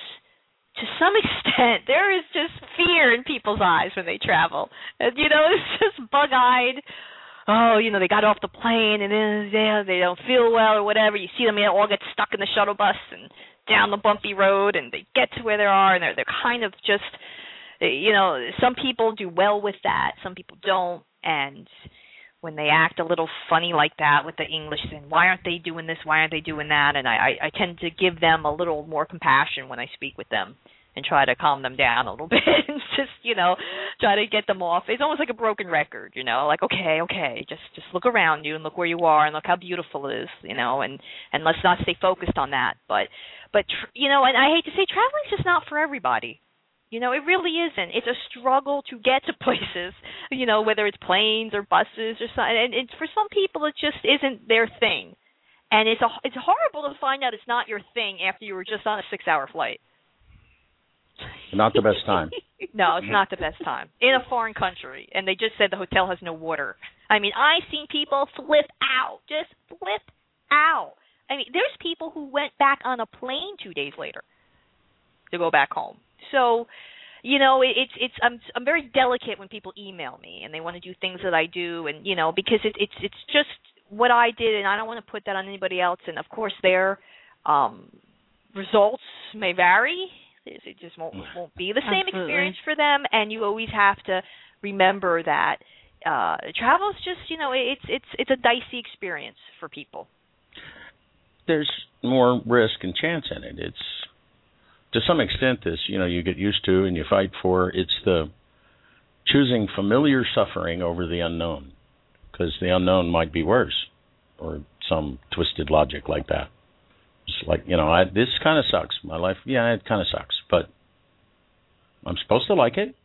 to 0.75 0.83
some 0.99 1.13
extent 1.21 1.83
there 1.87 2.15
is 2.15 2.23
just 2.33 2.53
fear 2.77 3.13
in 3.13 3.23
people's 3.23 3.61
eyes 3.61 3.91
when 3.95 4.05
they 4.05 4.19
travel. 4.21 4.69
And 4.99 5.17
you 5.17 5.29
know, 5.29 5.45
it's 5.51 5.83
just 5.83 6.11
bug-eyed. 6.11 6.81
Oh, 7.47 7.79
you 7.79 7.91
know, 7.91 7.99
they 7.99 8.07
got 8.07 8.23
off 8.23 8.37
the 8.41 8.47
plane 8.47 9.01
and 9.01 9.11
then 9.11 9.49
yeah, 9.51 9.83
they 9.83 9.99
don't 9.99 10.19
feel 10.27 10.51
well 10.51 10.77
or 10.77 10.83
whatever. 10.83 11.17
You 11.17 11.27
see 11.37 11.45
them 11.45 11.55
they 11.55 11.65
all 11.65 11.87
get 11.89 11.99
stuck 12.13 12.29
in 12.33 12.39
the 12.39 12.47
shuttle 12.55 12.75
bus 12.75 12.95
and 13.11 13.29
down 13.67 13.91
the 13.91 13.97
bumpy 13.97 14.33
road 14.33 14.75
and 14.75 14.91
they 14.91 15.05
get 15.15 15.29
to 15.37 15.43
where 15.43 15.57
they 15.57 15.65
are 15.65 15.95
and 15.95 16.01
they're 16.01 16.15
they're 16.15 16.35
kind 16.43 16.63
of 16.63 16.73
just 16.85 17.03
you 17.81 18.13
know, 18.13 18.37
some 18.61 18.75
people 18.75 19.13
do 19.13 19.27
well 19.27 19.59
with 19.59 19.75
that, 19.83 20.11
some 20.23 20.35
people 20.35 20.57
don't 20.61 21.01
and 21.23 21.67
when 22.41 22.55
they 22.55 22.69
act 22.71 22.99
a 22.99 23.05
little 23.05 23.29
funny 23.49 23.71
like 23.73 23.95
that 23.97 24.23
with 24.25 24.35
the 24.35 24.43
English, 24.43 24.81
then 24.91 25.03
why 25.09 25.27
aren't 25.27 25.45
they 25.45 25.57
doing 25.63 25.87
this? 25.87 25.97
Why 26.03 26.19
aren't 26.19 26.31
they 26.31 26.41
doing 26.41 26.69
that? 26.69 26.95
And 26.95 27.07
I, 27.07 27.37
I, 27.41 27.49
tend 27.55 27.79
to 27.79 27.89
give 27.91 28.19
them 28.19 28.45
a 28.45 28.53
little 28.53 28.85
more 28.85 29.05
compassion 29.05 29.69
when 29.69 29.79
I 29.79 29.87
speak 29.95 30.17
with 30.17 30.27
them, 30.29 30.55
and 30.95 31.05
try 31.05 31.25
to 31.25 31.35
calm 31.35 31.61
them 31.61 31.75
down 31.75 32.07
a 32.07 32.11
little 32.11 32.27
bit 32.29 32.39
and 32.67 32.81
just 32.95 33.11
you 33.23 33.35
know 33.35 33.55
try 33.99 34.15
to 34.15 34.25
get 34.27 34.45
them 34.47 34.61
off 34.61 34.83
it's 34.87 35.01
almost 35.01 35.19
like 35.19 35.29
a 35.29 35.33
broken 35.33 35.67
record 35.67 36.13
you 36.15 36.23
know 36.23 36.45
like 36.47 36.61
okay 36.63 36.99
okay 37.01 37.45
just 37.47 37.61
just 37.75 37.87
look 37.93 38.05
around 38.05 38.43
you 38.43 38.55
and 38.55 38.63
look 38.63 38.77
where 38.77 38.87
you 38.87 38.99
are 38.99 39.25
and 39.25 39.33
look 39.33 39.45
how 39.45 39.55
beautiful 39.55 40.07
it 40.07 40.23
is 40.23 40.29
you 40.43 40.55
know 40.55 40.81
and 40.81 40.99
and 41.33 41.43
let's 41.43 41.59
not 41.63 41.79
stay 41.83 41.95
focused 42.01 42.37
on 42.37 42.51
that 42.51 42.75
but 42.87 43.07
but 43.53 43.65
you 43.93 44.09
know 44.09 44.23
and 44.25 44.37
i 44.37 44.53
hate 44.53 44.65
to 44.65 44.71
say 44.71 44.85
traveling's 44.85 45.31
just 45.31 45.45
not 45.45 45.63
for 45.67 45.77
everybody 45.77 46.39
you 46.91 46.99
know 46.99 47.11
it 47.11 47.25
really 47.25 47.57
isn't 47.57 47.95
it's 47.97 48.05
a 48.05 48.17
struggle 48.29 48.83
to 48.89 48.99
get 48.99 49.25
to 49.25 49.33
places 49.41 49.93
you 50.29 50.45
know 50.45 50.61
whether 50.61 50.85
it's 50.85 50.97
planes 51.01 51.53
or 51.53 51.63
buses 51.63 52.21
or 52.21 52.29
something 52.35 52.57
and 52.61 52.73
it's 52.75 52.93
for 52.99 53.07
some 53.15 53.27
people 53.33 53.65
it 53.65 53.73
just 53.81 53.97
isn't 54.05 54.47
their 54.47 54.69
thing 54.79 55.15
and 55.71 55.89
it's 55.89 56.01
a 56.01 56.09
it's 56.23 56.37
horrible 56.37 56.87
to 56.87 56.99
find 57.01 57.23
out 57.23 57.33
it's 57.33 57.47
not 57.47 57.67
your 57.67 57.81
thing 57.95 58.19
after 58.21 58.45
you 58.45 58.53
were 58.53 58.63
just 58.63 58.85
on 58.85 58.99
a 58.99 59.03
six 59.09 59.25
hour 59.27 59.49
flight 59.51 59.81
not 61.53 61.73
the 61.73 61.81
best 61.81 62.05
time. 62.05 62.29
no, 62.73 62.97
it's 62.97 63.07
not 63.09 63.29
the 63.29 63.37
best 63.37 63.63
time 63.63 63.89
in 64.01 64.15
a 64.15 64.29
foreign 64.29 64.53
country, 64.53 65.09
and 65.13 65.27
they 65.27 65.33
just 65.33 65.53
said 65.57 65.69
the 65.71 65.77
hotel 65.77 66.07
has 66.07 66.17
no 66.21 66.33
water. 66.33 66.75
I 67.09 67.19
mean, 67.19 67.31
I've 67.35 67.63
seen 67.71 67.87
people 67.91 68.27
flip 68.35 68.65
out, 68.81 69.19
just 69.27 69.53
flip 69.67 70.01
out. 70.51 70.93
I 71.29 71.37
mean, 71.37 71.47
there's 71.53 71.75
people 71.81 72.11
who 72.11 72.29
went 72.29 72.51
back 72.59 72.79
on 72.83 72.99
a 72.99 73.05
plane 73.05 73.55
two 73.63 73.73
days 73.73 73.93
later 73.97 74.23
to 75.31 75.37
go 75.37 75.51
back 75.51 75.71
home. 75.71 75.97
So, 76.31 76.67
you 77.23 77.39
know, 77.39 77.61
it, 77.61 77.73
it's 77.75 77.91
it's 77.99 78.13
I'm 78.21 78.39
I'm 78.55 78.65
very 78.65 78.89
delicate 78.93 79.39
when 79.39 79.47
people 79.47 79.73
email 79.77 80.19
me 80.21 80.41
and 80.43 80.53
they 80.53 80.61
want 80.61 80.75
to 80.75 80.79
do 80.79 80.93
things 81.01 81.19
that 81.23 81.33
I 81.33 81.45
do, 81.45 81.87
and 81.87 82.05
you 82.05 82.15
know, 82.15 82.31
because 82.35 82.59
it, 82.63 82.75
it's 82.79 82.93
it's 83.01 83.21
just 83.27 83.49
what 83.89 84.11
I 84.11 84.27
did, 84.37 84.55
and 84.55 84.67
I 84.67 84.77
don't 84.77 84.87
want 84.87 85.03
to 85.05 85.11
put 85.11 85.23
that 85.25 85.35
on 85.35 85.47
anybody 85.47 85.81
else. 85.81 85.99
And 86.07 86.17
of 86.17 86.27
course, 86.29 86.53
their 86.61 86.99
um, 87.45 87.89
results 88.55 89.03
may 89.35 89.53
vary 89.53 90.07
it 90.45 90.77
just 90.79 90.97
won't 90.97 91.15
won't 91.35 91.55
be 91.55 91.71
the 91.73 91.81
same 91.81 92.05
Absolutely. 92.07 92.21
experience 92.21 92.57
for 92.63 92.75
them, 92.75 93.03
and 93.11 93.31
you 93.31 93.43
always 93.43 93.69
have 93.73 93.97
to 94.05 94.21
remember 94.61 95.23
that 95.23 95.57
uh 96.05 96.37
travel 96.57 96.89
is 96.89 96.95
just 97.03 97.29
you 97.29 97.37
know 97.37 97.51
it's 97.53 97.81
it's 97.87 98.05
it's 98.17 98.31
a 98.31 98.35
dicey 98.35 98.79
experience 98.79 99.37
for 99.59 99.69
people. 99.69 100.07
There's 101.47 101.69
more 102.03 102.41
risk 102.45 102.75
and 102.81 102.95
chance 102.95 103.25
in 103.35 103.43
it. 103.43 103.55
It's 103.57 103.77
to 104.93 104.99
some 105.07 105.19
extent 105.19 105.63
this 105.63 105.79
you 105.87 105.99
know 105.99 106.05
you 106.05 106.23
get 106.23 106.37
used 106.37 106.63
to 106.65 106.85
and 106.85 106.95
you 106.95 107.03
fight 107.09 107.31
for. 107.41 107.69
It's 107.69 107.95
the 108.05 108.29
choosing 109.27 109.67
familiar 109.75 110.25
suffering 110.35 110.81
over 110.81 111.07
the 111.07 111.19
unknown 111.19 111.71
because 112.31 112.53
the 112.59 112.69
unknown 112.69 113.09
might 113.09 113.31
be 113.31 113.43
worse 113.43 113.85
or 114.39 114.61
some 114.89 115.19
twisted 115.33 115.69
logic 115.69 116.09
like 116.09 116.27
that. 116.27 116.49
It's 117.27 117.47
like 117.47 117.63
you 117.67 117.77
know, 117.77 117.91
I, 117.91 118.05
this 118.05 118.29
kind 118.43 118.59
of 118.59 118.65
sucks. 118.69 118.95
My 119.03 119.17
life, 119.17 119.37
yeah, 119.45 119.73
it 119.73 119.85
kind 119.85 120.01
of 120.01 120.07
sucks, 120.11 120.35
but 120.49 120.69
I'm 122.05 122.17
supposed 122.21 122.47
to 122.47 122.55
like 122.55 122.77
it. 122.77 122.95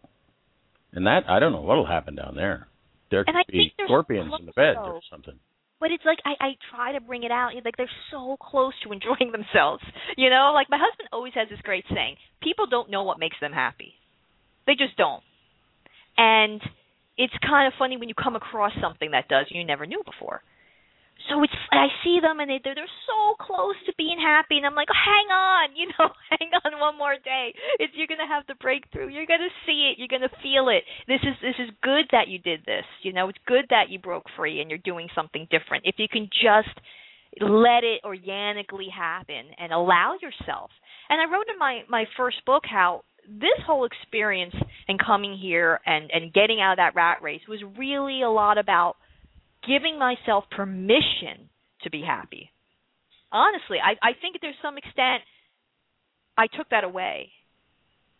And 0.92 1.06
that 1.06 1.24
I 1.28 1.38
don't 1.38 1.52
know 1.52 1.60
what'll 1.60 1.86
happen 1.86 2.14
down 2.16 2.34
there. 2.36 2.68
There 3.10 3.24
could 3.24 3.34
be 3.48 3.72
scorpions 3.84 4.32
in 4.40 4.46
the 4.46 4.52
bed 4.52 4.76
or 4.78 5.00
something. 5.10 5.38
But 5.78 5.90
it's 5.90 6.04
like 6.04 6.18
I 6.24 6.34
I 6.40 6.50
try 6.70 6.92
to 6.92 7.00
bring 7.00 7.22
it 7.22 7.30
out. 7.30 7.52
Like 7.64 7.76
they're 7.76 7.90
so 8.10 8.36
close 8.40 8.72
to 8.84 8.92
enjoying 8.92 9.32
themselves. 9.32 9.82
You 10.16 10.30
know, 10.30 10.52
like 10.54 10.68
my 10.70 10.78
husband 10.80 11.08
always 11.12 11.34
has 11.34 11.48
this 11.48 11.60
great 11.62 11.84
saying: 11.92 12.16
people 12.42 12.66
don't 12.66 12.90
know 12.90 13.02
what 13.02 13.18
makes 13.18 13.36
them 13.40 13.52
happy. 13.52 13.94
They 14.66 14.74
just 14.74 14.96
don't. 14.96 15.22
And 16.16 16.60
it's 17.18 17.34
kind 17.46 17.66
of 17.66 17.74
funny 17.78 17.96
when 17.96 18.08
you 18.08 18.14
come 18.14 18.36
across 18.36 18.72
something 18.80 19.10
that 19.12 19.28
does 19.28 19.46
you 19.50 19.64
never 19.64 19.86
knew 19.86 20.02
before. 20.04 20.42
So 21.28 21.42
it's 21.42 21.56
I 21.72 21.88
see 22.04 22.20
them 22.20 22.38
and 22.40 22.50
they 22.50 22.60
they're, 22.62 22.74
they're 22.74 22.98
so 23.08 23.34
close 23.40 23.74
to 23.86 23.92
being 23.98 24.20
happy 24.20 24.58
and 24.58 24.66
I'm 24.66 24.74
like, 24.74 24.88
oh, 24.92 25.04
hang 25.04 25.28
on, 25.32 25.66
you 25.74 25.88
know, 25.96 26.12
hang 26.38 26.50
on 26.64 26.78
one 26.80 26.98
more 26.98 27.16
day. 27.22 27.54
It's 27.78 27.92
you're 27.96 28.06
gonna 28.06 28.28
have 28.28 28.46
the 28.46 28.54
breakthrough. 28.60 29.08
You're 29.08 29.26
gonna 29.26 29.52
see 29.66 29.90
it. 29.90 29.98
You're 29.98 30.12
gonna 30.12 30.32
feel 30.42 30.68
it. 30.68 30.84
This 31.08 31.20
is 31.24 31.34
this 31.42 31.58
is 31.58 31.74
good 31.82 32.06
that 32.12 32.28
you 32.28 32.38
did 32.38 32.64
this. 32.66 32.84
You 33.02 33.12
know, 33.12 33.28
it's 33.28 33.42
good 33.46 33.66
that 33.70 33.90
you 33.90 33.98
broke 33.98 34.26
free 34.36 34.60
and 34.60 34.70
you're 34.70 34.82
doing 34.84 35.08
something 35.14 35.48
different. 35.50 35.84
If 35.86 35.96
you 35.98 36.06
can 36.08 36.28
just 36.30 36.76
let 37.40 37.84
it 37.84 38.00
organically 38.04 38.88
happen 38.88 39.52
and 39.58 39.72
allow 39.72 40.16
yourself. 40.22 40.70
And 41.08 41.20
I 41.20 41.32
wrote 41.32 41.46
in 41.52 41.58
my 41.58 41.82
my 41.88 42.04
first 42.16 42.44
book 42.46 42.64
how 42.66 43.02
this 43.28 43.58
whole 43.66 43.84
experience 43.84 44.54
and 44.88 44.98
coming 44.98 45.36
here 45.36 45.80
and 45.84 46.10
and 46.12 46.32
getting 46.32 46.60
out 46.60 46.72
of 46.72 46.76
that 46.78 46.94
rat 46.94 47.18
race 47.22 47.42
was 47.48 47.60
really 47.76 48.22
a 48.22 48.30
lot 48.30 48.58
about 48.58 48.96
giving 49.66 49.98
myself 49.98 50.44
permission 50.50 51.50
to 51.82 51.90
be 51.90 52.02
happy. 52.02 52.50
Honestly, 53.32 53.78
I 53.82 53.94
I 54.02 54.12
think 54.20 54.36
there's 54.40 54.56
some 54.62 54.78
extent 54.78 55.22
I 56.38 56.46
took 56.46 56.68
that 56.70 56.84
away. 56.84 57.30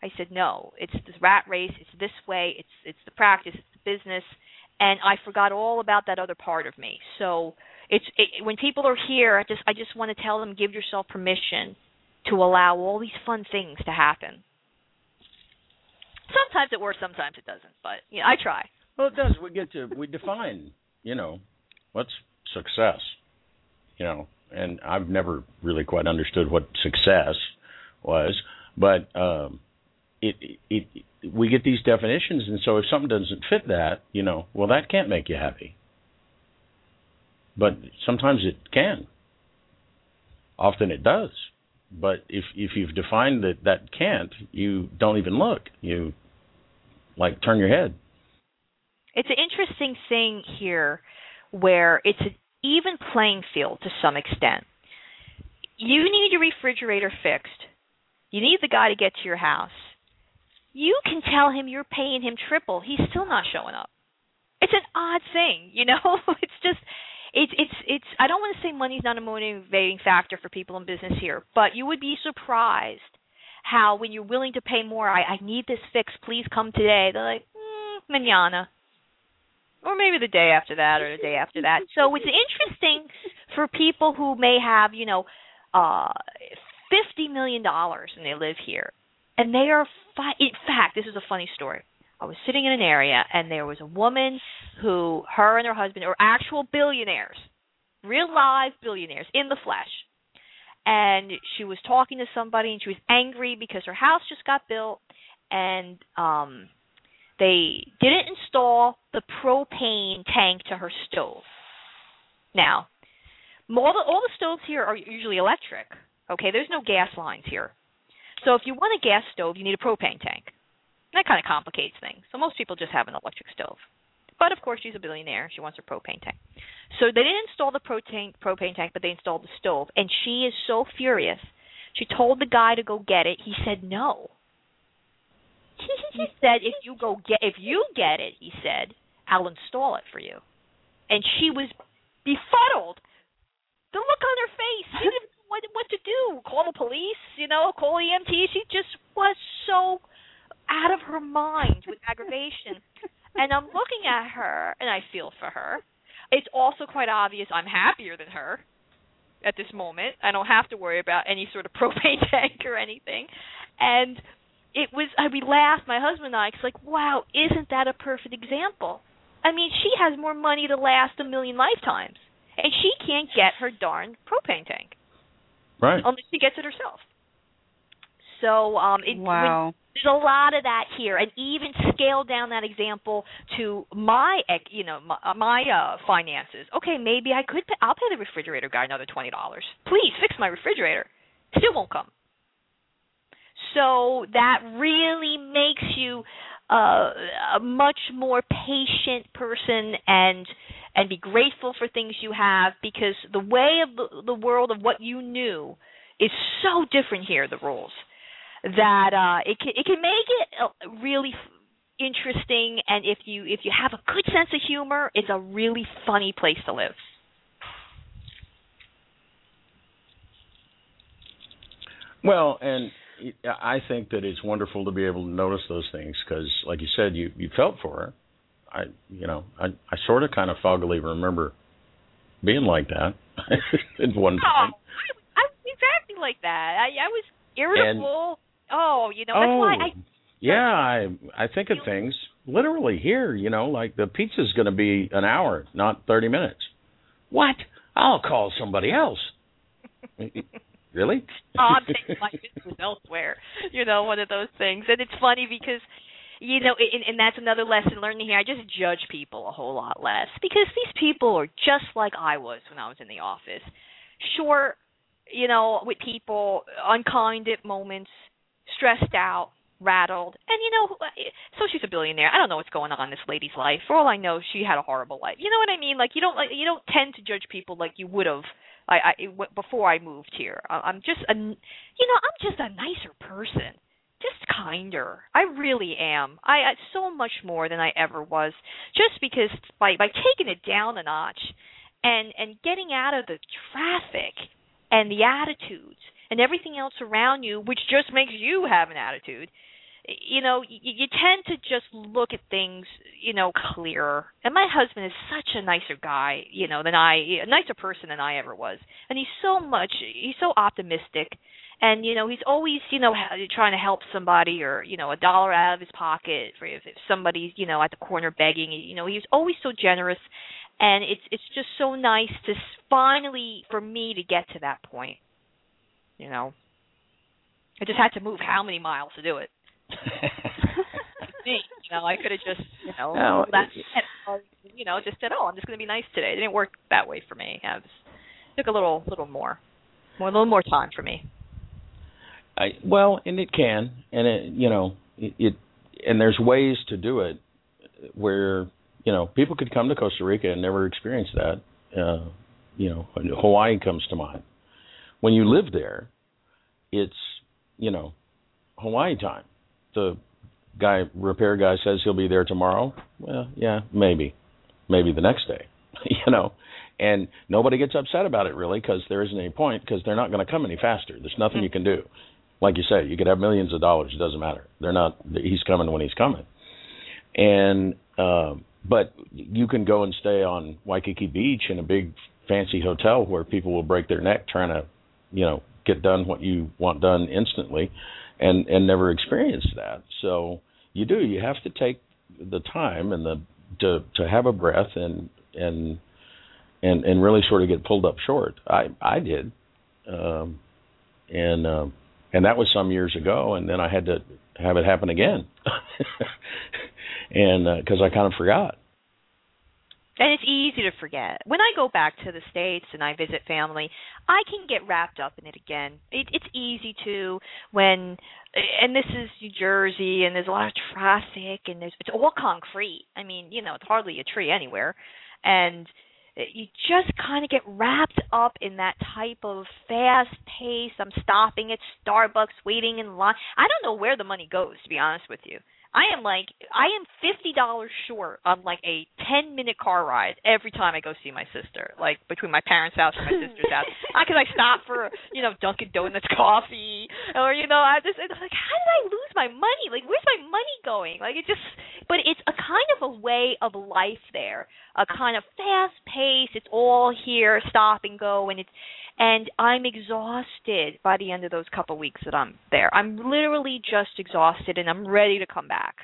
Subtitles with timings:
[0.03, 3.73] I said no, it's this rat race, it's this way, it's it's the practice, it's
[3.73, 4.25] the business,
[4.79, 6.99] and I forgot all about that other part of me.
[7.19, 7.55] So
[7.89, 10.73] it's it, when people are here, I just I just want to tell them give
[10.73, 11.77] yourself permission
[12.27, 14.43] to allow all these fun things to happen.
[16.29, 18.69] Sometimes it works, sometimes it doesn't, but you know, I try.
[18.99, 19.33] Well, it does.
[19.43, 20.73] We get to we define,
[21.07, 21.39] you know,
[21.93, 22.11] what's
[22.53, 22.99] success,
[23.97, 27.37] you know, and I've never really quite understood what success
[28.03, 28.35] was,
[28.77, 29.61] but um,
[30.21, 30.35] it,
[30.69, 34.47] it it we get these definitions, and so if something doesn't fit that, you know,
[34.53, 35.77] well, that can't make you happy.
[37.57, 39.07] But sometimes it can.
[40.59, 41.31] Often it does.
[41.93, 45.63] But if if you've defined that that can't, you don't even look.
[45.81, 46.15] You
[47.17, 47.95] like turn your head.
[49.17, 51.01] It's an interesting thing here
[51.51, 54.65] where it's an even playing field to some extent.
[55.79, 57.65] You need your refrigerator fixed.
[58.31, 59.71] You need the guy to get to your house.
[60.73, 62.83] You can tell him you're paying him triple.
[62.85, 63.89] He's still not showing up.
[64.61, 65.99] It's an odd thing, you know?
[66.43, 66.79] It's just
[67.33, 70.77] it's it's it's I don't want to say money's not a motivating factor for people
[70.77, 73.01] in business here, but you would be surprised
[73.63, 77.11] how when you're willing to pay more, I, I need this fixed, please come today.
[77.13, 78.69] They're like, mm, manana.
[79.87, 81.81] Or maybe the day after that or the day after that.
[81.95, 83.07] So it's interesting
[83.55, 85.25] for people who may have, you know,
[85.73, 86.13] uh
[86.91, 88.93] fifty million dollars and they live here.
[89.39, 91.83] And they are fi- in fact, this is a funny story.
[92.21, 94.41] I was sitting in an area and there was a woman
[94.83, 97.37] who her and her husband are actual billionaires.
[98.03, 99.93] Real live billionaires in the flesh.
[100.87, 104.63] And she was talking to somebody and she was angry because her house just got
[104.69, 105.01] built
[105.51, 106.69] and um
[107.39, 111.43] they didn't install the propane tank to her stove.
[112.55, 112.89] Now,
[113.69, 115.87] all the all the stoves here are usually electric.
[116.31, 117.73] Okay, there's no gas lines here.
[118.45, 120.45] So if you want a gas stove, you need a propane tank.
[121.13, 122.23] That kind of complicates things.
[122.33, 123.77] So most people just have an electric stove.
[124.39, 125.51] But of course, she's a billionaire.
[125.55, 126.37] She wants her propane tank.
[127.01, 129.89] So they didn't install the propane propane tank, but they installed the stove.
[129.97, 131.39] And she is so furious.
[131.95, 133.41] She told the guy to go get it.
[133.45, 134.31] He said no.
[135.79, 138.95] He said if you go get if you get it, he said,
[139.29, 140.39] I'll install it for you.
[141.11, 141.69] And she was
[142.25, 142.99] befuddled.
[143.93, 144.89] The look on her face.
[144.99, 146.41] She didn't know what what to do.
[146.45, 148.33] Call the police, you know, call EMT.
[148.53, 150.01] She just was so
[150.69, 152.83] out of her mind with aggravation.
[153.37, 155.79] And I'm looking at her and I feel for her.
[156.33, 158.61] It's also quite obvious I'm happier than her
[159.45, 160.17] at this moment.
[160.23, 163.27] I don't have to worry about any sort of propane tank or anything.
[163.79, 164.21] And
[164.77, 167.95] it was I we laughed, my husband and I, cause like, wow, isn't that a
[167.97, 169.01] perfect example?
[169.43, 172.21] I mean, she has more money to last a million lifetimes,
[172.57, 174.93] and she can't get her darn propane tank.
[175.81, 176.03] Right.
[176.05, 177.01] Unless she gets it herself.
[178.41, 179.73] So um, it, wow.
[179.73, 183.25] When, there's a lot of that here, and even scale down that example
[183.57, 186.69] to my, you know, my, my uh, finances.
[186.77, 187.67] Okay, maybe I could.
[187.67, 189.65] Pay, I'll pay the refrigerator guy another twenty dollars.
[189.87, 191.07] Please fix my refrigerator.
[191.57, 192.09] Still won't come.
[193.75, 196.23] So that really makes you
[196.71, 197.11] uh,
[197.57, 200.47] a much more patient person and
[200.95, 204.81] and be grateful for things you have because the way of the, the world of
[204.81, 205.77] what you knew
[206.19, 206.31] is
[206.63, 207.47] so different here.
[207.49, 207.93] The rules
[208.63, 211.33] that uh, it can it can make it uh, really
[212.01, 215.87] interesting, and if you if you have a good sense of humor, it's a really
[216.07, 216.95] funny place to live.
[222.25, 222.91] Well, and
[223.45, 226.89] I think that it's wonderful to be able to notice those things because, like you
[226.97, 228.15] said, you you felt for her.
[228.71, 231.53] I, you know, I I sort of kind of foggily remember
[232.45, 234.45] being like that at one oh, point.
[234.45, 234.77] Oh,
[235.37, 236.77] I, I was exactly like that.
[236.79, 237.25] I I was
[237.57, 238.39] irritable.
[238.71, 239.89] And, oh, you know, that's oh, why I.
[239.97, 240.03] Oh,
[240.41, 242.15] yeah, I I think of things
[242.47, 243.35] literally here.
[243.35, 246.61] You know, like the pizza's going to be an hour, not thirty minutes.
[247.31, 247.57] What?
[247.97, 249.19] I'll call somebody else.
[250.97, 251.23] Really?
[251.59, 253.37] I'm taking my business elsewhere.
[253.71, 254.87] You know, one of those things.
[254.89, 255.85] And it's funny because,
[256.41, 258.39] you know, and, and that's another lesson learned here.
[258.39, 262.39] I just judge people a whole lot less because these people are just like I
[262.39, 263.63] was when I was in the office.
[264.37, 264.75] Sure,
[265.31, 268.11] you know, with people, unkind at moments,
[268.77, 270.37] stressed out, rattled.
[270.49, 270.97] And you know,
[271.59, 272.31] so she's a billionaire.
[272.33, 273.81] I don't know what's going on in this lady's life.
[273.87, 275.37] For all I know, she had a horrible life.
[275.39, 275.99] You know what I mean?
[275.99, 278.49] Like you don't like you don't tend to judge people like you would have
[278.89, 279.13] I, I
[279.55, 280.61] before I moved here.
[280.69, 283.75] I'm just a, you know, I'm just a nicer person,
[284.23, 285.21] just kinder.
[285.35, 286.39] I really am.
[286.45, 288.53] I, I so much more than I ever was,
[288.95, 291.41] just because by by taking it down a notch,
[292.05, 293.39] and and getting out of the
[293.73, 294.35] traffic
[294.91, 299.49] and the attitudes and everything else around you, which just makes you have an attitude
[300.09, 302.87] you know you, you tend to just look at things
[303.21, 304.27] you know clearer.
[304.45, 308.09] And my husband is such a nicer guy you know than i a nicer person
[308.09, 308.79] than i ever was.
[309.09, 311.33] And he's so much he's so optimistic.
[311.81, 313.13] And you know he's always you know
[313.55, 316.83] trying to help somebody or you know a dollar out of his pocket for if,
[316.87, 318.73] if somebody's you know at the corner begging.
[318.73, 320.19] You know he's always so generous.
[320.79, 322.53] And it's it's just so nice to
[322.91, 325.17] finally for me to get to that point
[326.19, 326.53] you know.
[327.79, 329.51] I just had to move how many miles to do it
[331.47, 331.61] me.
[331.89, 333.73] You know, I could have just, you know, no, left,
[334.75, 336.73] you know, just said, "Oh, I'm just going to be nice today." It didn't work
[336.91, 337.61] that way for me.
[337.63, 337.83] It was,
[338.59, 339.59] took a little, little more,
[340.19, 341.31] more, a little more time for me.
[342.59, 345.55] I well, and it can, and it, you know, it, it,
[346.05, 347.41] and there's ways to do it
[348.15, 348.63] where
[349.05, 351.61] you know people could come to Costa Rica and never experience that.
[351.97, 352.29] Uh,
[352.77, 354.43] you know, Hawaii comes to mind.
[355.21, 356.09] When you live there,
[356.91, 357.15] it's
[357.79, 358.13] you know
[358.77, 359.45] Hawaii time
[359.97, 360.17] the
[360.81, 364.35] guy repair guy says he'll be there tomorrow, well, yeah, maybe,
[364.89, 365.67] maybe the next day,
[366.05, 366.53] you know,
[367.01, 370.31] and nobody gets upset about it really because there isn't any point because they're not
[370.31, 371.17] going to come any faster.
[371.19, 372.03] There's nothing you can do.
[372.61, 374.13] Like you say, you could have millions of dollars.
[374.15, 374.67] It doesn't matter.
[374.81, 375.19] They're not.
[375.31, 376.47] He's coming when he's coming.
[377.35, 378.55] And uh,
[378.89, 382.15] but you can go and stay on Waikiki Beach in a big
[382.49, 384.87] fancy hotel where people will break their neck trying to,
[385.33, 387.91] you know, get done what you want done instantly
[388.41, 390.03] and and never experienced that.
[390.23, 390.61] So
[390.93, 391.19] you do.
[391.19, 392.01] You have to take
[392.39, 393.41] the time and the
[393.81, 395.99] to to have a breath and and
[396.83, 398.55] and and really sort of get pulled up short.
[398.67, 399.53] I I did,
[400.11, 400.61] um,
[401.29, 401.93] and um,
[402.33, 403.55] and that was some years ago.
[403.55, 404.19] And then I had to
[404.57, 405.47] have it happen again,
[407.31, 408.77] and because uh, I kind of forgot
[410.19, 411.43] and it's easy to forget.
[411.45, 413.91] When I go back to the states and I visit family,
[414.29, 415.93] I can get wrapped up in it again.
[416.11, 417.39] It, it's easy to
[417.73, 418.17] when,
[418.83, 422.33] and this is New Jersey, and there's a lot of traffic, and there's it's all
[422.37, 423.07] concrete.
[423.17, 424.95] I mean, you know, it's hardly a tree anywhere,
[425.45, 425.87] and
[426.37, 430.93] you just kind of get wrapped up in that type of fast pace.
[430.99, 433.35] I'm stopping at Starbucks, waiting in line.
[433.57, 435.59] I don't know where the money goes, to be honest with you.
[435.95, 440.37] I am like I am fifty dollars short on like a ten minute car ride
[440.45, 441.95] every time I go see my sister.
[442.01, 443.91] Like between my parents' house and my sister's house.
[444.15, 448.19] I can I stop for you know Dunkin' Donuts coffee, or you know I just
[448.19, 449.87] it's like how did I lose my money?
[449.91, 451.19] Like where's my money going?
[451.21, 451.63] Like it just,
[452.09, 456.51] but it's a kind of a way of life there, a kind of fast pace.
[456.55, 458.71] It's all here, stop and go, and it's
[459.19, 462.95] and I'm exhausted by the end of those couple weeks that I'm there.
[462.95, 465.97] I'm literally just exhausted and I'm ready to come back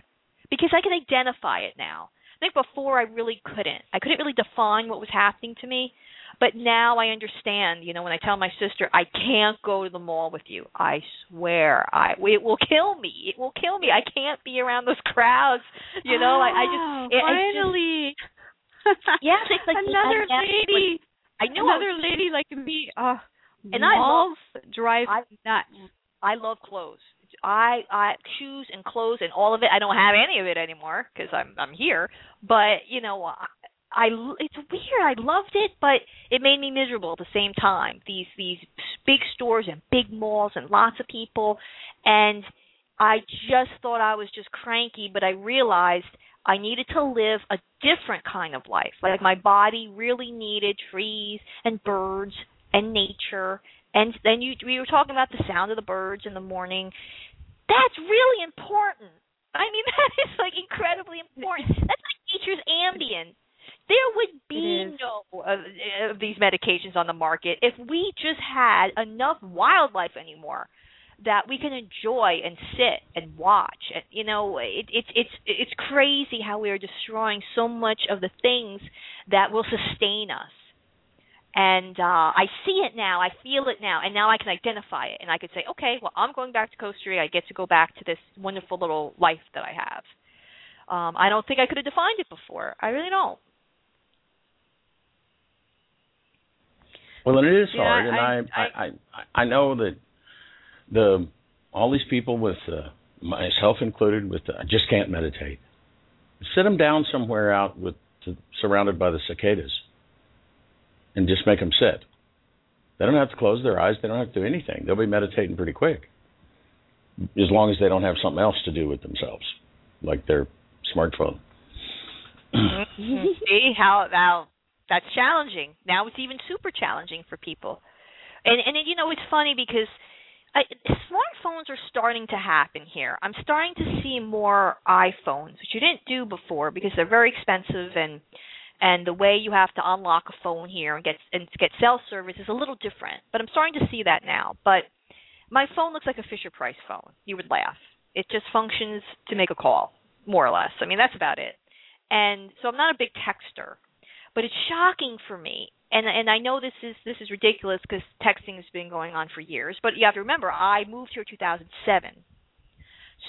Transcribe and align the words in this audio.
because 0.51 0.71
I 0.73 0.81
can 0.81 0.93
identify 0.93 1.61
it 1.61 1.75
now. 1.77 2.09
I 2.37 2.47
think 2.47 2.55
before 2.55 2.99
I 2.99 3.05
really 3.05 3.41
couldn't. 3.45 3.83
I 3.93 3.99
couldn't 3.99 4.19
really 4.19 4.33
define 4.33 4.89
what 4.89 4.99
was 4.99 5.11
happening 5.13 5.55
to 5.61 5.67
me, 5.67 5.93
but 6.41 6.57
now 6.57 6.99
I 6.99 7.09
understand. 7.09 7.85
You 7.85 7.93
know, 7.93 8.03
when 8.03 8.13
I 8.13 8.19
tell 8.25 8.37
my 8.39 8.49
sister 8.59 8.89
I 8.95 9.05
can't 9.05 9.61
go 9.63 9.85
to 9.85 9.91
the 9.91 9.99
mall 9.99 10.31
with 10.31 10.43
you, 10.47 10.65
I 10.75 11.01
swear 11.29 11.85
I 11.95 12.15
it 12.19 12.43
will 12.43 12.57
kill 12.69 12.99
me. 12.99 13.13
It 13.29 13.39
will 13.39 13.53
kill 13.61 13.79
me. 13.79 13.89
I 13.93 14.01
can't 14.11 14.43
be 14.43 14.59
around 14.59 14.87
those 14.87 15.01
crowds. 15.05 15.63
You 16.03 16.19
know, 16.19 16.41
oh, 16.41 16.45
I, 16.45 16.51
I 16.51 16.65
just 16.65 16.83
oh, 16.83 17.09
it, 17.11 17.55
finally. 17.55 18.17
Just, 18.19 18.42
yes, 19.23 19.47
it's 19.51 19.67
like 19.67 19.77
another 19.79 20.27
lady. 20.27 21.01
I 21.41 21.47
knew 21.47 21.65
another 21.65 21.95
was, 21.95 22.03
lady 22.03 22.31
like 22.33 22.47
me. 22.51 22.91
Uh, 22.97 23.17
and 23.73 23.83
malls 23.83 24.39
I 24.55 24.59
love, 24.59 24.75
drive 24.75 25.07
I, 25.09 25.21
nuts. 25.45 25.91
I 26.23 26.35
love 26.35 26.59
clothes. 26.65 27.03
I 27.43 27.81
I 27.91 28.13
shoes 28.39 28.69
and 28.73 28.85
clothes 28.85 29.19
and 29.21 29.33
all 29.33 29.55
of 29.55 29.63
it. 29.63 29.69
I 29.75 29.79
don't 29.79 29.97
have 29.97 30.15
any 30.15 30.39
of 30.41 30.47
it 30.47 30.57
anymore 30.57 31.09
because 31.13 31.31
I'm 31.33 31.55
I'm 31.59 31.73
here. 31.73 32.11
But 32.47 32.87
you 32.89 33.01
know, 33.01 33.25
I, 33.25 33.47
I 33.93 34.07
it's 34.39 34.57
weird. 34.57 35.03
I 35.03 35.15
loved 35.19 35.53
it, 35.55 35.73
but 35.81 36.01
it 36.31 36.43
made 36.43 36.61
me 36.61 36.71
miserable 36.71 37.13
at 37.13 37.19
the 37.19 37.33
same 37.35 37.53
time. 37.55 38.01
These 38.07 38.27
these 38.37 38.59
big 39.07 39.21
stores 39.35 39.69
and 39.71 39.83
big 39.91 40.13
malls 40.13 40.53
and 40.55 40.71
lots 40.71 40.97
of 41.01 41.07
people, 41.09 41.59
and 42.05 42.45
I 42.99 43.19
just 43.49 43.71
thought 43.81 44.01
I 44.01 44.15
was 44.15 44.29
just 44.35 44.51
cranky. 44.51 45.11
But 45.13 45.25
I 45.25 45.31
realized 45.31 46.07
I 46.45 46.59
needed 46.59 46.87
to 46.93 47.03
live 47.05 47.41
a 47.51 47.59
different 47.81 48.25
kind 48.25 48.55
of 48.55 48.63
life. 48.69 48.95
Like 49.03 49.23
my 49.23 49.35
body 49.35 49.93
really 49.95 50.31
needed 50.33 50.77
trees 50.91 51.41
and 51.65 51.83
birds 51.83 52.35
and 52.73 52.93
nature. 52.93 53.61
And 53.95 54.15
then 54.25 54.43
you 54.43 54.55
we 54.65 54.79
were 54.79 54.87
talking 54.87 55.13
about 55.15 55.31
the 55.31 55.45
sound 55.47 55.71
of 55.71 55.77
the 55.77 55.83
birds 55.83 56.25
in 56.27 56.35
the 56.35 56.41
morning. 56.41 56.91
That's 57.69 57.99
really 57.99 58.45
important. 58.45 59.13
I 59.55 59.65
mean 59.71 59.85
that 59.97 60.13
is 60.23 60.39
like 60.39 60.55
incredibly 60.59 61.19
important. 61.21 61.69
That's 61.89 62.03
like 62.03 62.21
nature's 62.35 62.65
Ambien. 62.67 63.35
There 63.89 64.09
would 64.17 64.41
be 64.49 64.97
no 64.99 65.43
of, 65.43 65.59
of 66.11 66.21
these 66.21 66.37
medications 66.37 66.97
on 66.97 67.07
the 67.07 67.13
market 67.13 67.59
if 67.63 67.75
we 67.79 68.13
just 68.17 68.41
had 68.41 68.89
enough 69.01 69.37
wildlife 69.43 70.17
anymore 70.19 70.69
that 71.25 71.43
we 71.49 71.59
can 71.59 71.73
enjoy 71.73 72.41
and 72.45 72.57
sit 72.73 73.01
and 73.15 73.37
watch. 73.37 73.85
And 73.95 74.05
you 74.11 74.25
know, 74.25 74.59
it, 74.59 74.87
it's 74.93 75.09
it's 75.15 75.31
it's 75.47 75.71
crazy 75.89 76.41
how 76.45 76.59
we 76.59 76.71
are 76.71 76.79
destroying 76.79 77.43
so 77.55 77.69
much 77.69 78.01
of 78.11 78.21
the 78.21 78.31
things 78.43 78.81
that 79.31 79.53
will 79.53 79.65
sustain 79.65 80.31
us. 80.31 80.51
And 81.55 81.99
uh 82.01 82.33
I 82.35 82.47
see 82.65 82.83
it 82.87 82.97
now, 82.97 83.21
I 83.21 83.29
feel 83.43 83.69
it 83.69 83.77
now, 83.81 84.01
and 84.05 84.15
now 84.15 84.31
I 84.31 84.39
can 84.39 84.49
identify 84.49 85.07
it, 85.07 85.19
and 85.21 85.31
I 85.31 85.39
could 85.39 85.51
say, 85.55 85.65
okay, 85.71 85.97
well, 86.01 86.13
I'm 86.17 86.33
going 86.35 86.53
back 86.53 86.71
to 86.71 86.77
Costa 86.77 87.09
Rica. 87.11 87.23
I 87.23 87.27
get 87.29 87.47
to 87.49 87.55
go 87.55 87.67
back 87.67 87.95
to 87.97 88.05
this 88.07 88.19
wonderful 88.39 88.79
little 88.79 89.15
life 89.19 89.45
that 89.55 89.63
I 89.65 89.73
have. 89.73 90.05
Um, 90.89 91.15
I 91.17 91.29
don't 91.29 91.47
think 91.47 91.61
I 91.61 91.67
could 91.67 91.79
have 91.79 91.85
defined 91.85 92.19
it 92.19 92.29
before. 92.29 92.75
I 92.81 92.89
really 92.89 93.11
don't. 93.11 93.39
Well, 97.25 97.39
and 97.39 97.47
it 97.47 97.63
is 97.63 97.69
Yeah, 97.75 97.83
hard, 97.85 98.07
and 98.07 98.17
I- 98.17 98.61
I, 98.61 98.63
I, 98.63 98.87
I, 98.87 99.43
I 99.43 99.45
know 99.45 99.75
that 99.77 99.97
the 100.93 101.27
all 101.73 101.91
these 101.91 102.07
people 102.11 102.39
with 102.39 102.57
uh, 102.69 102.91
myself 103.21 103.79
included 103.81 104.29
with 104.29 104.43
uh, 104.49 104.63
just 104.69 104.89
can't 104.91 105.11
meditate. 105.11 105.59
Sit 106.55 106.65
them 106.65 106.77
down 106.77 107.07
somewhere 107.11 107.53
out 107.53 107.79
with 107.79 107.95
to, 108.25 108.37
surrounded 108.61 108.99
by 108.99 109.11
the 109.11 109.19
cicadas, 109.27 109.73
and 111.15 111.27
just 111.27 111.47
make 111.47 111.61
them 111.61 111.71
sit. 111.79 112.05
They 112.99 113.07
don't 113.07 113.15
have 113.15 113.31
to 113.31 113.37
close 113.37 113.63
their 113.63 113.81
eyes. 113.81 113.97
They 114.01 114.09
don't 114.09 114.19
have 114.19 114.33
to 114.33 114.41
do 114.41 114.47
anything. 114.47 114.85
They'll 114.87 114.97
be 114.97 115.07
meditating 115.07 115.57
pretty 115.57 115.73
quick, 115.73 116.03
as 117.21 117.51
long 117.51 117.71
as 117.71 117.77
they 117.81 117.89
don't 117.89 118.03
have 118.03 118.17
something 118.23 118.41
else 118.41 118.57
to 118.65 118.73
do 118.73 118.89
with 118.89 119.03
themselves, 119.03 119.45
like 120.03 120.27
their 120.27 120.47
smartphone. 120.95 121.41
See 122.97 123.73
how 123.77 124.07
how 124.11 124.49
that's 124.89 125.07
challenging. 125.15 125.75
Now 125.87 126.07
it's 126.07 126.19
even 126.19 126.37
super 126.49 126.71
challenging 126.71 127.23
for 127.29 127.37
people. 127.39 127.81
And 128.45 128.61
and 128.67 128.77
you 128.87 128.95
know 128.95 129.11
it's 129.11 129.23
funny 129.31 129.55
because 129.57 129.89
I, 130.55 130.63
smartphones 130.87 131.71
are 131.71 131.79
starting 131.89 132.27
to 132.29 132.37
happen 132.37 132.83
here. 132.93 133.19
I'm 133.23 133.33
starting 133.43 133.75
to 133.77 134.01
see 134.03 134.21
more 134.21 134.77
iPhones, 134.87 135.53
which 135.53 135.73
you 135.73 135.81
didn't 135.81 136.05
do 136.07 136.27
before 136.27 136.71
because 136.71 136.91
they're 136.97 137.09
very 137.09 137.33
expensive 137.37 137.97
and 137.97 138.21
and 138.81 139.07
the 139.07 139.13
way 139.13 139.39
you 139.41 139.53
have 139.53 139.73
to 139.75 139.83
unlock 139.85 140.25
a 140.29 140.33
phone 140.43 140.69
here 140.69 140.97
and 140.97 141.05
get 141.05 141.15
and 141.33 141.49
get 141.59 141.71
cell 141.81 142.01
service 142.11 142.35
is 142.39 142.49
a 142.49 142.53
little 142.53 142.75
different. 142.77 143.23
But 143.31 143.41
I'm 143.41 143.47
starting 143.53 143.75
to 143.75 143.87
see 143.91 144.03
that 144.05 144.23
now. 144.27 144.57
But 144.65 144.85
my 145.51 145.67
phone 145.77 145.93
looks 145.93 146.07
like 146.07 146.19
a 146.19 146.25
Fisher 146.29 146.51
Price 146.51 146.77
phone. 146.89 147.13
You 147.25 147.37
would 147.37 147.51
laugh. 147.51 147.77
It 148.15 148.27
just 148.31 148.45
functions 148.53 149.03
to 149.29 149.37
make 149.37 149.51
a 149.51 149.55
call, 149.55 149.95
more 150.27 150.47
or 150.47 150.51
less. 150.51 150.73
I 150.81 150.87
mean, 150.87 150.99
that's 150.99 151.15
about 151.15 151.39
it. 151.39 151.55
And 152.11 152.51
so 152.61 152.69
I'm 152.69 152.77
not 152.77 152.95
a 152.95 152.99
big 152.99 153.11
texter, 153.15 153.77
but 154.35 154.45
it's 154.45 154.55
shocking 154.69 155.17
for 155.29 155.39
me. 155.39 155.69
And 155.93 156.07
and 156.07 156.31
I 156.31 156.39
know 156.39 156.59
this 156.61 156.73
is 156.83 156.97
this 157.05 157.17
is 157.21 157.31
ridiculous 157.31 157.81
because 157.83 158.03
texting 158.23 158.57
has 158.57 158.65
been 158.73 158.89
going 158.89 159.15
on 159.15 159.29
for 159.35 159.41
years. 159.41 159.77
But 159.83 159.93
you 159.97 160.07
have 160.07 160.15
to 160.15 160.21
remember, 160.21 160.51
I 160.51 160.85
moved 160.89 161.11
here 161.15 161.25
2007, 161.29 161.69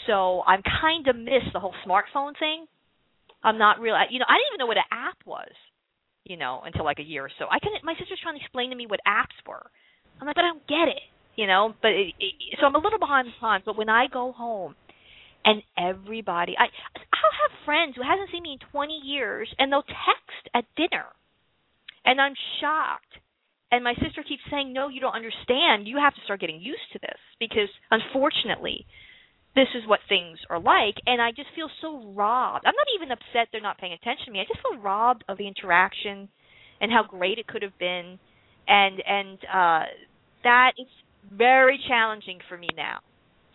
so 0.08 0.42
I'm 0.48 0.64
kind 0.64 1.08
of 1.08 1.16
missed 1.16 1.52
the 1.52 1.60
whole 1.60 1.76
smartphone 1.86 2.40
thing. 2.40 2.66
I'm 3.44 3.58
not 3.58 3.80
real. 3.80 3.96
You 4.10 4.20
know, 4.20 4.26
I 4.30 4.40
didn't 4.40 4.56
even 4.56 4.60
know 4.64 4.72
what 4.72 4.78
an 4.78 4.90
app 4.92 5.18
was. 5.26 5.52
You 6.24 6.38
know, 6.38 6.62
until 6.64 6.86
like 6.86 7.00
a 7.00 7.04
year 7.04 7.26
or 7.26 7.32
so. 7.38 7.46
I 7.52 7.60
couldn't. 7.60 7.84
My 7.84 7.96
sister's 8.00 8.20
trying 8.24 8.40
to 8.40 8.42
explain 8.42 8.70
to 8.70 8.78
me 8.78 8.88
what 8.88 9.02
apps 9.06 9.36
were. 9.46 9.68
I'm 10.22 10.28
like, 10.28 10.36
but 10.36 10.46
I 10.46 10.56
don't 10.56 10.68
get 10.68 10.88
it. 10.88 11.04
You 11.36 11.48
know, 11.48 11.74
but 11.82 11.92
it, 11.92 12.16
it, 12.18 12.34
so 12.62 12.66
I'm 12.66 12.76
a 12.76 12.80
little 12.80 13.00
behind 13.00 13.28
the 13.28 13.36
times. 13.42 13.64
But 13.66 13.76
when 13.76 13.90
I 13.90 14.08
go 14.08 14.32
home, 14.32 14.76
and 15.46 15.62
everybody, 15.78 16.56
I 16.58 16.72
I'll 16.96 17.38
have 17.44 17.66
friends 17.66 17.96
who 17.96 18.04
hasn't 18.04 18.32
seen 18.32 18.44
me 18.44 18.58
in 18.60 18.68
20 18.72 19.02
years, 19.04 19.54
and 19.60 19.72
they'll 19.72 19.84
text 19.84 20.48
at 20.56 20.66
dinner, 20.76 21.12
and 22.06 22.20
I'm 22.20 22.34
shocked. 22.60 23.20
And 23.72 23.84
my 23.84 23.96
sister 23.96 24.22
keeps 24.22 24.44
saying, 24.52 24.72
"No, 24.72 24.88
you 24.88 25.00
don't 25.00 25.16
understand. 25.16 25.88
You 25.88 25.98
have 25.98 26.14
to 26.14 26.22
start 26.22 26.40
getting 26.42 26.62
used 26.62 26.92
to 26.94 27.00
this 27.00 27.20
because, 27.40 27.70
unfortunately, 27.90 28.86
this 29.56 29.68
is 29.76 29.88
what 29.88 30.00
things 30.10 30.40
are 30.50 30.60
like. 30.60 30.96
And 31.06 31.22
i 31.22 31.32
just 31.32 31.50
feel 31.56 31.70
so 31.82 32.12
robbed. 32.14 32.66
I'm 32.66 32.76
not 32.76 32.88
even 32.96 33.12
upset 33.12 33.50
they're 33.52 33.62
not 33.62 33.78
paying 33.78 33.94
attention 33.94 34.26
to 34.26 34.32
me. 34.32 34.40
I 34.40 34.46
just 34.46 34.62
feel 34.62 34.82
robbed 34.82 35.24
of 35.30 35.38
the 35.38 35.48
interaction 35.48 36.30
and 36.82 36.92
how 36.92 37.04
great 37.04 37.38
it 37.38 37.48
could 37.48 37.62
have 37.62 37.78
been. 37.80 38.20
And 38.68 39.02
and 39.06 39.38
uh 39.46 39.86
that 40.44 40.74
is 40.78 40.88
very 41.32 41.80
challenging 41.88 42.40
for 42.50 42.58
me 42.58 42.68
now 42.76 43.00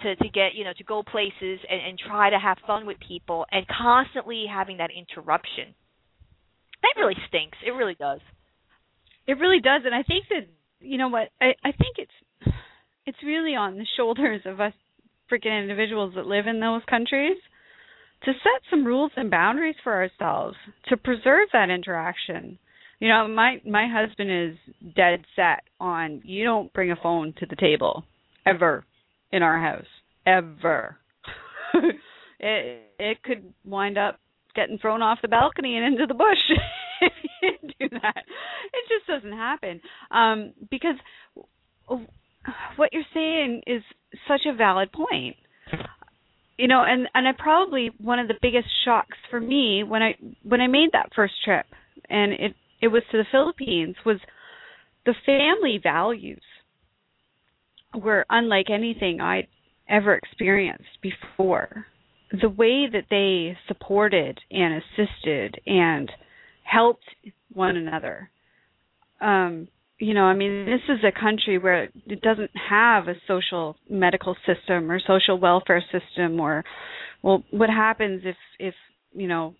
to 0.02 0.14
to 0.16 0.28
get 0.28 0.54
you 0.54 0.64
know 0.64 0.72
to 0.78 0.84
go 0.84 1.02
places 1.02 1.60
and, 1.68 1.80
and 1.86 1.98
try 1.98 2.30
to 2.30 2.38
have 2.38 2.58
fun 2.66 2.86
with 2.86 2.96
people 3.06 3.44
and 3.50 3.66
constantly 3.66 4.46
having 4.50 4.78
that 4.78 4.90
interruption. 4.90 5.74
That 6.82 7.00
really 7.00 7.16
stinks. 7.28 7.58
It 7.66 7.72
really 7.72 7.96
does 7.98 8.20
It 9.28 9.38
really 9.38 9.60
does, 9.60 9.82
and 9.84 9.94
I 9.94 10.02
think 10.02 10.24
that 10.30 10.48
you 10.80 10.96
know 10.96 11.08
what 11.08 11.28
I 11.40 11.52
I 11.62 11.72
think 11.72 11.96
it's 11.98 12.54
it's 13.04 13.18
really 13.22 13.54
on 13.54 13.76
the 13.76 13.86
shoulders 13.96 14.40
of 14.46 14.58
us 14.58 14.72
freaking 15.30 15.62
individuals 15.62 16.14
that 16.16 16.26
live 16.26 16.46
in 16.46 16.60
those 16.60 16.80
countries 16.88 17.36
to 18.24 18.32
set 18.32 18.62
some 18.70 18.86
rules 18.86 19.12
and 19.16 19.30
boundaries 19.30 19.76
for 19.84 19.92
ourselves 19.92 20.56
to 20.88 20.96
preserve 20.96 21.48
that 21.52 21.68
interaction. 21.68 22.58
You 23.00 23.08
know, 23.08 23.28
my 23.28 23.60
my 23.66 23.86
husband 23.86 24.30
is 24.30 24.94
dead 24.96 25.24
set 25.36 25.60
on 25.78 26.22
you 26.24 26.44
don't 26.44 26.72
bring 26.72 26.90
a 26.90 26.96
phone 26.96 27.34
to 27.38 27.46
the 27.46 27.56
table 27.56 28.04
ever 28.46 28.82
in 29.30 29.42
our 29.42 29.60
house 29.60 29.86
ever. 30.26 30.96
it 32.40 32.82
it 32.98 33.22
could 33.22 33.52
wind 33.66 33.98
up 33.98 34.18
getting 34.54 34.78
thrown 34.78 35.02
off 35.02 35.18
the 35.20 35.28
balcony 35.28 35.76
and 35.76 35.84
into 35.84 36.06
the 36.06 36.14
bush 36.14 36.50
you 37.42 37.50
do 37.80 37.88
that. 37.90 38.24
It 38.72 38.84
just 38.88 39.06
doesn't 39.06 39.36
happen. 39.36 39.80
Um 40.10 40.52
because 40.70 40.96
what 42.76 42.92
you're 42.92 43.02
saying 43.14 43.62
is 43.66 43.82
such 44.26 44.42
a 44.46 44.54
valid 44.54 44.92
point. 44.92 45.36
You 46.56 46.66
know, 46.68 46.82
and 46.86 47.08
and 47.14 47.28
I 47.28 47.32
probably 47.38 47.90
one 47.98 48.18
of 48.18 48.28
the 48.28 48.34
biggest 48.42 48.68
shocks 48.84 49.16
for 49.30 49.40
me 49.40 49.84
when 49.84 50.02
I 50.02 50.14
when 50.42 50.60
I 50.60 50.66
made 50.66 50.90
that 50.92 51.10
first 51.14 51.34
trip 51.44 51.66
and 52.08 52.32
it 52.32 52.54
it 52.80 52.88
was 52.88 53.02
to 53.10 53.18
the 53.18 53.26
Philippines 53.30 53.96
was 54.04 54.18
the 55.06 55.14
family 55.24 55.78
values 55.82 56.42
were 57.94 58.26
unlike 58.28 58.70
anything 58.70 59.20
I'd 59.20 59.48
ever 59.88 60.14
experienced 60.14 60.98
before. 61.02 61.86
the 62.30 62.48
way 62.48 62.86
that 62.92 63.06
they 63.08 63.56
supported 63.66 64.38
and 64.50 64.82
assisted 64.82 65.58
and 65.66 66.10
helped 66.68 67.04
one 67.52 67.76
another. 67.76 68.30
Um, 69.20 69.68
you 69.98 70.14
know, 70.14 70.22
I 70.22 70.34
mean, 70.34 70.66
this 70.66 70.82
is 70.88 71.02
a 71.04 71.20
country 71.20 71.58
where 71.58 71.84
it 72.06 72.20
doesn't 72.22 72.50
have 72.70 73.08
a 73.08 73.14
social 73.26 73.76
medical 73.90 74.36
system 74.46 74.90
or 74.90 75.00
social 75.00 75.38
welfare 75.38 75.82
system 75.90 76.38
or 76.38 76.64
well, 77.22 77.42
what 77.50 77.68
happens 77.68 78.22
if 78.24 78.36
if, 78.60 78.74
you 79.12 79.26
know, 79.26 79.54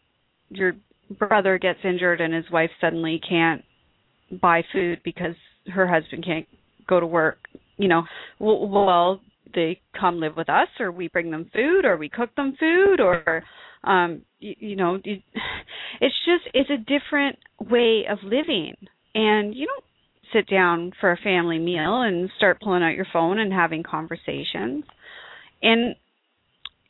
your 0.51 0.75
brother 1.19 1.59
gets 1.59 1.81
injured 1.83 2.21
and 2.21 2.33
his 2.33 2.45
wife 2.53 2.71
suddenly 2.81 3.21
can't 3.29 3.65
buy 4.41 4.63
food 4.73 5.01
because 5.05 5.35
her 5.75 5.89
husband 5.89 6.25
can't 6.25 6.47
go 6.87 7.01
to 7.01 7.07
work, 7.07 7.39
you 7.77 7.89
know, 7.89 8.05
well, 8.39 8.69
well 8.69 9.21
they 9.55 9.81
come 9.99 10.21
live 10.21 10.37
with 10.37 10.49
us 10.49 10.69
or 10.79 10.93
we 10.93 11.09
bring 11.09 11.31
them 11.31 11.51
food 11.53 11.85
or 11.85 11.97
we 11.97 12.09
cook 12.09 12.35
them 12.37 12.55
food 12.61 13.01
or 13.01 13.43
um 13.85 14.23
you, 14.39 14.55
you 14.59 14.77
know 14.77 14.99
you, 15.05 15.17
it's 16.01 16.15
just 16.25 16.45
it's 16.55 16.71
a 16.71 16.77
different 16.77 17.39
way 17.61 18.05
of 18.11 18.19
living. 18.23 18.75
And 19.15 19.55
you 19.55 19.67
don't 19.67 19.85
sit 20.33 20.49
down 20.49 20.93
for 21.01 21.11
a 21.11 21.17
family 21.17 21.59
meal 21.59 22.03
and 22.03 22.31
start 22.37 22.61
pulling 22.61 22.83
out 22.83 22.95
your 22.95 23.07
phone 23.13 23.39
and 23.39 23.53
having 23.53 23.83
conversations. 23.83 24.85
And 25.63 25.97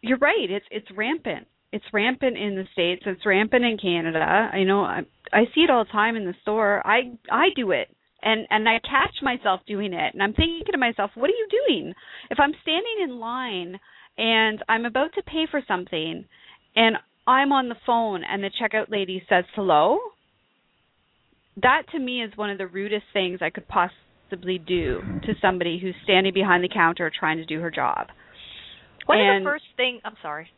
you're 0.00 0.18
right 0.18 0.48
it's 0.50 0.66
it's 0.70 0.88
rampant. 0.96 1.46
It's 1.72 1.84
rampant 1.92 2.38
in 2.38 2.54
the 2.56 2.64
states. 2.72 3.02
It's 3.06 3.26
rampant 3.26 3.64
in 3.64 3.78
canada. 3.78 4.18
I 4.52 4.64
know 4.64 4.80
i 4.80 5.00
i 5.32 5.44
see 5.54 5.62
it 5.62 5.70
all 5.70 5.84
the 5.84 5.90
time 5.90 6.16
in 6.16 6.24
the 6.24 6.34
store. 6.42 6.86
I 6.86 7.12
i 7.30 7.48
do 7.56 7.70
it. 7.72 7.88
And 8.22 8.46
and 8.50 8.68
I 8.68 8.80
catch 8.80 9.22
myself 9.22 9.60
doing 9.66 9.92
it. 9.92 10.14
And 10.14 10.22
I'm 10.22 10.34
thinking 10.34 10.62
to 10.72 10.78
myself, 10.78 11.10
what 11.14 11.30
are 11.30 11.34
you 11.34 11.48
doing? 11.66 11.94
If 12.30 12.38
I'm 12.40 12.52
standing 12.62 12.98
in 13.04 13.18
line 13.18 13.78
and 14.16 14.62
I'm 14.68 14.84
about 14.84 15.14
to 15.14 15.22
pay 15.22 15.46
for 15.50 15.62
something 15.66 16.24
and 16.76 16.96
I'm 17.26 17.52
on 17.52 17.68
the 17.68 17.76
phone 17.86 18.22
and 18.24 18.42
the 18.42 18.50
checkout 18.50 18.90
lady 18.90 19.22
says 19.28 19.44
hello, 19.54 19.98
that 21.62 21.82
to 21.92 21.98
me 21.98 22.22
is 22.22 22.32
one 22.36 22.50
of 22.50 22.58
the 22.58 22.66
rudest 22.66 23.04
things 23.12 23.40
I 23.42 23.50
could 23.50 23.66
possibly 23.68 24.58
do 24.58 25.00
to 25.24 25.34
somebody 25.40 25.78
who's 25.80 25.94
standing 26.04 26.32
behind 26.32 26.64
the 26.64 26.68
counter 26.68 27.10
trying 27.16 27.38
to 27.38 27.44
do 27.44 27.60
her 27.60 27.70
job. 27.70 28.08
One 29.06 29.18
and 29.18 29.38
of 29.38 29.42
the 29.42 29.50
first 29.50 29.64
thing 29.76 30.00
I'm 30.04 30.16
sorry. 30.22 30.48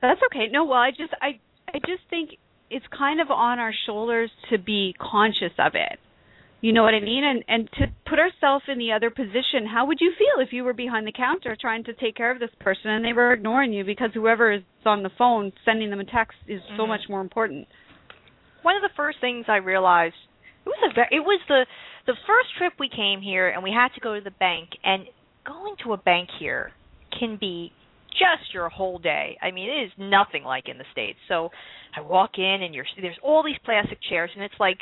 That's 0.00 0.20
okay. 0.26 0.46
No, 0.50 0.64
well 0.64 0.78
I 0.78 0.90
just 0.90 1.12
I 1.20 1.40
I 1.68 1.78
just 1.80 2.02
think 2.08 2.30
it's 2.70 2.86
kind 2.96 3.20
of 3.20 3.30
on 3.30 3.58
our 3.58 3.72
shoulders 3.86 4.30
to 4.50 4.58
be 4.58 4.94
conscious 5.00 5.52
of 5.58 5.72
it 5.74 5.98
you 6.60 6.72
know 6.72 6.82
what 6.82 6.94
I 6.94 7.00
mean? 7.00 7.24
And 7.24 7.44
and 7.48 7.68
to 7.78 7.86
put 8.08 8.18
ourselves 8.18 8.64
in 8.68 8.78
the 8.78 8.92
other 8.92 9.10
position, 9.10 9.66
how 9.70 9.86
would 9.86 9.98
you 10.00 10.12
feel 10.18 10.44
if 10.44 10.52
you 10.52 10.64
were 10.64 10.74
behind 10.74 11.06
the 11.06 11.12
counter 11.12 11.56
trying 11.58 11.84
to 11.84 11.94
take 11.94 12.16
care 12.16 12.30
of 12.30 12.38
this 12.38 12.50
person 12.60 12.90
and 12.90 13.04
they 13.04 13.12
were 13.12 13.32
ignoring 13.32 13.72
you 13.72 13.84
because 13.84 14.10
whoever 14.12 14.52
is 14.52 14.62
on 14.84 15.02
the 15.02 15.10
phone 15.16 15.52
sending 15.64 15.90
them 15.90 16.00
a 16.00 16.04
text 16.04 16.36
is 16.46 16.60
mm-hmm. 16.60 16.76
so 16.76 16.86
much 16.86 17.02
more 17.08 17.20
important. 17.20 17.66
One 18.62 18.76
of 18.76 18.82
the 18.82 18.90
first 18.94 19.18
things 19.20 19.46
I 19.48 19.56
realized 19.56 20.14
it 20.66 20.68
was 20.68 20.90
a 20.90 20.94
very, 20.94 21.08
it 21.12 21.20
was 21.20 21.40
the 21.48 21.64
the 22.06 22.14
first 22.26 22.48
trip 22.58 22.74
we 22.78 22.88
came 22.88 23.20
here 23.20 23.48
and 23.48 23.62
we 23.62 23.70
had 23.70 23.88
to 23.94 24.00
go 24.00 24.14
to 24.14 24.20
the 24.20 24.30
bank 24.32 24.70
and 24.84 25.04
going 25.46 25.76
to 25.84 25.92
a 25.92 25.96
bank 25.96 26.28
here 26.38 26.72
can 27.18 27.38
be 27.40 27.72
just 28.10 28.52
your 28.52 28.68
whole 28.68 28.98
day. 28.98 29.38
I 29.40 29.50
mean, 29.50 29.70
it 29.70 29.84
is 29.84 29.92
nothing 29.96 30.44
like 30.44 30.68
in 30.68 30.78
the 30.78 30.84
states. 30.92 31.18
So 31.28 31.50
I 31.96 32.00
walk 32.00 32.32
in 32.36 32.62
and 32.62 32.74
you're 32.74 32.84
there's 33.00 33.18
all 33.22 33.42
these 33.42 33.58
plastic 33.64 33.98
chairs 34.08 34.30
and 34.34 34.44
it's 34.44 34.60
like 34.60 34.78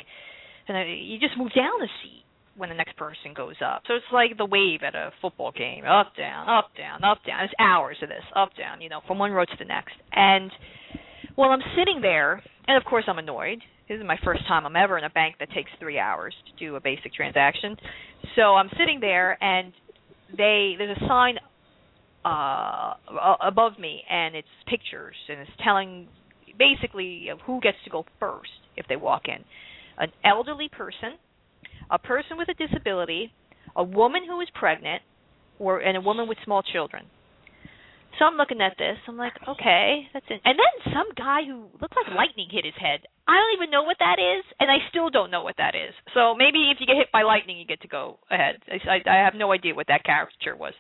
and 0.68 1.06
you 1.06 1.18
just 1.18 1.36
move 1.36 1.50
down 1.54 1.82
a 1.82 1.90
seat 2.02 2.24
when 2.56 2.68
the 2.68 2.74
next 2.74 2.96
person 2.96 3.32
goes 3.34 3.54
up. 3.64 3.82
So 3.86 3.94
it's 3.94 4.12
like 4.12 4.36
the 4.36 4.44
wave 4.44 4.80
at 4.86 4.94
a 4.94 5.12
football 5.22 5.52
game, 5.52 5.84
up, 5.84 6.12
down, 6.16 6.48
up, 6.48 6.70
down, 6.76 7.04
up, 7.04 7.18
down. 7.24 7.44
It's 7.44 7.54
hours 7.58 7.96
of 8.02 8.08
this, 8.08 8.24
up, 8.34 8.50
down, 8.58 8.80
you 8.80 8.88
know, 8.88 9.00
from 9.06 9.18
one 9.18 9.30
row 9.30 9.44
to 9.44 9.56
the 9.58 9.64
next. 9.64 9.94
And 10.12 10.50
while 11.36 11.50
I'm 11.50 11.62
sitting 11.78 12.00
there, 12.02 12.42
and 12.66 12.76
of 12.76 12.84
course 12.84 13.04
I'm 13.06 13.18
annoyed. 13.18 13.58
This 13.88 13.98
is 13.98 14.04
my 14.06 14.18
first 14.22 14.46
time 14.46 14.66
I'm 14.66 14.76
ever 14.76 14.98
in 14.98 15.04
a 15.04 15.10
bank 15.10 15.36
that 15.40 15.50
takes 15.52 15.70
three 15.78 15.98
hours 15.98 16.34
to 16.46 16.64
do 16.64 16.76
a 16.76 16.80
basic 16.80 17.14
transaction. 17.14 17.76
So 18.36 18.42
I'm 18.42 18.68
sitting 18.78 18.98
there, 19.00 19.42
and 19.42 19.72
they 20.36 20.74
there's 20.76 20.98
a 20.98 21.06
sign 21.08 21.36
uh 22.24 22.94
above 23.40 23.78
me, 23.78 24.02
and 24.10 24.36
it's 24.36 24.48
pictures, 24.66 25.16
and 25.30 25.40
it's 25.40 25.50
telling 25.64 26.08
basically 26.58 27.28
who 27.46 27.60
gets 27.62 27.78
to 27.84 27.90
go 27.90 28.04
first 28.20 28.50
if 28.76 28.86
they 28.88 28.96
walk 28.96 29.22
in 29.28 29.42
an 29.98 30.12
elderly 30.24 30.68
person, 30.68 31.18
a 31.90 31.98
person 31.98 32.36
with 32.38 32.48
a 32.48 32.54
disability, 32.54 33.32
a 33.76 33.84
woman 33.84 34.22
who 34.26 34.40
is 34.40 34.48
pregnant, 34.54 35.02
or 35.58 35.80
and 35.80 35.96
a 35.96 36.00
woman 36.00 36.28
with 36.28 36.38
small 36.44 36.62
children. 36.62 37.04
So 38.18 38.24
I'm 38.24 38.34
looking 38.34 38.60
at 38.60 38.74
this. 38.78 38.98
I'm 39.06 39.16
like, 39.16 39.34
okay, 39.46 40.08
that's 40.12 40.26
it. 40.28 40.40
And 40.44 40.58
then 40.58 40.92
some 40.92 41.06
guy 41.14 41.46
who 41.46 41.70
looked 41.80 41.94
like 41.94 42.16
lightning 42.16 42.48
hit 42.50 42.64
his 42.64 42.74
head. 42.74 43.06
I 43.28 43.38
don't 43.38 43.54
even 43.54 43.70
know 43.70 43.84
what 43.84 43.98
that 44.00 44.18
is, 44.18 44.44
and 44.58 44.70
I 44.70 44.78
still 44.90 45.10
don't 45.10 45.30
know 45.30 45.44
what 45.44 45.56
that 45.58 45.74
is. 45.76 45.94
So 46.14 46.34
maybe 46.34 46.70
if 46.74 46.78
you 46.80 46.86
get 46.86 46.96
hit 46.96 47.12
by 47.12 47.22
lightning, 47.22 47.58
you 47.58 47.66
get 47.66 47.82
to 47.82 47.88
go 47.88 48.18
ahead. 48.30 48.56
I, 48.66 48.98
I 49.08 49.24
have 49.24 49.34
no 49.36 49.52
idea 49.52 49.74
what 49.74 49.86
that 49.86 50.04
caricature 50.04 50.56
was. 50.56 50.74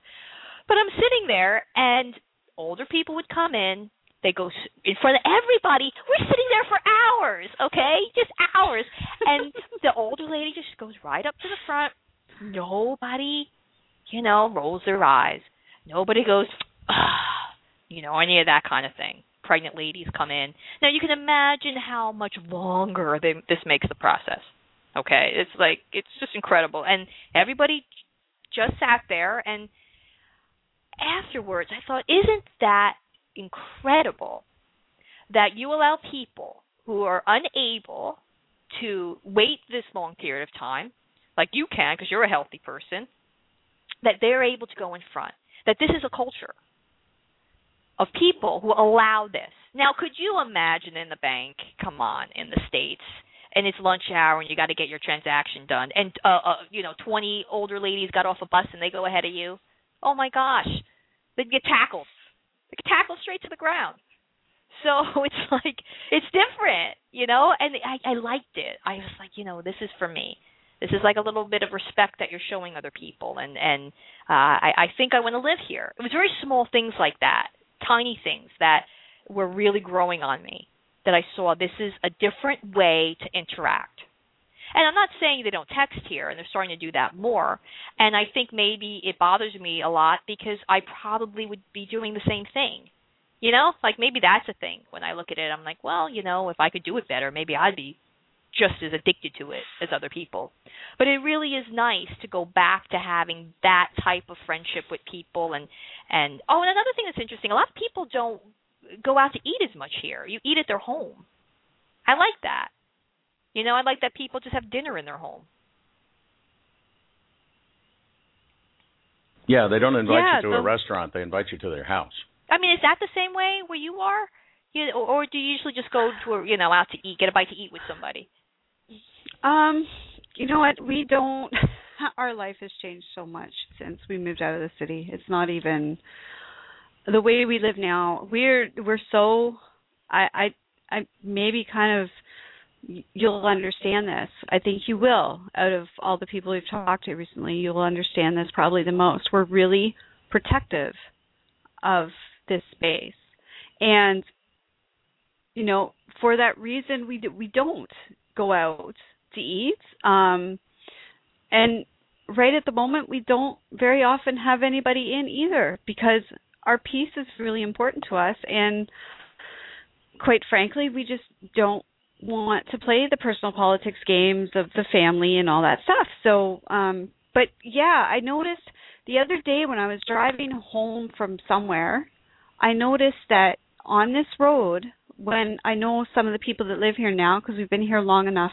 But 0.66 0.78
I'm 0.78 0.90
sitting 0.90 1.28
there, 1.28 1.62
and 1.76 2.14
older 2.56 2.86
people 2.90 3.14
would 3.16 3.28
come 3.28 3.54
in, 3.54 3.90
they 4.22 4.32
go 4.32 4.50
in 4.84 4.94
front 5.00 5.16
of 5.16 5.22
everybody. 5.24 5.90
We're 6.08 6.26
sitting 6.26 6.48
there 6.50 6.66
for 6.68 6.78
hours, 6.82 7.48
okay? 7.60 7.98
Just 8.14 8.30
hours. 8.54 8.84
And 9.20 9.52
the 9.82 9.92
older 9.94 10.24
lady 10.24 10.52
just 10.54 10.76
goes 10.78 10.94
right 11.04 11.24
up 11.24 11.34
to 11.42 11.48
the 11.48 11.60
front. 11.66 11.92
Nobody, 12.42 13.46
you 14.10 14.22
know, 14.22 14.50
rolls 14.54 14.82
their 14.84 15.02
eyes. 15.02 15.40
Nobody 15.86 16.24
goes, 16.24 16.46
ah, 16.88 17.54
you 17.88 18.02
know, 18.02 18.18
any 18.18 18.40
of 18.40 18.46
that 18.46 18.62
kind 18.68 18.86
of 18.86 18.92
thing. 18.96 19.22
Pregnant 19.44 19.76
ladies 19.76 20.06
come 20.16 20.30
in. 20.30 20.52
Now 20.82 20.88
you 20.90 21.00
can 21.00 21.10
imagine 21.10 21.74
how 21.78 22.12
much 22.12 22.34
longer 22.50 23.18
they, 23.22 23.34
this 23.48 23.58
makes 23.64 23.88
the 23.88 23.94
process. 23.94 24.40
Okay, 24.96 25.30
it's 25.34 25.50
like 25.58 25.78
it's 25.92 26.08
just 26.18 26.32
incredible, 26.34 26.84
and 26.84 27.06
everybody 27.34 27.84
just 28.52 28.72
sat 28.80 29.02
there 29.08 29.46
and 29.46 29.68
afterwards 30.98 31.70
I 31.70 31.86
thought, 31.86 32.04
isn't 32.08 32.44
that 32.60 32.94
incredible 33.38 34.44
that 35.32 35.50
you 35.56 35.68
allow 35.68 35.98
people 36.10 36.62
who 36.86 37.02
are 37.02 37.22
unable 37.26 38.18
to 38.80 39.18
wait 39.24 39.60
this 39.70 39.84
long 39.94 40.14
period 40.16 40.42
of 40.42 40.58
time, 40.58 40.90
like 41.36 41.50
you 41.52 41.66
can 41.74 41.94
because 41.94 42.10
you're 42.10 42.24
a 42.24 42.28
healthy 42.28 42.60
person, 42.64 43.06
that 44.02 44.14
they're 44.20 44.44
able 44.44 44.66
to 44.66 44.74
go 44.76 44.94
in 44.94 45.00
front. 45.12 45.32
That 45.66 45.76
this 45.80 45.90
is 45.90 46.02
a 46.04 46.16
culture 46.16 46.54
of 47.98 48.08
people 48.18 48.60
who 48.60 48.72
allow 48.72 49.28
this. 49.30 49.52
Now, 49.74 49.90
could 49.98 50.12
you 50.16 50.40
imagine 50.40 50.96
in 50.96 51.08
the 51.08 51.16
bank, 51.20 51.56
come 51.82 52.00
on, 52.00 52.28
in 52.34 52.48
the 52.48 52.60
States, 52.68 53.02
and 53.54 53.66
it's 53.66 53.76
lunch 53.80 54.04
hour 54.14 54.40
and 54.40 54.48
you 54.48 54.56
got 54.56 54.66
to 54.66 54.74
get 54.74 54.88
your 54.88 55.00
transaction 55.02 55.66
done, 55.68 55.88
and, 55.94 56.12
uh, 56.24 56.38
uh, 56.44 56.54
you 56.70 56.82
know, 56.82 56.92
20 57.04 57.46
older 57.50 57.80
ladies 57.80 58.10
got 58.12 58.26
off 58.26 58.38
a 58.40 58.46
bus 58.46 58.66
and 58.72 58.80
they 58.80 58.90
go 58.90 59.06
ahead 59.06 59.24
of 59.24 59.32
you? 59.32 59.58
Oh 60.02 60.14
my 60.14 60.30
gosh, 60.30 60.68
they'd 61.36 61.50
get 61.50 61.62
tackled 61.64 62.06
tackle 62.86 63.16
straight 63.22 63.42
to 63.42 63.48
the 63.48 63.56
ground. 63.56 63.96
So 64.82 65.22
it's 65.24 65.42
like 65.50 65.76
it's 66.10 66.26
different, 66.26 66.96
you 67.12 67.26
know, 67.26 67.52
and 67.58 67.74
I 67.84 68.10
I 68.10 68.14
liked 68.14 68.56
it. 68.56 68.78
I 68.84 68.94
was 68.94 69.14
like, 69.18 69.30
you 69.34 69.44
know, 69.44 69.62
this 69.62 69.78
is 69.80 69.90
for 69.98 70.08
me. 70.08 70.36
This 70.80 70.90
is 70.90 71.02
like 71.02 71.16
a 71.16 71.20
little 71.20 71.44
bit 71.44 71.64
of 71.64 71.72
respect 71.72 72.20
that 72.20 72.30
you're 72.30 72.40
showing 72.50 72.76
other 72.76 72.92
people, 72.92 73.38
and 73.38 73.58
and 73.58 73.92
uh, 74.30 74.56
I 74.62 74.72
I 74.76 74.86
think 74.96 75.12
I 75.14 75.20
want 75.20 75.34
to 75.34 75.40
live 75.40 75.58
here. 75.66 75.92
It 75.98 76.02
was 76.02 76.12
very 76.12 76.30
small 76.42 76.68
things 76.70 76.94
like 76.98 77.18
that, 77.20 77.48
tiny 77.86 78.18
things 78.22 78.50
that 78.60 78.84
were 79.28 79.48
really 79.48 79.80
growing 79.80 80.22
on 80.22 80.42
me. 80.42 80.68
That 81.04 81.14
I 81.14 81.22
saw 81.34 81.54
this 81.54 81.70
is 81.80 81.92
a 82.04 82.10
different 82.10 82.76
way 82.76 83.16
to 83.20 83.38
interact. 83.38 84.00
And 84.74 84.86
I'm 84.86 84.94
not 84.94 85.08
saying 85.20 85.42
they 85.44 85.50
don't 85.50 85.68
text 85.68 86.00
here, 86.08 86.28
and 86.28 86.38
they're 86.38 86.46
starting 86.50 86.76
to 86.78 86.86
do 86.86 86.92
that 86.92 87.16
more. 87.16 87.60
And 87.98 88.16
I 88.16 88.24
think 88.32 88.50
maybe 88.52 89.00
it 89.04 89.18
bothers 89.18 89.54
me 89.60 89.82
a 89.82 89.88
lot 89.88 90.20
because 90.26 90.58
I 90.68 90.80
probably 91.02 91.46
would 91.46 91.62
be 91.72 91.86
doing 91.86 92.14
the 92.14 92.20
same 92.26 92.44
thing. 92.52 92.90
You 93.40 93.52
know, 93.52 93.72
like 93.82 93.96
maybe 93.98 94.18
that's 94.20 94.48
a 94.48 94.58
thing. 94.58 94.80
When 94.90 95.04
I 95.04 95.12
look 95.12 95.30
at 95.30 95.38
it, 95.38 95.50
I'm 95.50 95.64
like, 95.64 95.78
well, 95.84 96.10
you 96.10 96.22
know, 96.22 96.48
if 96.48 96.56
I 96.58 96.70
could 96.70 96.82
do 96.82 96.96
it 96.96 97.06
better, 97.06 97.30
maybe 97.30 97.54
I'd 97.54 97.76
be 97.76 97.96
just 98.52 98.82
as 98.82 98.92
addicted 98.92 99.32
to 99.38 99.52
it 99.52 99.62
as 99.80 99.88
other 99.94 100.08
people. 100.08 100.52
But 100.98 101.06
it 101.06 101.18
really 101.18 101.54
is 101.54 101.66
nice 101.70 102.10
to 102.22 102.28
go 102.28 102.44
back 102.44 102.88
to 102.90 102.98
having 102.98 103.54
that 103.62 103.90
type 104.02 104.24
of 104.28 104.36
friendship 104.46 104.84
with 104.90 105.00
people 105.10 105.52
and 105.52 105.68
and 106.10 106.40
oh, 106.48 106.62
and 106.62 106.70
another 106.70 106.92
thing 106.96 107.04
that's 107.06 107.20
interesting, 107.20 107.50
a 107.50 107.54
lot 107.54 107.68
of 107.68 107.74
people 107.74 108.06
don't 108.12 108.42
go 109.04 109.18
out 109.18 109.32
to 109.34 109.40
eat 109.44 109.68
as 109.68 109.76
much 109.76 109.92
here. 110.02 110.26
You 110.26 110.40
eat 110.44 110.58
at 110.58 110.66
their 110.66 110.78
home. 110.78 111.26
I 112.06 112.12
like 112.12 112.40
that. 112.42 112.68
You 113.58 113.64
know, 113.64 113.74
I 113.74 113.82
like 113.82 114.02
that 114.02 114.14
people 114.14 114.38
just 114.38 114.54
have 114.54 114.70
dinner 114.70 114.96
in 114.96 115.04
their 115.04 115.16
home. 115.16 115.42
Yeah, 119.48 119.66
they 119.68 119.80
don't 119.80 119.96
invite 119.96 120.18
yeah, 120.18 120.36
you 120.36 120.42
to 120.42 120.48
the, 120.48 120.54
a 120.58 120.62
restaurant; 120.62 121.12
they 121.12 121.22
invite 121.22 121.46
you 121.50 121.58
to 121.58 121.70
their 121.70 121.82
house. 121.82 122.12
I 122.48 122.58
mean, 122.58 122.74
is 122.74 122.78
that 122.82 122.98
the 123.00 123.08
same 123.16 123.34
way 123.34 123.60
where 123.66 123.78
you 123.78 123.94
are? 123.94 124.28
You, 124.74 124.92
or, 124.94 125.06
or 125.08 125.26
do 125.26 125.38
you 125.38 125.52
usually 125.54 125.72
just 125.74 125.90
go 125.90 126.10
to 126.24 126.34
a, 126.34 126.46
you 126.46 126.56
know 126.56 126.72
out 126.72 126.86
to 126.92 126.98
eat, 126.98 127.18
get 127.18 127.28
a 127.28 127.32
bite 127.32 127.48
to 127.48 127.56
eat 127.56 127.72
with 127.72 127.82
somebody? 127.88 128.28
Um, 129.42 129.86
you 130.36 130.46
know 130.46 130.60
what? 130.60 130.80
We 130.80 131.04
don't. 131.08 131.52
Our 132.16 132.34
life 132.34 132.56
has 132.60 132.70
changed 132.80 133.06
so 133.16 133.26
much 133.26 133.52
since 133.80 133.98
we 134.08 134.18
moved 134.18 134.40
out 134.40 134.54
of 134.54 134.60
the 134.60 134.70
city. 134.78 135.10
It's 135.12 135.28
not 135.28 135.50
even 135.50 135.98
the 137.10 137.20
way 137.20 137.44
we 137.44 137.58
live 137.58 137.76
now, 137.76 138.28
we're 138.30 138.70
we're 138.76 139.00
so 139.10 139.56
I 140.10 140.28
I 140.32 140.54
I 140.90 141.06
maybe 141.24 141.66
kind 141.70 142.02
of 142.02 142.08
you'll 142.82 143.46
understand 143.46 144.08
this. 144.08 144.28
I 144.48 144.58
think 144.58 144.82
you 144.86 144.96
will. 144.96 145.40
Out 145.56 145.72
of 145.72 145.88
all 145.98 146.18
the 146.18 146.26
people 146.26 146.52
we've 146.52 146.62
talked 146.70 147.04
to 147.04 147.14
recently, 147.14 147.54
you'll 147.54 147.78
understand 147.78 148.36
this 148.36 148.48
probably 148.52 148.82
the 148.82 148.92
most. 148.92 149.28
We're 149.32 149.44
really 149.44 149.94
protective 150.30 150.94
of 151.82 152.08
this 152.48 152.62
space. 152.72 153.14
And 153.80 154.24
you 155.54 155.64
know, 155.64 155.94
for 156.20 156.36
that 156.36 156.58
reason 156.58 157.06
we 157.06 157.22
we 157.36 157.48
don't 157.48 157.90
go 158.36 158.52
out 158.52 158.94
to 159.34 159.40
eat. 159.40 159.78
Um 160.04 160.58
and 161.50 161.84
right 162.28 162.54
at 162.54 162.64
the 162.64 162.72
moment 162.72 163.08
we 163.08 163.20
don't 163.20 163.58
very 163.72 164.02
often 164.02 164.36
have 164.36 164.62
anybody 164.62 165.12
in 165.14 165.28
either 165.28 165.78
because 165.86 166.22
our 166.64 166.78
peace 166.78 167.10
is 167.16 167.26
really 167.38 167.62
important 167.62 168.04
to 168.08 168.16
us 168.16 168.36
and 168.46 168.90
quite 170.20 170.42
frankly 170.50 170.90
we 170.90 171.02
just 171.04 171.22
don't 171.54 171.84
want 172.22 172.66
to 172.70 172.78
play 172.78 173.06
the 173.10 173.16
personal 173.16 173.52
politics 173.52 173.98
games 174.06 174.50
of 174.54 174.66
the 174.74 174.84
family 174.90 175.38
and 175.38 175.48
all 175.48 175.62
that 175.62 175.78
stuff 175.84 176.06
so 176.22 176.60
um 176.68 177.08
but 177.34 177.48
yeah 177.62 178.06
i 178.10 178.20
noticed 178.20 178.62
the 179.06 179.18
other 179.18 179.40
day 179.44 179.64
when 179.66 179.78
i 179.78 179.86
was 179.86 180.00
driving 180.06 180.50
home 180.50 181.08
from 181.16 181.38
somewhere 181.46 182.08
i 182.60 182.72
noticed 182.72 183.14
that 183.28 183.56
on 183.84 184.12
this 184.12 184.26
road 184.38 184.84
when 185.16 185.58
i 185.64 185.74
know 185.74 186.04
some 186.14 186.26
of 186.26 186.32
the 186.32 186.38
people 186.38 186.66
that 186.66 186.78
live 186.78 186.96
here 186.96 187.14
now 187.14 187.40
because 187.40 187.56
we've 187.56 187.70
been 187.70 187.86
here 187.86 188.00
long 188.00 188.26
enough 188.26 188.52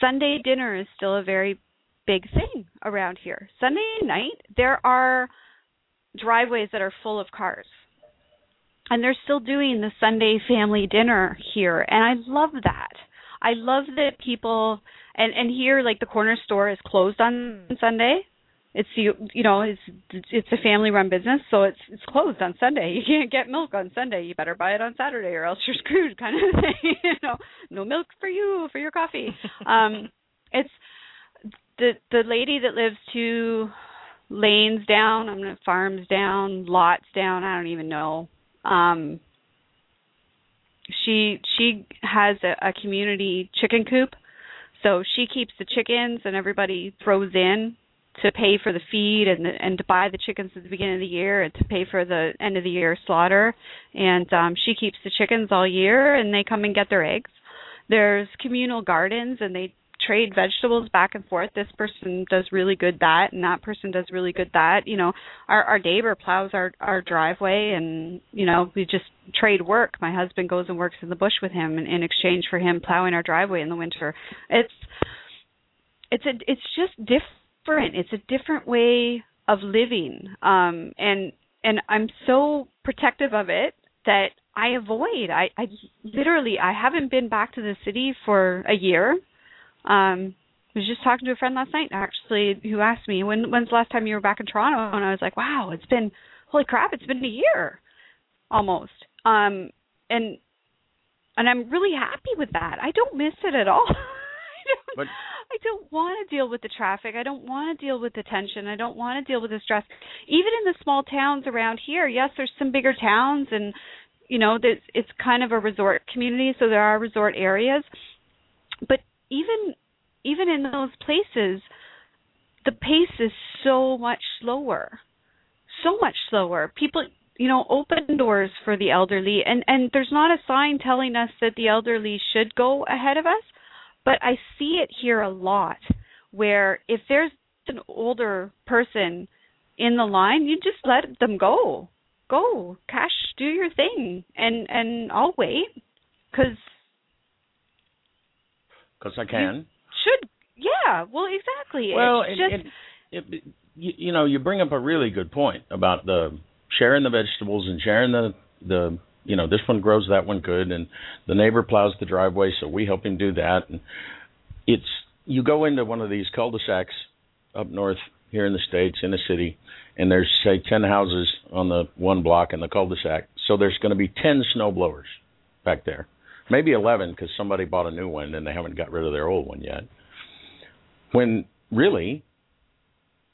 sunday 0.00 0.38
dinner 0.44 0.78
is 0.78 0.86
still 0.96 1.16
a 1.16 1.22
very 1.22 1.58
big 2.06 2.24
thing 2.32 2.66
around 2.84 3.18
here. 3.22 3.48
Sunday 3.60 3.80
night, 4.02 4.40
there 4.56 4.84
are 4.84 5.28
driveways 6.18 6.68
that 6.72 6.80
are 6.80 6.92
full 7.02 7.20
of 7.20 7.26
cars. 7.30 7.66
And 8.90 9.02
they're 9.02 9.16
still 9.24 9.40
doing 9.40 9.80
the 9.80 9.90
Sunday 9.98 10.38
family 10.46 10.86
dinner 10.86 11.38
here, 11.54 11.84
and 11.88 12.04
I 12.04 12.14
love 12.30 12.50
that. 12.64 12.92
I 13.40 13.52
love 13.54 13.84
that 13.96 14.18
people 14.22 14.80
and 15.14 15.32
and 15.34 15.50
here 15.50 15.82
like 15.82 16.00
the 16.00 16.06
corner 16.06 16.36
store 16.44 16.70
is 16.70 16.78
closed 16.86 17.20
on 17.20 17.66
Sunday. 17.80 18.20
It's 18.74 18.88
you 18.96 19.14
you 19.32 19.42
know 19.42 19.62
it's 19.62 19.80
it's 20.30 20.48
a 20.50 20.62
family 20.62 20.90
run 20.90 21.08
business, 21.08 21.40
so 21.50 21.62
it's 21.62 21.78
it's 21.90 22.02
closed 22.08 22.42
on 22.42 22.54
Sunday. 22.58 22.94
You 22.98 23.02
can't 23.06 23.30
get 23.30 23.48
milk 23.48 23.72
on 23.72 23.90
Sunday. 23.94 24.24
You 24.24 24.34
better 24.34 24.54
buy 24.54 24.74
it 24.74 24.80
on 24.80 24.94
Saturday, 24.96 25.34
or 25.34 25.44
else 25.44 25.58
you're 25.66 25.76
screwed, 25.84 26.18
kind 26.18 26.36
of 26.36 26.60
thing. 26.60 26.94
you 27.04 27.12
know, 27.22 27.36
no 27.70 27.84
milk 27.84 28.06
for 28.18 28.28
you 28.28 28.68
for 28.72 28.78
your 28.78 28.90
coffee. 28.90 29.28
Um, 29.66 30.10
it's 30.52 30.70
the 31.78 31.92
the 32.10 32.22
lady 32.26 32.60
that 32.60 32.74
lives 32.74 32.96
two 33.12 33.68
lanes 34.30 34.86
down, 34.86 35.28
I'm 35.28 35.38
gonna 35.38 35.58
farms 35.64 36.06
down, 36.08 36.66
lots 36.66 37.04
down, 37.14 37.44
I 37.44 37.56
don't 37.56 37.68
even 37.68 37.88
know. 37.88 38.28
Um 38.64 39.20
she 41.04 41.40
she 41.56 41.86
has 42.02 42.36
a, 42.42 42.68
a 42.68 42.72
community 42.72 43.50
chicken 43.60 43.84
coop. 43.84 44.10
So 44.82 45.02
she 45.16 45.26
keeps 45.26 45.52
the 45.58 45.64
chickens 45.64 46.20
and 46.24 46.36
everybody 46.36 46.94
throws 47.02 47.32
in 47.34 47.76
to 48.22 48.30
pay 48.32 48.58
for 48.62 48.72
the 48.72 48.80
feed 48.90 49.26
and 49.28 49.44
the, 49.44 49.50
and 49.60 49.78
to 49.78 49.84
buy 49.84 50.08
the 50.10 50.18
chickens 50.18 50.50
at 50.54 50.62
the 50.62 50.68
beginning 50.68 50.94
of 50.94 51.00
the 51.00 51.06
year 51.06 51.42
and 51.42 51.54
to 51.54 51.64
pay 51.64 51.84
for 51.90 52.04
the 52.04 52.32
end 52.40 52.56
of 52.56 52.64
the 52.64 52.70
year 52.70 52.96
slaughter 53.06 53.54
and 53.94 54.32
um 54.32 54.54
she 54.64 54.74
keeps 54.74 54.96
the 55.02 55.10
chickens 55.18 55.48
all 55.50 55.66
year 55.66 56.14
and 56.14 56.32
they 56.32 56.44
come 56.48 56.64
and 56.64 56.74
get 56.74 56.88
their 56.90 57.04
eggs 57.04 57.30
there's 57.88 58.28
communal 58.40 58.82
gardens 58.82 59.38
and 59.40 59.54
they 59.54 59.74
trade 60.06 60.34
vegetables 60.34 60.88
back 60.90 61.14
and 61.14 61.24
forth. 61.26 61.50
This 61.54 61.66
person 61.76 62.24
does 62.30 62.44
really 62.52 62.76
good 62.76 62.98
that, 63.00 63.28
and 63.32 63.44
that 63.44 63.62
person 63.62 63.90
does 63.90 64.06
really 64.12 64.32
good 64.32 64.50
that. 64.54 64.82
You 64.86 64.96
know, 64.96 65.12
our 65.48 65.62
our 65.64 65.78
neighbor 65.78 66.14
plows 66.14 66.50
our 66.52 66.72
our 66.80 67.02
driveway, 67.02 67.74
and 67.76 68.20
you 68.32 68.46
know 68.46 68.70
we 68.74 68.84
just 68.84 69.04
trade 69.34 69.62
work. 69.62 69.94
My 70.00 70.14
husband 70.14 70.48
goes 70.48 70.66
and 70.68 70.78
works 70.78 70.96
in 71.02 71.08
the 71.08 71.16
bush 71.16 71.34
with 71.42 71.52
him 71.52 71.78
in, 71.78 71.86
in 71.86 72.02
exchange 72.02 72.44
for 72.50 72.58
him 72.58 72.80
plowing 72.84 73.14
our 73.14 73.22
driveway 73.22 73.62
in 73.62 73.68
the 73.68 73.76
winter. 73.76 74.14
It's 74.50 74.72
it's 76.10 76.26
a 76.26 76.32
it's 76.46 76.62
just 76.76 76.96
different. 76.98 77.96
It's 77.96 78.12
a 78.12 78.38
different 78.38 78.66
way 78.66 79.22
of 79.48 79.60
living, 79.62 80.28
um, 80.42 80.92
and 80.98 81.32
and 81.62 81.80
I'm 81.88 82.08
so 82.26 82.68
protective 82.84 83.32
of 83.32 83.48
it 83.48 83.74
that 84.06 84.28
I 84.54 84.68
avoid. 84.70 85.30
I, 85.30 85.48
I 85.56 85.66
literally 86.04 86.56
I 86.62 86.72
haven't 86.72 87.10
been 87.10 87.28
back 87.28 87.54
to 87.54 87.62
the 87.62 87.74
city 87.84 88.14
for 88.24 88.60
a 88.68 88.74
year 88.74 89.18
um, 89.84 90.34
I 90.74 90.80
was 90.80 90.88
just 90.88 91.04
talking 91.04 91.26
to 91.26 91.32
a 91.32 91.36
friend 91.36 91.54
last 91.54 91.72
night 91.72 91.90
actually 91.92 92.58
who 92.62 92.80
asked 92.80 93.06
me 93.06 93.22
when 93.22 93.50
when's 93.50 93.68
the 93.68 93.74
last 93.74 93.90
time 93.90 94.06
you 94.06 94.14
were 94.14 94.20
back 94.20 94.40
in 94.40 94.46
Toronto 94.46 94.96
and 94.96 95.04
I 95.04 95.10
was 95.10 95.22
like, 95.22 95.36
Wow, 95.36 95.70
it's 95.72 95.86
been 95.86 96.10
holy 96.48 96.64
crap, 96.64 96.92
it's 96.92 97.06
been 97.06 97.24
a 97.24 97.28
year 97.28 97.80
almost. 98.50 98.92
Um 99.24 99.70
and 100.10 100.38
and 101.36 101.48
I'm 101.48 101.70
really 101.70 101.96
happy 101.96 102.30
with 102.36 102.50
that. 102.52 102.78
I 102.80 102.90
don't 102.90 103.16
miss 103.16 103.34
it 103.44 103.54
at 103.54 103.68
all. 103.68 103.86
I 103.88 104.64
don't 104.66 104.96
but, 104.96 105.06
I 105.06 105.56
don't 105.62 105.92
want 105.92 106.28
to 106.28 106.34
deal 106.34 106.48
with 106.48 106.62
the 106.62 106.70
traffic. 106.76 107.14
I 107.16 107.22
don't 107.22 107.44
want 107.44 107.78
to 107.78 107.86
deal 107.86 108.00
with 108.00 108.14
the 108.14 108.22
tension. 108.22 108.66
I 108.66 108.76
don't 108.76 108.96
want 108.96 109.24
to 109.24 109.32
deal 109.32 109.40
with 109.40 109.50
the 109.50 109.60
stress. 109.62 109.84
Even 110.26 110.50
in 110.60 110.72
the 110.72 110.74
small 110.82 111.02
towns 111.02 111.44
around 111.46 111.80
here, 111.86 112.08
yes, 112.08 112.30
there's 112.36 112.50
some 112.58 112.72
bigger 112.72 112.94
towns 112.98 113.48
and 113.50 113.74
you 114.28 114.38
know, 114.38 114.58
there's 114.60 114.78
it's 114.94 115.08
kind 115.22 115.42
of 115.42 115.52
a 115.52 115.58
resort 115.58 116.02
community, 116.12 116.54
so 116.58 116.68
there 116.68 116.82
are 116.82 116.98
resort 116.98 117.34
areas. 117.36 117.84
But 118.88 119.00
even 119.34 119.74
even 120.24 120.48
in 120.48 120.62
those 120.62 120.90
places 121.04 121.60
the 122.64 122.72
pace 122.72 123.20
is 123.20 123.32
so 123.62 123.98
much 123.98 124.20
slower. 124.40 125.00
So 125.82 125.98
much 126.00 126.16
slower. 126.30 126.72
People 126.74 127.06
you 127.36 127.48
know 127.48 127.66
open 127.68 128.16
doors 128.16 128.50
for 128.64 128.76
the 128.76 128.90
elderly 128.90 129.40
and 129.44 129.64
and 129.66 129.90
there's 129.92 130.12
not 130.12 130.30
a 130.30 130.42
sign 130.46 130.78
telling 130.78 131.16
us 131.16 131.30
that 131.40 131.54
the 131.56 131.68
elderly 131.68 132.20
should 132.32 132.54
go 132.54 132.84
ahead 132.84 133.16
of 133.16 133.26
us 133.26 133.42
but 134.04 134.18
i 134.22 134.34
see 134.56 134.80
it 134.80 134.88
here 135.02 135.20
a 135.20 135.28
lot 135.28 135.78
where 136.30 136.78
if 136.86 137.00
there's 137.08 137.32
an 137.66 137.80
older 137.88 138.52
person 138.68 139.26
in 139.76 139.96
the 139.96 140.04
line 140.04 140.44
you 140.44 140.56
just 140.56 140.78
let 140.84 141.18
them 141.18 141.36
go. 141.36 141.88
Go 142.30 142.78
cash 142.88 143.10
do 143.36 143.44
your 143.44 143.70
thing 143.74 144.22
and 144.36 144.70
and 144.70 145.10
i'll 145.10 145.34
wait 145.36 145.66
because 146.30 146.56
because 149.04 149.18
I 149.18 149.30
can. 149.30 149.66
Should 150.04 150.28
yeah, 150.56 151.04
well, 151.12 151.26
exactly. 151.26 151.92
Well, 151.94 152.22
it's 152.22 152.40
and, 152.40 152.62
just 152.62 152.76
and 153.12 153.34
it, 153.34 153.42
you, 153.76 153.92
you 153.96 154.12
know, 154.12 154.24
you 154.24 154.38
bring 154.38 154.60
up 154.60 154.72
a 154.72 154.78
really 154.78 155.10
good 155.10 155.30
point 155.30 155.64
about 155.70 156.06
the 156.06 156.38
sharing 156.78 157.02
the 157.02 157.10
vegetables 157.10 157.66
and 157.68 157.80
sharing 157.80 158.12
the 158.12 158.34
the 158.66 158.98
you 159.24 159.36
know 159.36 159.46
this 159.46 159.60
one 159.66 159.80
grows 159.80 160.06
that 160.10 160.26
one 160.26 160.40
good 160.40 160.70
and 160.70 160.86
the 161.26 161.34
neighbor 161.34 161.62
plows 161.62 161.92
the 162.00 162.06
driveway 162.06 162.50
so 162.60 162.66
we 162.66 162.86
help 162.86 163.04
him 163.04 163.16
do 163.16 163.32
that 163.32 163.60
and 163.68 163.80
it's 164.66 164.82
you 165.24 165.42
go 165.42 165.64
into 165.64 165.84
one 165.84 166.00
of 166.00 166.10
these 166.10 166.26
cul-de-sacs 166.34 166.92
up 167.54 167.70
north 167.70 167.98
here 168.30 168.46
in 168.46 168.52
the 168.52 168.58
states 168.68 168.98
in 169.02 169.14
a 169.14 169.18
city 169.28 169.56
and 169.96 170.10
there's 170.10 170.30
say 170.42 170.62
10 170.66 170.82
houses 170.82 171.32
on 171.52 171.68
the 171.68 171.84
one 171.96 172.22
block 172.22 172.52
in 172.52 172.60
the 172.60 172.68
cul-de-sac 172.68 173.28
so 173.46 173.56
there's 173.56 173.78
going 173.80 173.90
to 173.90 173.96
be 173.96 174.08
10 174.08 174.42
snow 174.54 174.72
blowers 174.72 175.06
back 175.64 175.84
there 175.84 176.06
maybe 176.50 176.72
11 176.72 177.10
because 177.10 177.28
somebody 177.36 177.64
bought 177.64 177.86
a 177.86 177.90
new 177.90 178.08
one 178.08 178.34
and 178.34 178.46
they 178.46 178.52
haven't 178.52 178.76
got 178.76 178.90
rid 178.90 179.04
of 179.04 179.12
their 179.12 179.28
old 179.28 179.46
one 179.46 179.60
yet. 179.60 179.84
When 181.12 181.44
really, 181.70 182.24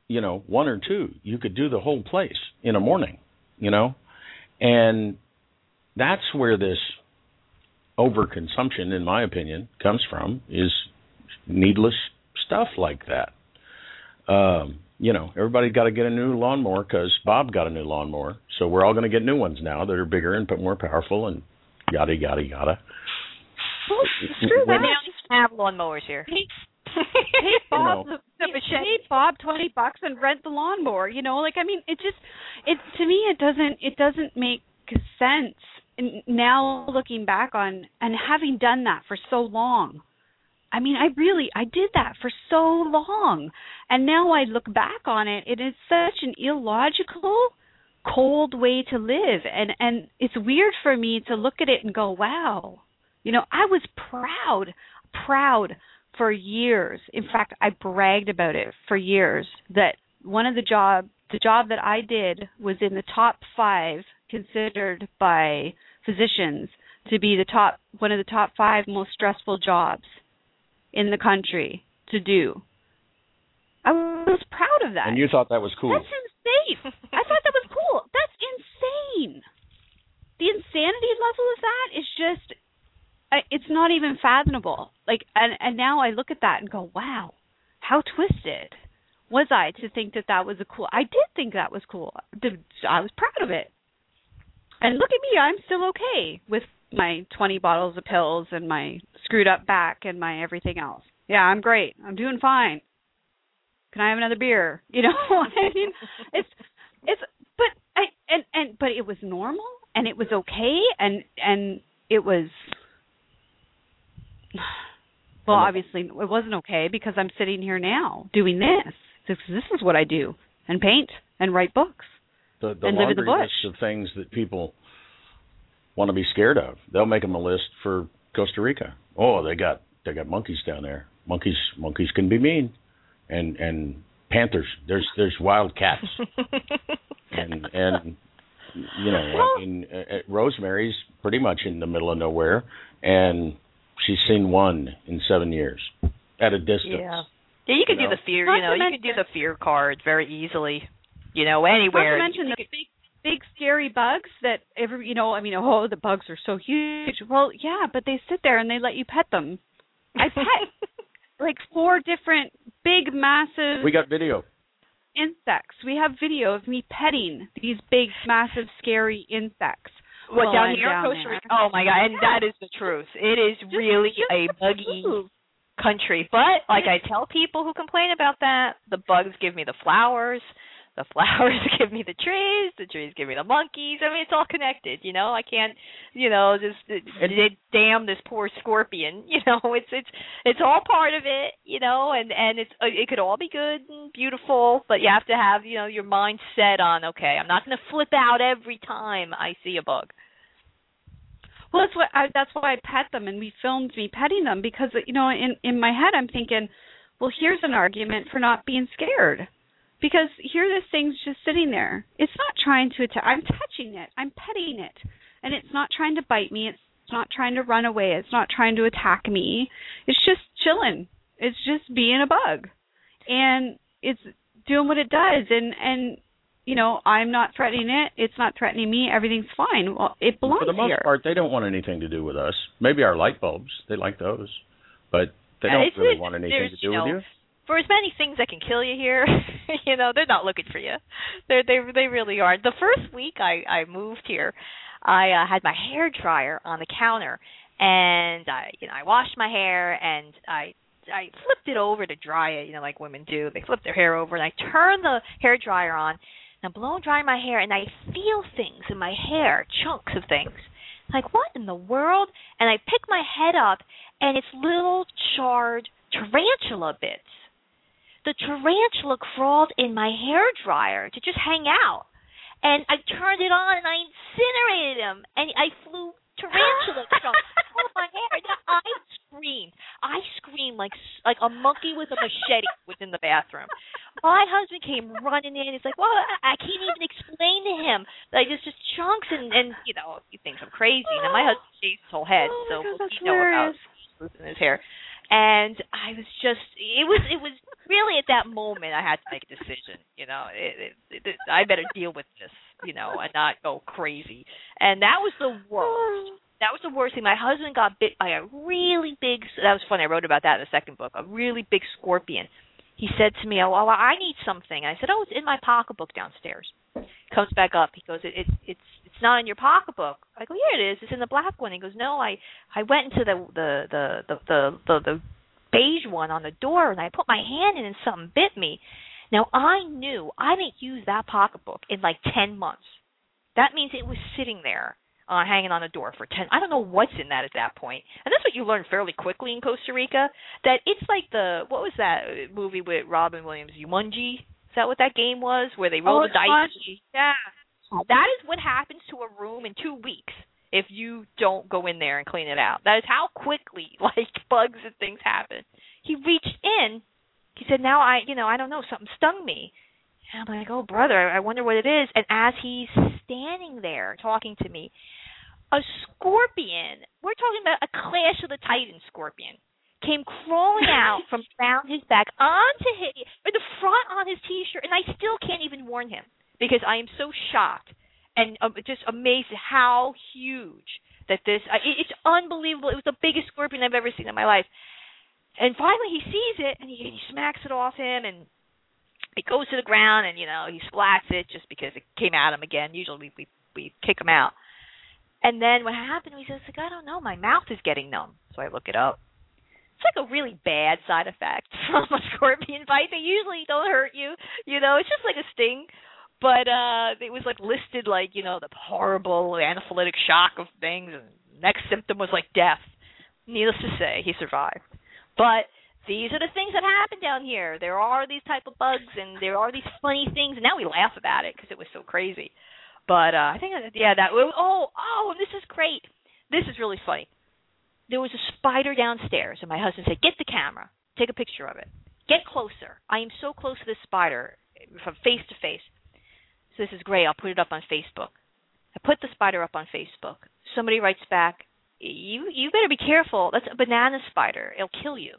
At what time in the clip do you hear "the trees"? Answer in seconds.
182.07-182.73, 182.79-183.13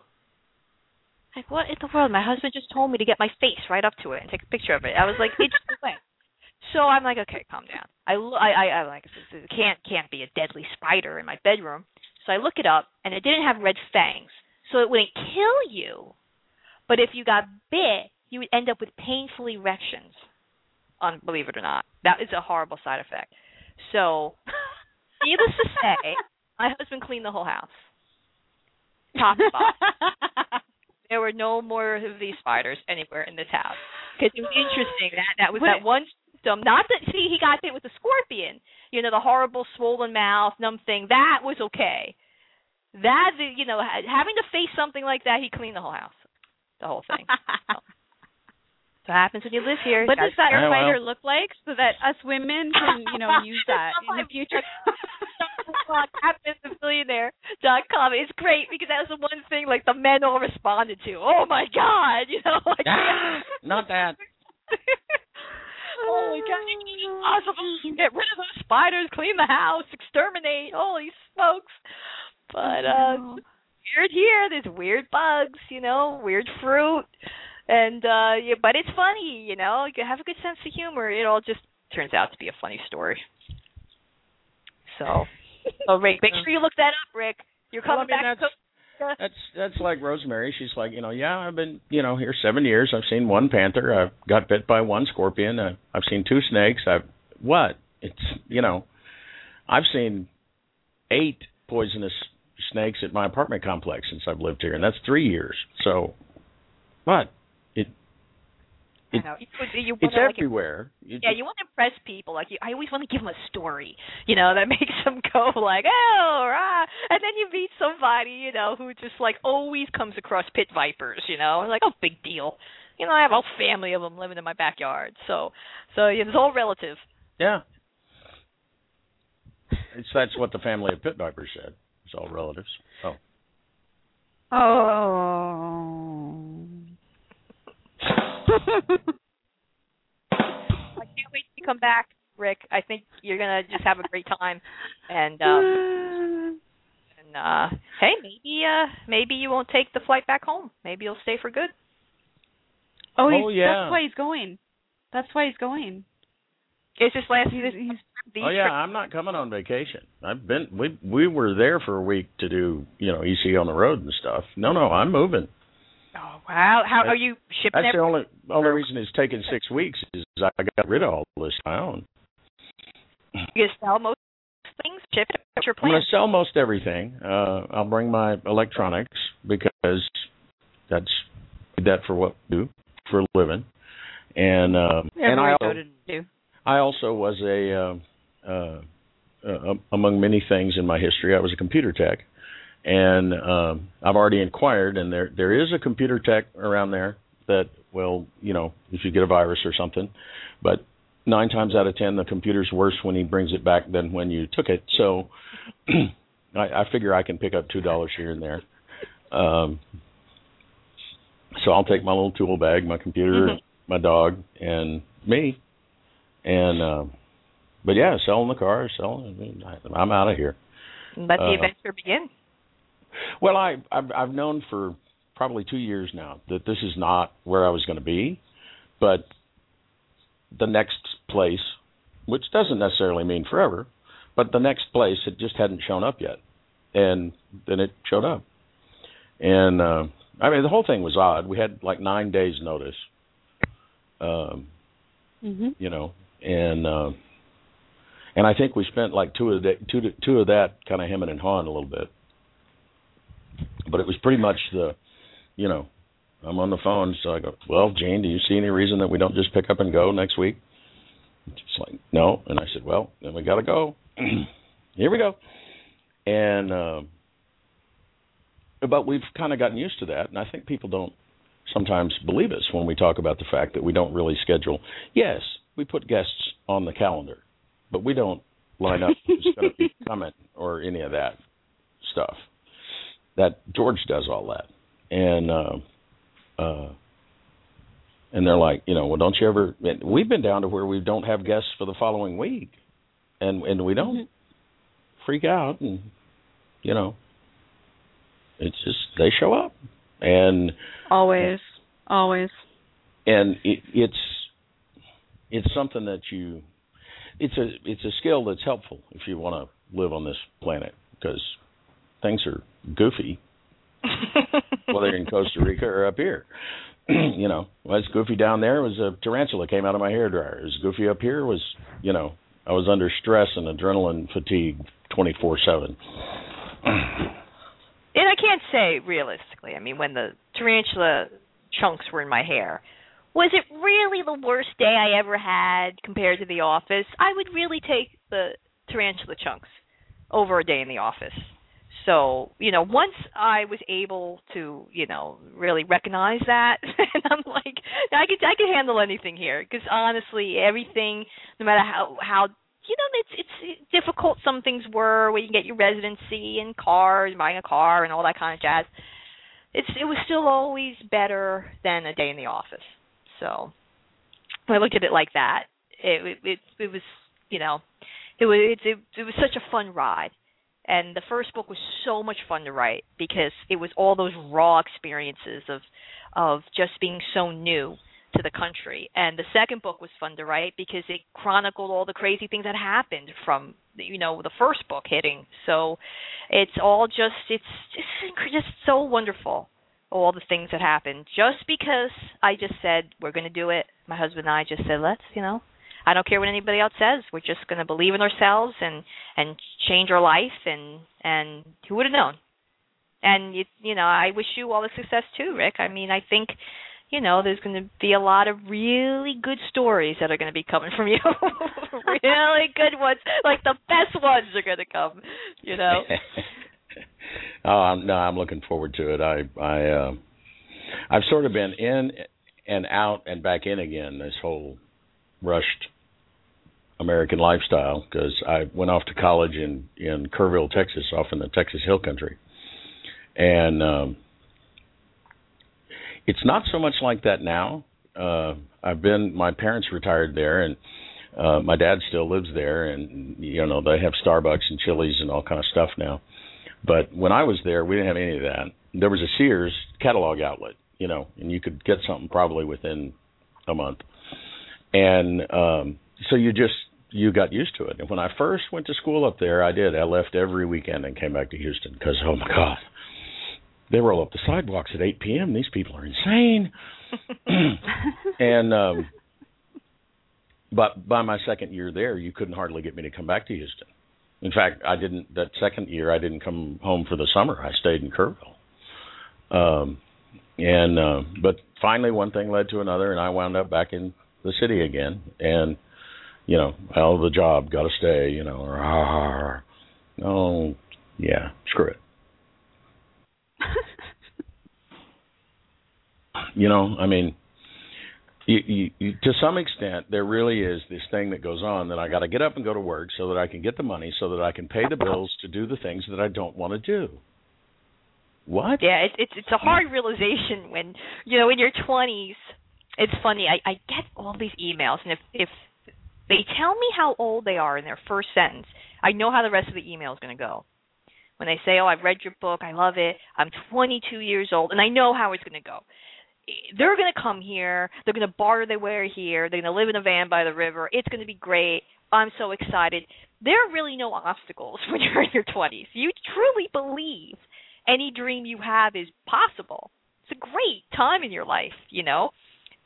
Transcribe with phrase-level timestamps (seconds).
[1.38, 2.12] Like what in the world?
[2.12, 4.44] My husband just told me to get my face right up to it and take
[4.44, 4.92] a picture of it.
[5.00, 5.96] I was like, it's away.
[6.74, 7.86] So I'm like, okay, calm down.
[8.08, 11.86] I I I, I like it can't can't be a deadly spider in my bedroom.
[12.26, 14.30] So I look it up, and it didn't have red fangs,
[14.72, 16.14] so it wouldn't kill you.
[16.88, 20.14] But if you got bit, you would end up with painful erections.
[21.02, 23.34] Unbelieve it or not, that is a horrible side effect.
[23.92, 24.36] So,
[25.24, 26.16] needless to say,
[26.60, 27.74] my husband cleaned the whole house,
[29.18, 30.62] top to bottom.
[31.10, 33.76] there were no more of these spiders anywhere in this house
[34.16, 36.06] because it was interesting that that was that one
[36.44, 36.62] symptom.
[36.64, 38.60] Not that see he got bit with a scorpion,
[38.92, 41.08] you know, the horrible swollen mouth, numb thing.
[41.10, 42.16] That was okay.
[43.02, 46.18] That you know, having to face something like that, he cleaned the whole house,
[46.80, 47.26] the whole thing.
[47.72, 47.80] so.
[49.08, 50.06] So happens when you live here.
[50.06, 50.78] What does that Oh, well.
[50.78, 54.62] spider look like so that us women can, you know, use that in the future?
[57.90, 58.14] com.
[58.14, 61.18] It's great because that was the one thing like the men all responded to.
[61.18, 62.86] Oh my god, you know, like
[63.64, 64.18] not that.
[66.08, 67.96] Oh my god, it's impossible.
[67.98, 70.74] Get rid of those spiders, clean the house, exterminate.
[70.74, 71.74] Holy smokes!
[72.52, 73.18] But uh
[73.96, 74.50] weird here.
[74.50, 77.06] There's weird bugs, you know, weird fruit,
[77.68, 79.86] and uh yeah, but it's funny, you know.
[79.86, 81.10] You have a good sense of humor.
[81.10, 81.62] It all just
[81.94, 83.20] turns out to be a funny story.
[85.00, 85.26] So,
[85.88, 87.38] so Rick, make sure you look that up, Rick.
[87.72, 88.38] You're Well, I coming mean, back.
[89.10, 90.54] That's- That's like Rosemary.
[90.58, 92.94] She's like, you know, yeah, I've been, you know, here seven years.
[92.96, 93.94] I've seen one panther.
[93.94, 95.60] I've got bit by one scorpion.
[95.60, 96.82] Uh, I've seen two snakes.
[96.88, 97.04] I've
[97.40, 97.78] what?
[98.02, 98.86] It's you know,
[99.68, 100.28] I've seen
[101.12, 102.14] eight poisonous
[102.72, 105.56] snakes at my apartment complex since I've lived here, and that's three years.
[105.84, 106.14] So,
[107.04, 107.32] what?
[109.12, 109.36] It I know.
[109.40, 109.48] You,
[109.82, 110.92] you it's wanna, like, everywhere.
[111.04, 112.34] You Yeah, you want to impress people.
[112.34, 115.22] Like you, I always want to give them a story, you know, that makes them
[115.34, 116.86] go like, oh, rah.
[117.10, 121.22] and then you meet somebody, you know, who just like always comes across pit vipers,
[121.28, 122.58] you know, like, oh, big deal.
[122.98, 125.52] You know, I have a whole family of them living in my backyard, so,
[125.96, 126.98] so yeah, it's all relative.
[127.40, 127.62] Yeah.
[129.96, 131.74] It's that's what the family of pit vipers said.
[132.06, 132.68] It's all relatives.
[133.04, 133.16] Oh.
[134.52, 136.01] Oh.
[140.32, 142.60] I can't wait to come back, Rick.
[142.72, 144.62] I think you're gonna just have a great time,
[145.10, 146.60] and um,
[147.20, 147.70] and uh,
[148.00, 150.72] hey, maybe uh, maybe you won't take the flight back home.
[150.84, 151.70] Maybe you'll stay for good.
[153.18, 153.84] oh, he's, Oh, yeah.
[153.84, 154.58] that's why he's going.
[155.14, 156.06] That's why he's going.
[156.98, 157.98] It's just last He's, this, he's
[158.34, 160.02] these oh yeah, trips- I'm not coming on vacation.
[160.24, 163.66] I've been we we were there for a week to do you know EC on
[163.66, 164.44] the road and stuff.
[164.56, 165.48] No, no, I'm moving.
[166.16, 166.84] Oh wow!
[166.88, 167.82] How are you shipping?
[167.84, 171.24] That's the only only reason it's taken six weeks is I got rid of all
[171.38, 172.06] this I own.
[173.56, 174.20] you sell most
[174.84, 175.02] things?
[175.14, 175.42] Ship it?
[175.56, 177.18] What's your I'm going to sell most everything.
[177.24, 179.18] Uh, I'll bring my electronics
[179.48, 180.10] because
[180.90, 181.12] that's
[181.78, 182.70] that for what we do
[183.10, 183.66] for a living.
[184.36, 186.26] And um, and I also.
[186.66, 188.82] I also was a uh, uh,
[189.48, 191.36] uh, among many things in my history.
[191.36, 192.20] I was a computer tech,
[192.84, 197.18] and um, I've already inquired, and there there is a computer tech around there
[197.48, 200.10] that will, you know, if you get a virus or something,
[200.62, 200.84] but
[201.26, 204.32] nine times out of ten, the computer's worse when he brings it back than when
[204.32, 204.84] you took it.
[204.98, 205.30] So,
[206.56, 208.62] I, I figure I can pick up two dollars here and there.
[209.32, 209.80] Um,
[211.64, 213.62] so I'll take my little tool bag, my computer, Mhm.
[213.88, 215.60] my dog, and me.
[216.44, 217.04] And uh,
[217.86, 219.64] but yeah, selling the car, selling.
[219.94, 220.56] I'm out of here.
[221.16, 222.30] Let the uh, adventure begin.
[223.42, 224.96] Well, I I've, I've known for
[225.36, 228.40] probably two years now that this is not where I was going to be,
[229.00, 229.26] but
[230.58, 230.98] the next
[231.30, 231.60] place,
[232.26, 233.88] which doesn't necessarily mean forever,
[234.36, 236.38] but the next place it just hadn't shown up yet,
[236.94, 237.32] and
[237.68, 238.44] then it showed up,
[239.40, 240.04] and uh,
[240.40, 241.48] I mean the whole thing was odd.
[241.48, 242.96] We had like nine days notice,
[244.20, 244.68] um,
[245.44, 245.70] mm-hmm.
[245.78, 246.88] you know, and.
[246.88, 247.12] Uh,
[248.36, 251.10] and I think we spent like two of the two two of that kind of
[251.10, 252.10] hemming and hawing a little bit.
[253.90, 254.96] But it was pretty much the,
[255.56, 255.88] you know,
[256.44, 259.10] I'm on the phone, so I go, well, Jane, do you see any reason that
[259.10, 260.58] we don't just pick up and go next week?
[261.46, 262.42] She's like, no.
[262.48, 263.96] And I said, well, then we got to go.
[264.96, 265.36] Here we go.
[266.26, 267.02] And, uh,
[268.88, 270.30] but we've kind of gotten used to that.
[270.30, 271.14] And I think people don't
[271.74, 274.80] sometimes believe us when we talk about the fact that we don't really schedule.
[275.14, 275.42] Yes,
[275.76, 276.32] we put guests
[276.68, 277.40] on the calendar,
[277.92, 278.42] but we don't
[278.80, 281.38] line up who's going to be coming or any of that
[282.12, 282.36] stuff.
[283.38, 284.68] That George does all that.
[285.16, 286.90] And, uh, uh,
[288.34, 289.76] and they're like, you know, well, don't you ever?
[290.04, 292.72] We've been down to where we don't have guests for the following week,
[293.42, 295.26] and and we don't mm-hmm.
[295.26, 296.00] freak out, and
[296.82, 297.16] you know,
[298.60, 299.74] it's just they show up,
[300.22, 300.72] and
[301.10, 301.60] always,
[302.08, 302.50] always,
[303.26, 304.14] and it, it's
[305.52, 306.62] it's something that you,
[307.40, 310.96] it's a it's a skill that's helpful if you want to live on this planet
[311.16, 311.42] because
[312.22, 312.62] things are
[312.96, 313.40] goofy
[314.94, 316.46] whether in Costa Rica or up here.
[317.08, 320.62] you know, was goofy down there was a tarantula came out of my hair dryer.
[320.66, 321.62] As goofy up here was,
[322.02, 322.34] you know,
[322.66, 324.80] I was under stress and adrenaline fatigue
[325.14, 325.98] twenty four seven.
[328.14, 329.74] And I can't say realistically.
[329.74, 331.28] I mean, when the tarantula
[331.80, 332.82] chunks were in my hair,
[333.34, 337.06] was it really the worst day I ever had compared to the office?
[337.18, 338.50] I would really take the
[338.90, 339.70] tarantula chunks
[340.30, 341.32] over a day in the office
[342.06, 347.44] so you know once i was able to you know really recognize that and i'm
[347.46, 347.76] like
[348.12, 351.26] i could i could handle anything here because honestly everything
[351.60, 352.48] no matter how how
[352.88, 354.40] you know it's it's difficult.
[354.44, 358.24] Some things were when you get your residency and cars buying a car and all
[358.24, 358.86] that kind of jazz.
[359.74, 362.84] It's it was still always better than a day in the office.
[363.40, 363.72] So
[364.68, 365.64] when i looked at it like that
[366.04, 367.02] it it it was
[367.50, 367.80] you know
[368.40, 370.32] it was it, it, it was such a fun ride
[370.88, 374.34] and the first book was so much fun to write because it was all those
[374.50, 375.82] raw experiences of
[376.34, 377.96] of just being so new
[378.36, 379.10] to the country.
[379.16, 382.64] And the second book was fun to write because it chronicled all the crazy things
[382.64, 385.46] that happened from you know the first book hitting.
[385.66, 385.98] So
[386.50, 387.64] it's all just it's
[387.94, 389.70] just just so wonderful
[390.10, 391.26] all the things that happened.
[391.36, 394.82] Just because i just said we're going to do it my husband and i just
[394.88, 395.62] said let's you know
[396.06, 397.24] I don't care what anybody else says.
[397.32, 399.04] We're just going to believe in ourselves and
[399.38, 399.56] and
[399.88, 402.36] change our life and and who would have known?
[403.24, 405.76] And you you know, I wish you all the success too, Rick.
[405.80, 406.50] I mean, I think
[407.12, 410.48] you know, there's going to be a lot of really good stories that are going
[410.50, 411.18] to be coming from you.
[412.08, 415.22] really good ones, like the best ones are going to come.
[415.62, 416.04] You know.
[417.66, 419.20] oh, I'm, no, I'm looking forward to it.
[419.20, 420.12] I, I, uh,
[421.10, 422.12] I've sort of been in
[422.66, 424.78] and out and back in again this whole
[425.42, 425.88] rushed
[427.00, 431.48] American lifestyle because I went off to college in in Kerrville, Texas, off in the
[431.48, 432.38] Texas Hill Country,
[433.36, 434.18] and um,
[436.28, 437.84] it's not so much like that now.
[438.16, 438.54] Uh,
[438.84, 440.78] I've been my parents retired there, and
[441.38, 445.32] uh, my dad still lives there, and you know they have Starbucks and Chili's and
[445.32, 446.22] all kind of stuff now.
[446.86, 448.66] But when I was there, we didn't have any of that.
[448.94, 453.14] There was a Sears catalog outlet, you know, and you could get something probably within
[453.68, 454.00] a month
[454.94, 456.00] and um,
[456.30, 456.74] so you just
[457.10, 457.98] you got used to it.
[458.00, 459.96] And when I first went to school up there, I did.
[459.96, 462.78] I left every weekend and came back to Houston because oh my god,
[463.92, 465.54] they roll up the sidewalks at 8 p.m.
[465.54, 466.72] These people are insane.
[468.40, 469.10] and um,
[470.72, 473.54] but by my second year there, you couldn't hardly get me to come back to
[473.54, 473.88] Houston.
[474.42, 475.34] In fact, I didn't.
[475.36, 477.62] That second year, I didn't come home for the summer.
[477.62, 478.56] I stayed in Kerrville.
[479.52, 479.98] Um,
[480.58, 484.14] and uh, but finally, one thing led to another, and I wound up back in
[484.44, 485.78] the city again, and
[486.46, 489.62] you know, out of the job, got to stay, you know, or ah,
[490.26, 490.76] oh,
[491.18, 491.98] yeah, screw it.
[496.56, 497.36] you know, I mean,
[498.48, 502.00] you, you, you, to some extent, there really is this thing that goes on that
[502.00, 503.84] I got to get up and go to work so that I can get the
[503.84, 506.58] money, so that I can pay the bills to do the things that I don't
[506.58, 507.20] want to do.
[508.46, 508.82] What?
[508.82, 510.96] Yeah, it's it's it's a hard realization when
[511.26, 512.36] you know in your twenties
[513.02, 513.48] it's funny.
[513.50, 515.50] I, I get all these emails, and if if
[516.30, 518.68] they tell me how old they are in their first sentence,
[519.04, 520.66] I know how the rest of the email is going to go.
[521.38, 522.62] When they say, "Oh, I've read your book.
[522.64, 523.18] I love it.
[523.36, 525.80] I'm 22 years old," and I know how it's going to go.
[526.78, 527.90] They're going to come here.
[528.06, 529.50] They're going to barter their way here.
[529.50, 530.90] They're going to live in a van by the river.
[530.92, 531.84] It's going to be great.
[532.12, 533.04] I'm so excited.
[533.42, 535.88] There are really no obstacles when you're in your 20s.
[535.94, 537.38] You truly believe
[537.88, 539.92] any dream you have is possible.
[540.24, 542.30] It's a great time in your life, you know.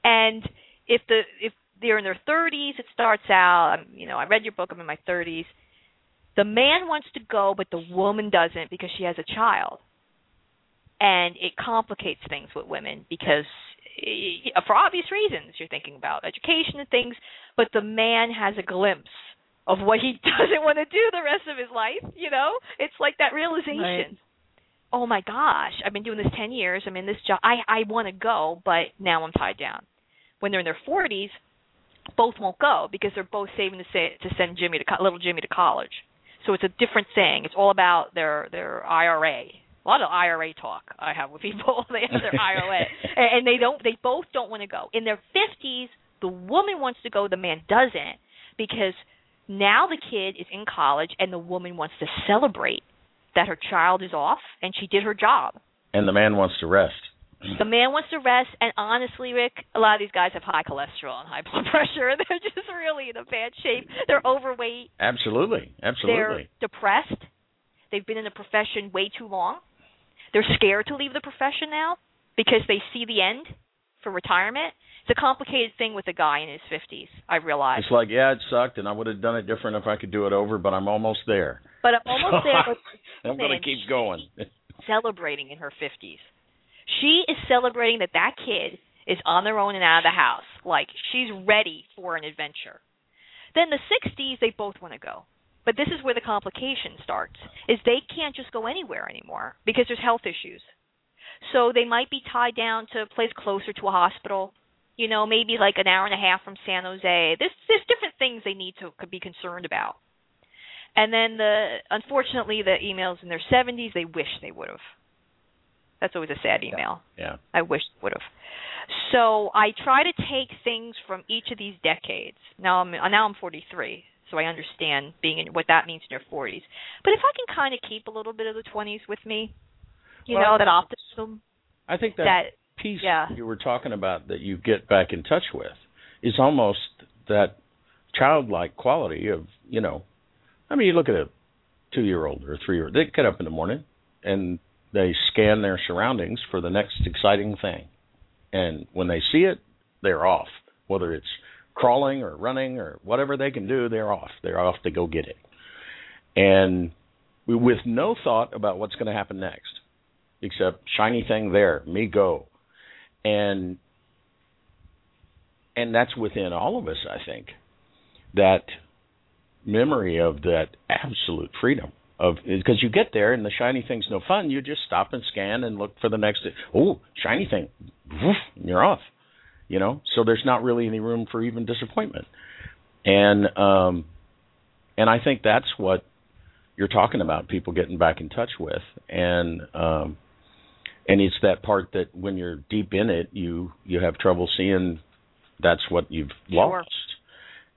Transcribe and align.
And 0.06 0.48
if 0.88 1.02
the 1.10 1.22
if 1.42 1.52
they're 1.82 1.98
in 1.98 2.04
their 2.04 2.20
30s, 2.30 2.78
it 2.78 2.86
starts 2.94 3.24
out. 3.30 3.78
I'm, 3.80 3.88
you 3.92 4.08
know, 4.08 4.18
I 4.18 4.26
read 4.26 4.44
your 4.44 4.54
book. 4.54 4.70
I'm 4.72 4.80
in 4.80 4.86
my 4.86 5.00
30s. 5.10 5.46
The 6.38 6.46
man 6.46 6.88
wants 6.88 7.08
to 7.16 7.20
go, 7.20 7.56
but 7.58 7.68
the 7.72 7.84
woman 7.92 8.30
doesn't 8.30 8.70
because 8.70 8.90
she 8.98 9.04
has 9.06 9.16
a 9.18 9.36
child, 9.36 9.80
and 11.00 11.36
it 11.42 11.54
complicates 11.58 12.20
things 12.30 12.50
with 12.56 12.68
women 12.68 13.06
because, 13.10 13.46
eh, 14.06 14.52
for 14.68 14.76
obvious 14.76 15.06
reasons, 15.12 15.56
you're 15.58 15.70
thinking 15.70 15.96
about 15.96 16.24
education 16.24 16.80
and 16.80 16.90
things. 16.90 17.16
But 17.58 17.70
the 17.74 17.82
man 17.82 18.30
has 18.32 18.54
a 18.60 18.64
glimpse 18.64 19.10
of 19.66 19.80
what 19.80 20.00
he 20.00 20.20
doesn't 20.24 20.64
want 20.64 20.78
to 20.78 20.86
do 20.86 21.04
the 21.12 21.24
rest 21.24 21.50
of 21.50 21.58
his 21.58 21.74
life. 21.74 22.14
You 22.16 22.30
know, 22.30 22.52
it's 22.78 22.94
like 23.00 23.18
that 23.18 23.34
realization. 23.34 23.82
Right. 23.82 24.18
Oh 24.94 25.08
my 25.08 25.22
gosh, 25.22 25.74
I've 25.84 25.94
been 25.94 26.04
doing 26.04 26.20
this 26.20 26.32
ten 26.38 26.52
years. 26.52 26.84
I'm 26.86 26.96
in 26.96 27.08
this 27.08 27.18
job. 27.26 27.40
I 27.44 27.56
I 27.68 27.80
want 27.88 28.08
to 28.08 28.14
go, 28.14 28.62
but 28.64 28.94
now 29.00 29.24
I'm 29.24 29.32
tied 29.32 29.58
down. 29.58 29.82
When 30.40 30.52
they're 30.52 30.60
in 30.60 30.66
their 30.66 30.78
40s, 30.88 31.30
both 32.18 32.36
won't 32.40 32.60
go 32.60 32.88
because 32.92 33.12
they're 33.16 33.24
both 33.24 33.50
saving 33.58 33.80
to 33.80 33.86
say 33.92 34.18
to 34.22 34.30
send 34.38 34.58
Jimmy 34.58 34.78
to 34.78 34.86
co- 34.86 35.04
little 35.04 35.20
Jimmy 35.20 35.42
to 35.42 35.48
college. 35.48 35.92
So 36.46 36.54
it's 36.54 36.64
a 36.64 36.70
different 36.70 37.08
thing. 37.16 37.46
It's 37.46 37.56
all 37.58 37.72
about 37.72 38.14
their 38.14 38.48
their 38.52 38.86
IRA. 38.86 39.46
A 39.46 39.88
lot 39.88 40.02
of 40.02 40.10
IRA 40.12 40.54
talk 40.54 40.84
I 41.00 41.14
have 41.14 41.32
with 41.32 41.42
people. 41.42 41.86
they 41.92 42.02
have 42.10 42.22
their 42.22 42.40
IRA, 42.40 42.86
and, 43.16 43.40
and 43.40 43.48
they 43.48 43.58
don't. 43.60 43.82
They 43.84 43.98
both 44.04 44.26
don't 44.34 44.50
want 44.50 44.62
to 44.62 44.68
go. 44.68 44.90
In 44.94 45.04
their 45.04 45.20
50s, 45.36 45.88
the 46.22 46.28
woman 46.28 46.80
wants 46.80 47.00
to 47.04 47.10
go, 47.10 47.28
the 47.28 47.38
man 47.38 47.62
doesn't, 47.68 48.18
because 48.58 48.94
now 49.48 49.88
the 49.88 49.98
kid 49.98 50.40
is 50.40 50.48
in 50.52 50.66
college, 50.66 51.12
and 51.20 51.32
the 51.32 51.40
woman 51.40 51.78
wants 51.78 51.94
to 52.00 52.08
celebrate 52.28 52.82
that 53.36 53.48
her 53.48 53.58
child 53.70 54.02
is 54.02 54.14
off 54.14 54.40
and 54.62 54.74
she 54.80 54.88
did 54.88 55.04
her 55.04 55.14
job. 55.14 55.56
And 55.94 56.08
the 56.08 56.14
man 56.14 56.36
wants 56.36 56.56
to 56.62 56.68
rest. 56.68 56.96
The 57.60 57.66
man 57.66 57.92
wants 57.92 58.10
to 58.12 58.18
rest, 58.18 58.50
and 58.60 58.74
honestly, 58.78 59.34
Rick, 59.34 59.54
a 59.74 59.80
lot 59.80 59.96
of 59.96 60.00
these 60.00 60.12
guys 60.12 60.32
have 60.34 60.44
high 60.44 60.64
cholesterol 60.64 61.20
and 61.22 61.30
high 61.30 61.42
blood 61.48 61.66
pressure. 61.72 62.10
and 62.10 62.20
They're 62.30 62.40
just 62.40 62.68
really 62.70 63.10
in 63.10 63.18
a 63.18 63.26
bad 63.26 63.54
shape. 63.64 63.88
They're 64.08 64.24
overweight. 64.26 64.92
Absolutely, 65.00 65.72
absolutely. 65.82 66.50
They're 66.60 66.70
depressed. 66.70 67.22
They've 67.92 68.06
been 68.06 68.18
in 68.18 68.26
the 68.26 68.32
profession 68.36 68.92
way 68.94 69.10
too 69.18 69.28
long. 69.28 69.60
They're 70.34 70.46
scared 70.56 70.88
to 70.88 70.96
leave 70.96 71.14
the 71.14 71.22
profession 71.22 71.70
now 71.72 71.98
because 72.36 72.62
they 72.68 72.84
see 72.94 73.06
the 73.06 73.22
end 73.22 73.48
for 74.04 74.12
retirement. 74.12 74.74
It's 75.08 75.18
a 75.18 75.22
complicated 75.22 75.72
thing 75.78 75.94
with 75.94 76.08
a 76.08 76.14
guy 76.14 76.40
in 76.40 76.50
his 76.50 76.62
50s, 76.68 77.08
I 77.30 77.38
realize. 77.38 77.84
It's 77.84 77.92
like, 77.92 78.10
yeah, 78.10 78.32
it 78.32 78.40
sucked, 78.50 78.80
and 78.80 78.88
I 78.88 78.92
would 78.92 79.08
have 79.08 79.22
done 79.22 79.36
it 79.38 79.46
different 79.46 79.78
if 79.78 79.86
I 79.86 79.98
could 79.98 80.12
do 80.12 80.26
it 80.26 80.34
over, 80.34 80.58
but 80.58 80.74
I'm 80.74 80.88
almost 80.88 81.20
there. 81.28 81.62
But 81.84 81.94
I'm 81.94 82.02
almost 82.06 82.44
there. 82.44 82.76
I'm 83.32 83.38
going 83.38 83.52
to 83.52 83.64
keep 83.64 83.88
going. 83.88 84.28
celebrating 84.88 85.52
in 85.52 85.60
her 85.60 85.72
50s. 85.82 86.18
She 87.02 87.24
is 87.28 87.38
celebrating 87.48 88.00
that 88.00 88.14
that 88.14 88.36
kid 88.38 88.80
is 89.08 89.18
on 89.26 89.44
their 89.44 89.60
own 89.60 89.76
and 89.76 89.84
out 89.84 90.00
of 90.00 90.04
the 90.04 90.16
house. 90.16 90.48
Like 90.64 90.88
she's 91.12 91.30
ready 91.46 91.86
for 91.96 92.16
an 92.16 92.24
adventure. 92.24 92.82
Then 93.54 93.70
the 93.70 93.80
60s, 93.90 94.40
they 94.40 94.54
both 94.56 94.76
want 94.82 94.94
to 94.94 95.00
go. 95.00 95.26
But 95.66 95.78
this 95.78 95.88
is 95.88 96.04
where 96.04 96.14
the 96.14 96.22
complication 96.22 96.98
starts. 97.04 97.40
Is 97.68 97.80
they 97.86 98.02
can't 98.14 98.36
just 98.36 98.52
go 98.52 98.68
anywhere 98.68 99.10
anymore 99.10 99.56
because 99.66 99.86
there's 99.88 100.02
health 100.02 100.22
issues. 100.26 100.62
So 101.54 101.72
they 101.74 101.86
might 101.86 102.10
be 102.10 102.22
tied 102.32 102.56
down 102.56 102.88
to 102.94 103.02
a 103.02 103.08
place 103.08 103.32
closer 103.36 103.74
to 103.74 103.88
a 103.88 103.92
hospital. 103.92 104.54
You 104.96 105.08
know, 105.08 105.26
maybe 105.26 105.58
like 105.60 105.76
an 105.78 105.88
hour 105.88 106.06
and 106.06 106.14
a 106.14 106.18
half 106.18 106.44
from 106.44 106.56
San 106.66 106.84
Jose. 106.84 107.36
There's 107.40 107.52
there's 107.68 107.82
different 107.90 108.16
things 108.20 108.44
they 108.46 108.54
need 108.54 108.76
to 108.80 108.92
could 108.98 109.12
be 109.12 109.20
concerned 109.20 109.66
about. 109.66 109.96
And 110.96 111.12
then 111.12 111.38
the 111.38 111.78
unfortunately 111.90 112.62
the 112.62 112.78
emails 112.84 113.22
in 113.24 113.30
their 113.30 113.42
70s 113.52 113.94
they 113.94 114.06
wish 114.06 114.30
they 114.42 114.52
would 114.52 114.70
have. 114.70 114.86
That's 116.02 116.16
always 116.16 116.30
a 116.30 116.40
sad 116.44 116.64
email. 116.64 117.02
Yeah. 117.18 117.38
I 117.54 117.62
wish 117.62 117.82
would 118.02 118.14
have. 118.14 118.22
So 119.12 119.50
I 119.54 119.70
try 119.84 120.04
to 120.04 120.14
take 120.30 120.50
things 120.64 120.96
from 121.08 121.24
each 121.28 121.46
of 121.52 121.58
these 121.58 121.76
decades. 121.84 122.38
Now 122.60 122.82
I'm 122.82 122.94
uh, 122.94 123.08
now 123.08 123.28
I'm 123.28 123.34
43, 123.40 124.04
so 124.30 124.38
I 124.38 124.44
understand 124.44 125.14
being 125.22 125.40
in 125.40 125.54
what 125.54 125.66
that 125.68 125.88
means 125.88 126.04
in 126.10 126.14
your 126.14 126.22
40s. 126.32 126.62
But 127.04 127.14
if 127.14 127.20
I 127.20 127.32
can 127.36 127.56
kind 127.56 127.74
of 127.74 127.80
keep 127.88 128.08
a 128.08 128.12
little 128.12 128.34
bit 128.34 128.48
of 128.48 128.56
the 128.56 128.64
20s 128.74 129.02
with 129.08 129.20
me, 129.26 129.54
you 130.26 130.36
Well, 130.36 130.54
know, 130.54 130.58
that 130.58 130.68
optimism, 130.68 131.42
I 131.88 131.98
think 131.98 132.18
that, 132.18 132.26
that 132.26 132.82
piece 132.82 133.00
yeah. 133.04 133.28
you 133.36 133.46
were 133.46 133.56
talking 133.56 133.94
about 133.94 134.28
that 134.28 134.40
you 134.40 134.58
get 134.58 134.88
back 134.88 135.08
in 135.12 135.24
touch 135.24 135.44
with 135.54 135.78
is 136.22 136.34
almost 136.40 136.80
that 137.28 137.58
childlike 138.14 138.76
quality 138.76 139.30
of, 139.30 139.46
you 139.70 139.82
know, 139.82 140.04
I 140.70 140.76
mean, 140.76 140.88
you 140.88 140.94
look 140.94 141.10
at 141.10 141.16
a 141.16 141.30
two 141.94 142.02
year 142.02 142.26
old 142.26 142.44
or 142.44 142.54
a 142.54 142.58
three 142.66 142.78
year 142.78 142.86
old, 142.86 142.96
they 142.96 143.06
get 143.06 143.26
up 143.26 143.40
in 143.40 143.46
the 143.46 143.52
morning 143.52 143.84
and 144.24 144.60
they 144.96 145.14
scan 145.28 145.62
their 145.62 145.78
surroundings 145.88 146.40
for 146.50 146.62
the 146.62 146.70
next 146.70 147.02
exciting 147.06 147.58
thing. 147.62 147.84
And 148.54 148.88
when 148.94 149.10
they 149.10 149.22
see 149.32 149.40
it, 149.40 149.60
they're 150.02 150.26
off. 150.26 150.48
Whether 150.88 151.14
it's 151.14 151.28
crawling 151.74 152.24
or 152.24 152.38
running 152.38 152.80
or 152.80 152.98
whatever 153.04 153.36
they 153.36 153.52
can 153.52 153.68
do, 153.68 153.90
they're 153.90 154.14
off. 154.14 154.32
They're 154.42 154.60
off 154.60 154.76
to 154.84 154.92
go 154.92 155.06
get 155.06 155.28
it. 155.28 155.36
And 156.38 156.92
with 157.46 157.80
no 157.86 158.16
thought 158.24 158.56
about 158.56 158.80
what's 158.80 158.96
going 158.96 159.08
to 159.08 159.12
happen 159.12 159.38
next, 159.38 159.82
except 160.42 160.84
shiny 160.96 161.26
thing 161.28 161.52
there, 161.52 161.84
me 161.86 162.06
go. 162.08 162.48
And 163.26 163.78
and 165.76 165.94
that's 165.94 166.16
within 166.16 166.54
all 166.54 166.80
of 166.80 166.88
us, 166.88 167.06
I 167.10 167.18
think. 167.26 167.48
That 168.34 168.64
memory 169.66 170.22
of 170.22 170.44
that 170.44 170.68
absolute 170.90 171.52
freedom 171.60 171.92
of 172.20 172.36
because 172.46 172.82
you 172.82 172.90
get 172.90 173.08
there 173.14 173.34
and 173.34 173.46
the 173.46 173.52
shiny 173.58 173.84
thing's 173.88 174.06
no 174.10 174.22
fun. 174.28 174.50
You 174.50 174.62
just 174.62 174.82
stop 174.88 175.14
and 175.14 175.24
scan 175.32 175.64
and 175.64 175.78
look 175.78 175.96
for 176.00 176.10
the 176.10 176.18
next. 176.18 176.42
Oh, 176.74 177.00
shiny 177.22 177.48
thing, 177.50 177.70
and 178.10 178.66
you're 178.66 178.84
off. 178.84 179.00
You 179.68 179.80
know, 179.80 180.02
so 180.16 180.24
there's 180.24 180.44
not 180.46 180.64
really 180.64 180.88
any 180.88 181.00
room 181.00 181.26
for 181.32 181.42
even 181.42 181.66
disappointment. 181.66 182.26
And 183.06 183.58
um, 183.58 184.06
and 184.98 185.10
I 185.10 185.18
think 185.24 185.42
that's 185.44 185.68
what 185.78 186.06
you're 186.78 186.88
talking 186.88 187.22
about. 187.22 187.48
People 187.48 187.74
getting 187.74 187.98
back 187.98 188.22
in 188.22 188.30
touch 188.30 188.52
with 188.60 188.82
and. 189.10 189.62
um 189.74 190.18
and 191.08 191.22
it's 191.22 191.36
that 191.44 191.62
part 191.62 191.90
that 191.94 192.16
when 192.16 192.36
you're 192.38 192.56
deep 192.70 192.94
in 192.94 193.10
it, 193.12 193.30
you 193.32 193.72
you 193.86 194.02
have 194.02 194.18
trouble 194.18 194.50
seeing 194.58 195.00
that's 195.62 195.82
what 195.90 196.12
you've 196.12 196.32
Sure. 196.50 196.80
lost. 196.80 196.90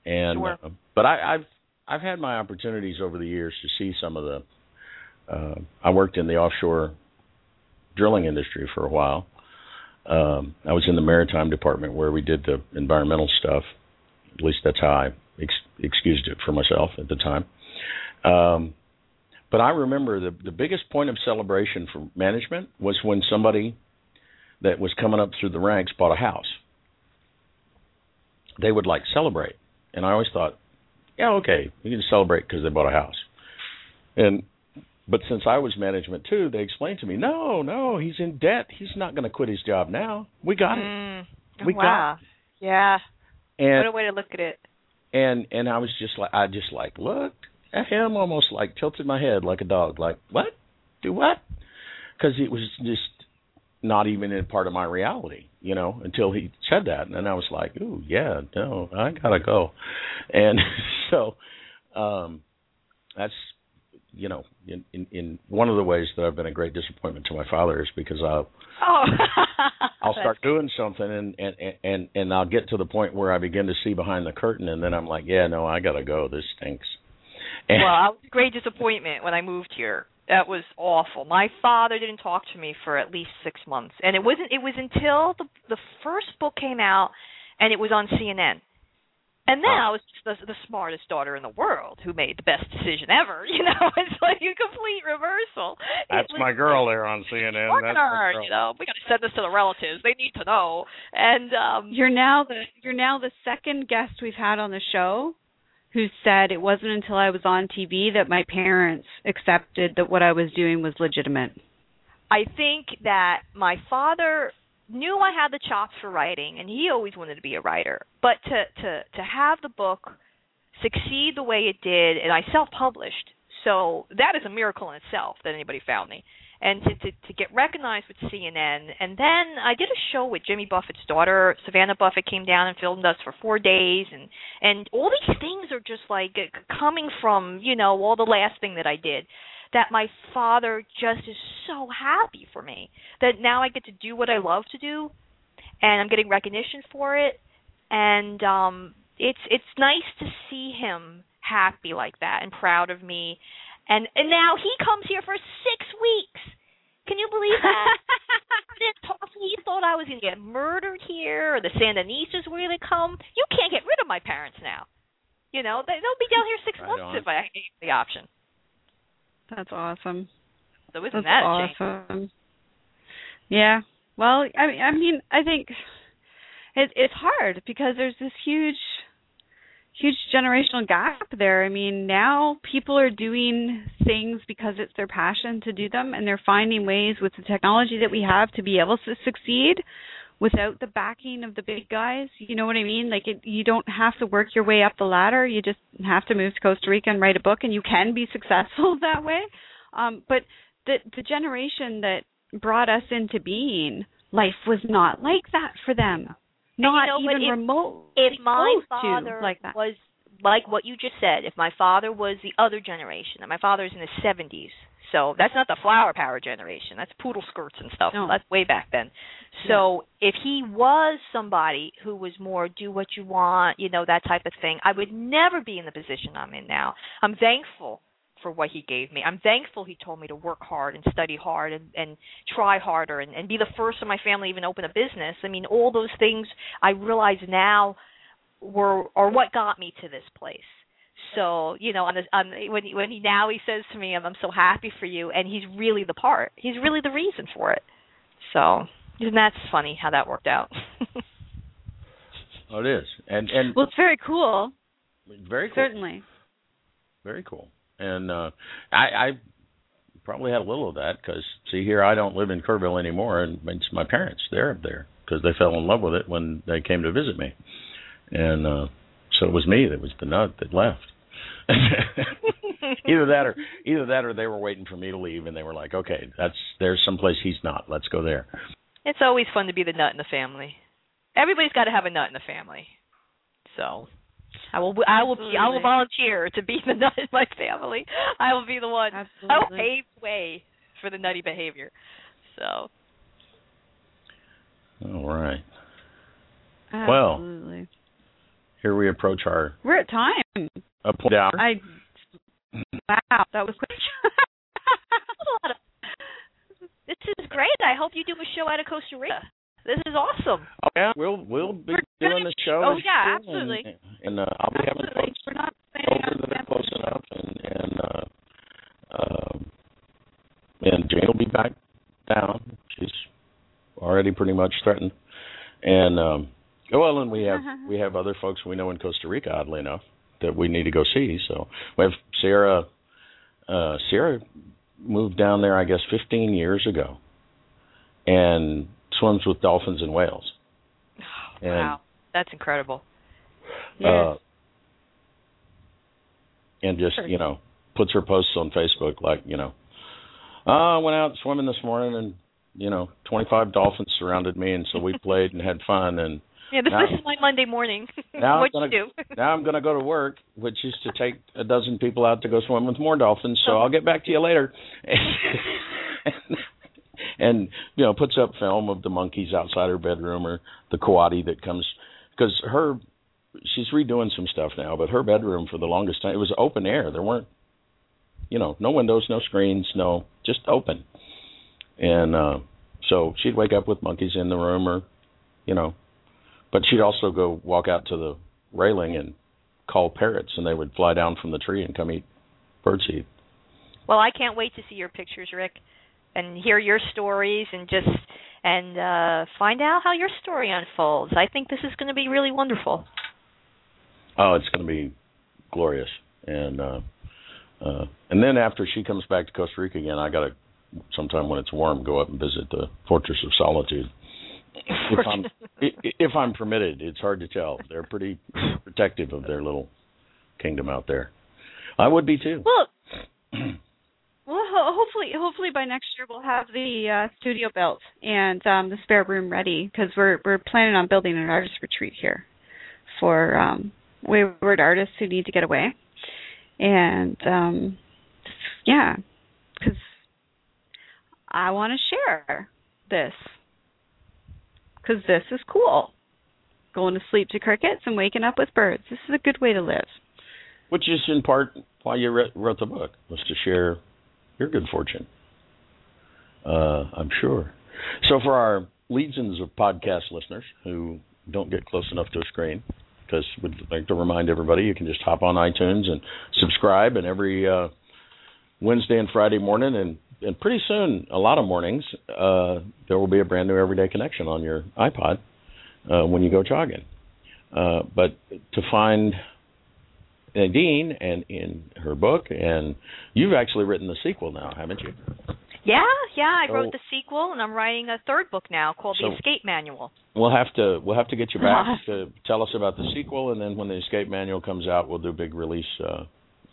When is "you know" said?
55.60-56.00, 64.12-64.44, 93.58-93.88, 98.44-98.74, 137.62-138.02, 165.50-165.82, 192.38-192.66, 207.06-207.30, 223.80-224.04, 241.80-242.04, 347.26-347.58, 349.44-349.72, 352.76-353.08, 367.96-368.14, 378.48-378.76, 385.66-385.94